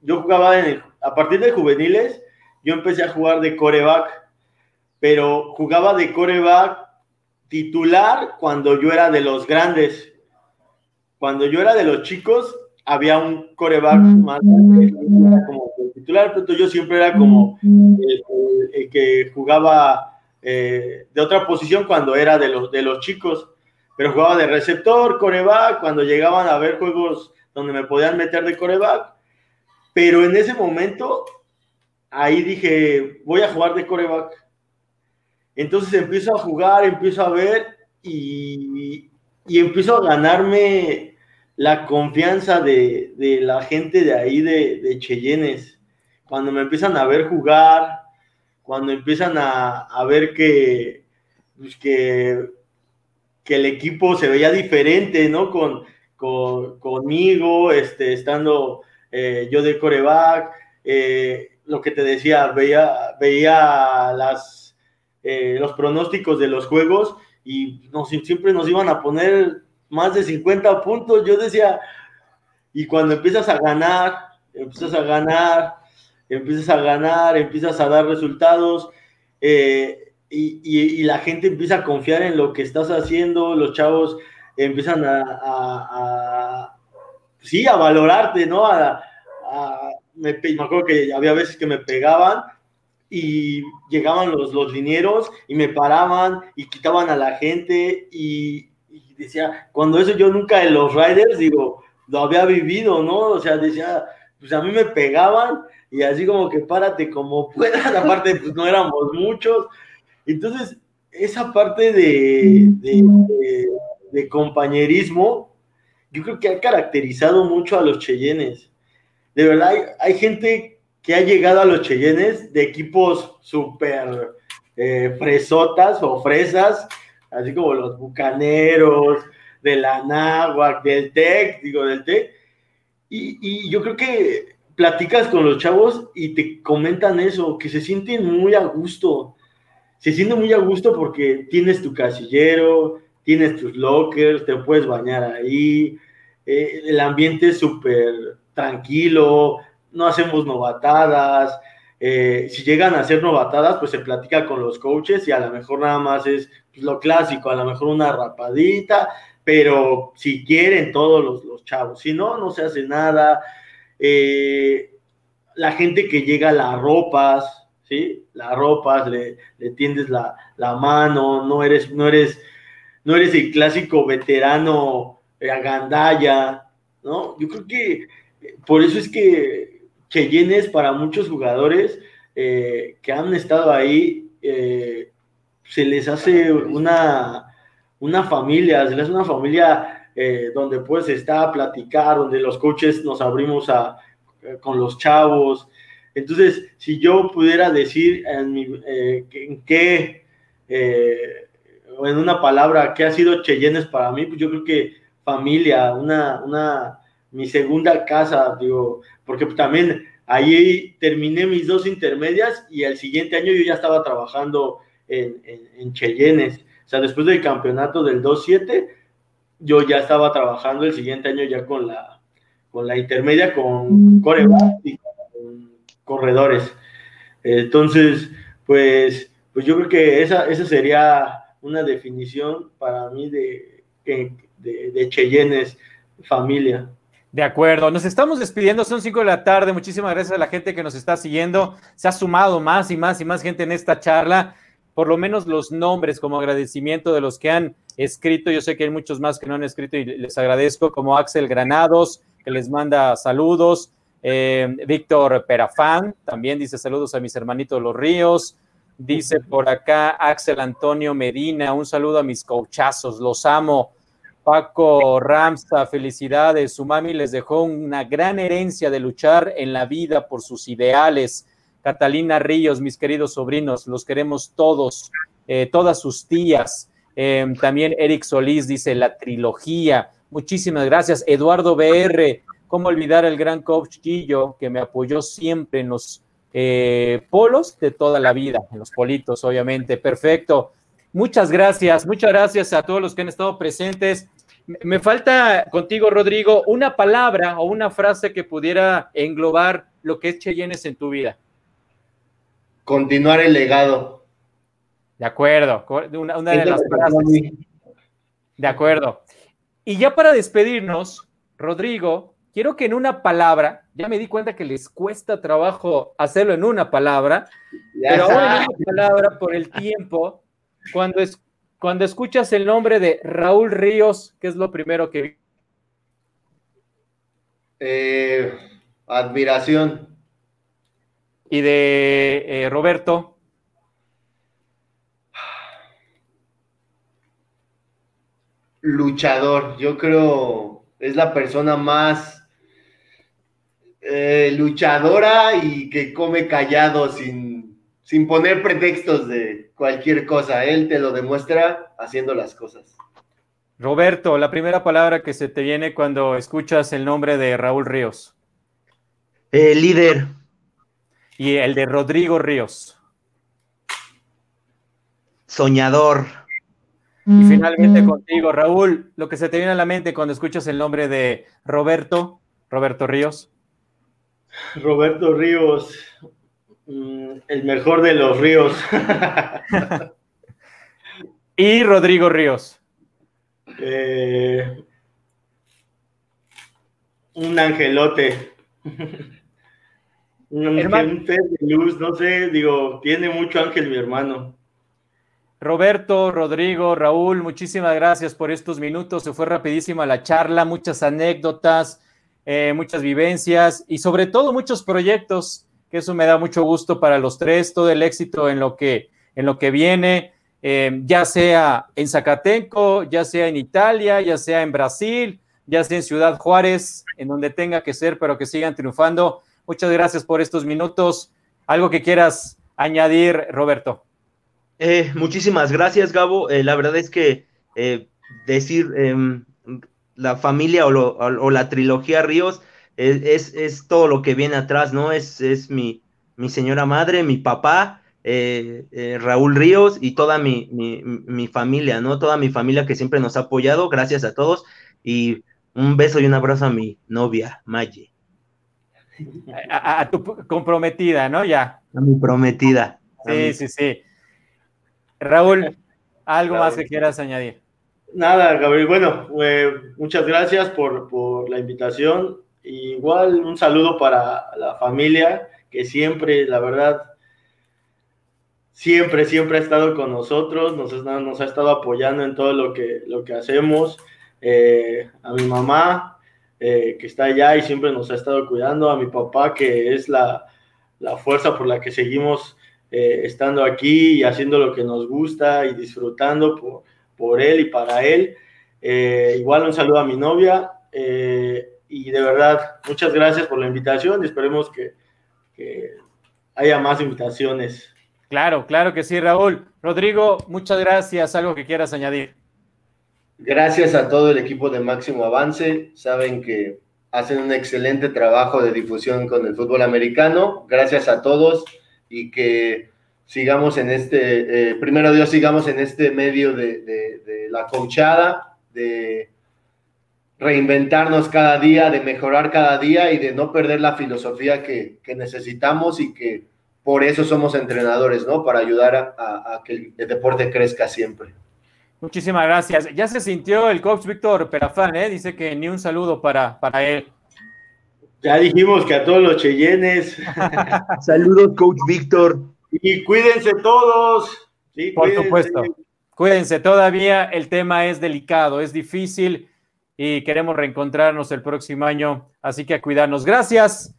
[0.00, 2.22] yo jugaba en a partir de juveniles,
[2.62, 4.10] yo empecé a jugar de coreback,
[5.00, 6.78] pero jugaba de coreback
[7.48, 10.12] titular cuando yo era de los grandes.
[11.18, 12.54] Cuando yo era de los chicos,
[12.84, 21.08] había un coreback más como titular, pero yo siempre era como el, que jugaba eh,
[21.12, 23.48] de otra posición cuando era de los, de los chicos,
[23.96, 28.56] pero jugaba de receptor, coreback, cuando llegaban a ver juegos donde me podían meter de
[28.56, 29.17] coreback,
[29.92, 31.24] pero en ese momento,
[32.10, 34.32] ahí dije, voy a jugar de coreback.
[35.56, 37.66] Entonces empiezo a jugar, empiezo a ver
[38.02, 39.10] y,
[39.46, 41.16] y empiezo a ganarme
[41.58, 43.12] la confianza de,
[43.42, 45.80] la gente de ahí, de, de, Cheyennes,
[46.24, 48.02] cuando me empiezan a ver jugar,
[48.62, 51.04] cuando empiezan a, ver que,
[51.58, 52.46] pues que,
[53.42, 55.50] que, el equipo se veía diferente, ¿no?
[55.50, 55.84] Con,
[56.78, 60.52] conmigo, este, estando eh, yo de coreback,
[60.84, 64.12] eh, lo que te decía, veía, veía
[65.22, 67.88] eh, los pronósticos de los juegos y
[68.22, 71.26] siempre nos iban a poner más de 50 puntos.
[71.26, 71.80] Yo decía,
[72.72, 74.14] y cuando empiezas a ganar,
[74.52, 75.74] empiezas a ganar,
[76.28, 78.90] empiezas a ganar, empiezas a dar resultados,
[80.30, 84.18] y, la gente empieza a confiar en lo que estás haciendo, los chavos
[84.56, 86.77] empiezan a,
[87.40, 88.66] sí, a valorarte, ¿no?
[88.66, 89.02] A,
[90.14, 92.42] me, acuerdo que había veces que me pegaban
[93.08, 98.68] y llegaban los, los linieros y me paraban y quitaban a la gente y,
[99.16, 103.18] decía, cuando eso yo nunca en los Riders, digo, lo había vivido, ¿no?
[103.18, 104.04] O sea, decía,
[104.38, 108.66] pues a mí me pegaban y así como que párate como puedas, aparte pues no
[108.66, 109.66] éramos muchos.
[110.26, 110.76] Entonces,
[111.10, 112.66] esa parte de,
[114.12, 115.47] de, compañerismo,
[116.10, 118.70] yo creo que ha caracterizado mucho a los Cheyennes.
[119.34, 124.32] De verdad, hay, hay gente que ha llegado a los Cheyennes de equipos súper
[124.76, 126.86] eh, fresotas o fresas,
[127.30, 129.24] así como los bucaneros,
[129.60, 132.30] de la Náhuac, del TEC, digo, del TEC.
[133.08, 138.24] Y, yo creo que platicas con los chavos y te comentan eso, que se sienten
[138.24, 139.34] muy a gusto.
[139.98, 145.22] Se sienten muy a gusto porque tienes tu casillero, tienes tus lockers, te puedes bañar
[145.22, 145.98] ahí,
[146.46, 149.58] eh, el ambiente es súper tranquilo,
[149.92, 151.60] no hacemos novatadas,
[152.00, 155.50] eh, si llegan a ser novatadas, pues se platica con los coaches y a lo
[155.50, 159.10] mejor nada más es pues, lo clásico, a lo mejor una rapadita,
[159.44, 163.42] pero si quieren todos los, los chavos, si no, no se hace nada.
[163.98, 164.94] Eh,
[165.54, 168.26] la gente que llega a las ropas, ¿sí?
[168.32, 172.40] Las ropas, le, le tiendes la, la, mano, no eres, no eres,
[173.08, 176.64] no eres el clásico veterano agandaya,
[177.02, 177.38] ¿no?
[177.38, 178.06] Yo creo que
[178.66, 181.98] por eso es que Cheyennes para muchos jugadores
[182.36, 185.10] eh, que han estado ahí, eh,
[185.64, 187.46] se les hace una,
[187.98, 192.58] una familia, se les hace una familia eh, donde puedes estar a platicar, donde los
[192.58, 193.96] coaches nos abrimos a,
[194.60, 195.66] con los chavos.
[196.14, 200.26] Entonces, si yo pudiera decir en, en qué,
[202.06, 204.92] en una palabra, qué ha sido Cheyennes para mí, pues yo creo que
[205.24, 206.98] familia, una, una,
[207.32, 213.52] mi segunda casa, digo, porque también ahí terminé mis dos intermedias y el siguiente año
[213.52, 214.78] yo ya estaba trabajando
[215.08, 216.58] en, en, Cheyennes.
[216.58, 218.88] O sea, después del campeonato del 2-7,
[219.58, 222.20] yo ya estaba trabajando el siguiente año ya con la,
[222.70, 225.72] con la intermedia, con coreback y con
[226.04, 226.72] corredores.
[227.42, 228.30] Entonces,
[228.66, 235.76] pues, pues yo creo que esa, esa sería una definición para mí de, de, Cheyennes
[236.24, 236.88] familia.
[237.30, 239.72] De acuerdo, nos estamos despidiendo, son cinco de la tarde.
[239.72, 241.76] Muchísimas gracias a la gente que nos está siguiendo.
[241.94, 244.54] Se ha sumado más y más y más gente en esta charla.
[244.94, 248.50] Por lo menos los nombres como agradecimiento de los que han escrito.
[248.50, 251.48] Yo sé que hay muchos más que no han escrito y les agradezco, como Axel
[251.48, 253.92] Granados, que les manda saludos.
[254.22, 258.56] Eh, Víctor Perafán también dice saludos a mis hermanitos Los Ríos.
[259.00, 263.92] Dice por acá Axel Antonio Medina, un saludo a mis coachazos, los amo.
[264.42, 266.74] Paco Ramsta, felicidades.
[266.74, 271.46] Su mami les dejó una gran herencia de luchar en la vida por sus ideales.
[271.80, 275.12] Catalina Ríos, mis queridos sobrinos, los queremos todos,
[275.46, 276.90] eh, todas sus tías.
[277.14, 280.10] Em, también Eric Solís dice la trilogía.
[280.30, 281.22] Muchísimas gracias.
[281.28, 287.26] Eduardo BR, ¿cómo olvidar al gran coach Gillo que me apoyó siempre en los eh,
[287.30, 289.96] polos de toda la vida, en los politos, obviamente.
[289.96, 290.72] Perfecto.
[291.12, 294.28] Muchas gracias, muchas gracias a todos los que han estado presentes.
[294.66, 300.38] Me falta contigo, Rodrigo, una palabra o una frase que pudiera englobar lo que es
[300.38, 301.38] Cheyennes en tu vida.
[302.84, 304.26] Continuar el legado.
[305.18, 307.52] De acuerdo, una, una de las frases.
[308.56, 309.22] De acuerdo.
[309.84, 314.64] Y ya para despedirnos, Rodrigo, quiero que en una palabra, ya me di cuenta que
[314.64, 317.48] les cuesta trabajo hacerlo en una palabra,
[318.00, 320.42] pero ahora en una palabra por el tiempo,
[320.92, 321.40] cuando, es,
[321.78, 325.36] cuando escuchas el nombre de Raúl Ríos, ¿qué es lo primero que vi?
[327.80, 328.58] Eh,
[329.06, 330.08] admiración.
[331.50, 333.38] ¿Y de eh, Roberto?
[338.80, 342.42] Luchador, yo creo es la persona más
[344.00, 350.64] eh, luchadora y que come callado sin, sin poner pretextos de cualquier cosa.
[350.64, 352.96] Él te lo demuestra haciendo las cosas.
[353.78, 358.34] Roberto, la primera palabra que se te viene cuando escuchas el nombre de Raúl Ríos.
[359.52, 360.26] Eh, líder.
[361.36, 363.00] Y el de Rodrigo Ríos.
[365.46, 366.26] Soñador.
[367.30, 370.78] Y finalmente contigo, Raúl, lo que se te viene a la mente cuando escuchas el
[370.78, 373.52] nombre de Roberto, Roberto Ríos.
[374.76, 375.94] Roberto Ríos,
[376.86, 378.72] mm, el mejor de los ríos.
[381.56, 382.80] y Rodrigo Ríos.
[383.78, 384.84] Eh,
[387.34, 388.52] un angelote.
[390.48, 394.57] un, ángel, de luz, no sé, digo, tiene mucho ángel mi hermano.
[395.60, 399.24] Roberto, Rodrigo, Raúl, muchísimas gracias por estos minutos.
[399.24, 402.00] Se fue rapidísima la charla, muchas anécdotas,
[402.46, 407.18] eh, muchas vivencias y sobre todo muchos proyectos, que eso me da mucho gusto para
[407.18, 410.32] los tres, todo el éxito en lo que, en lo que viene,
[410.62, 415.96] eh, ya sea en Zacatenco, ya sea en Italia, ya sea en Brasil, ya sea
[415.96, 419.42] en Ciudad Juárez, en donde tenga que ser, pero que sigan triunfando.
[419.66, 421.32] Muchas gracias por estos minutos.
[421.66, 424.07] ¿Algo que quieras añadir, Roberto?
[424.78, 426.50] Eh, muchísimas gracias, Gabo.
[426.50, 428.08] Eh, la verdad es que eh,
[428.46, 429.44] decir em,
[430.14, 432.62] la familia o, la trilogía Ríos
[432.96, 435.12] es, todo lo que viene atrás, ¿no?
[435.12, 436.02] Es, es mi,
[436.36, 442.18] mi señora madre, mi papá, Raúl Ríos y toda mi, mi, familia, ¿no?
[442.18, 444.64] Toda mi familia que siempre nos ha apoyado, gracias a todos.
[445.04, 448.12] Y un beso y un abrazo a mi novia, Maye.
[449.70, 451.44] A, tu comprometida, ¿no?
[451.44, 451.80] Ya.
[451.94, 453.00] A mi prometida.
[453.24, 454.02] Sí, sí, sí.
[455.20, 455.76] Raúl,
[456.24, 457.60] ¿algo más que quieras añadir?
[458.12, 458.86] Nada, Gabriel.
[458.86, 462.38] Bueno, eh, muchas gracias por, la invitación.
[462.62, 467.02] Igual un saludo para la familia que siempre, la verdad,
[468.72, 473.02] siempre, siempre ha estado con nosotros, nos, nos ha estado apoyando en todo lo que,
[473.06, 473.98] lo que hacemos.
[474.40, 476.18] Eh, a mi mamá,
[476.60, 480.08] eh, que está allá y siempre nos ha estado cuidando, a mi papá, que es
[480.08, 480.46] la,
[480.98, 482.56] la fuerza por la que seguimos
[482.90, 486.84] eh, estando aquí y haciendo lo que nos gusta y disfrutando por,
[487.16, 488.34] por él y para él.
[488.80, 493.66] Eh, igual un saludo a mi novia eh, y de verdad muchas gracias por la
[493.66, 494.94] invitación y esperemos que,
[495.52, 495.96] que
[496.54, 497.92] haya más invitaciones.
[498.28, 499.66] Claro, claro que sí, Raúl.
[499.82, 501.34] Rodrigo, muchas gracias.
[501.34, 502.34] ¿Algo que quieras añadir?
[503.38, 505.92] Gracias a todo el equipo de Máximo Avance.
[505.94, 506.80] Saben que
[507.10, 510.66] hacen un excelente trabajo de difusión con el fútbol americano.
[510.68, 511.64] Gracias a todos
[512.08, 512.90] y que
[513.28, 519.30] sigamos en este, eh, primero Dios, sigamos en este medio de, la coachada, de
[520.38, 526.00] reinventarnos cada día, de mejorar cada día y de no perder la filosofía que, necesitamos
[526.00, 526.44] y que
[526.82, 528.44] por eso somos entrenadores, ¿no?
[528.44, 531.34] Para ayudar a, que el, deporte crezca siempre.
[532.00, 532.94] Muchísimas gracias.
[532.94, 535.10] Ya se sintió el coach Víctor Perafán, ¿eh?
[535.10, 537.08] Dice que ni un saludo para, para él.
[538.22, 540.16] Ya dijimos que a todos los Cheyennes.
[541.00, 542.40] Saludos, coach Víctor.
[542.70, 544.30] Y cuídense todos.
[544.94, 545.62] Por supuesto.
[546.14, 549.48] Cuídense, todavía el tema es delicado, es difícil
[549.96, 553.24] y queremos reencontrarnos el próximo año, así que a cuidarnos.
[553.24, 553.94] Gracias,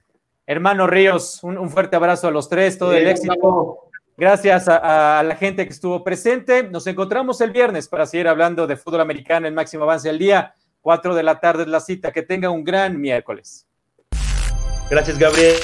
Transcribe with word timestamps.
hermano 0.46 0.86
Ríos, 0.86 1.42
un, 1.44 1.70
fuerte 1.70 1.96
abrazo 1.96 2.28
a 2.28 2.32
los 2.32 2.50
tres, 2.50 2.78
todo 2.78 2.94
el 2.94 3.08
éxito. 3.08 3.90
Gracias 4.18 4.68
a, 4.68 5.20
a, 5.20 5.24
la 5.24 5.38
gente 5.38 5.66
que 5.66 5.72
estuvo 5.72 6.04
presente. 6.04 6.64
Nos 6.64 6.88
encontramos 6.88 7.40
el 7.40 7.52
viernes 7.52 7.88
para 7.88 8.06
seguir 8.06 8.28
hablando 8.28 8.68
de 8.68 8.76
fútbol 8.76 9.00
americano 9.00 9.48
en 9.48 9.56
máximo 9.56 9.86
avance 9.86 10.10
del 10.10 10.20
día. 10.20 10.54
Cuatro 10.82 11.16
de 11.16 11.24
la 11.24 11.40
tarde 11.40 11.64
es 11.64 11.70
la 11.70 11.80
cita. 11.80 12.12
Que 12.12 12.24
tenga 12.24 12.50
un 12.50 12.66
gran 12.66 13.00
miércoles. 13.00 13.69
Gracias, 14.90 15.18
Gabriel. 15.20 15.56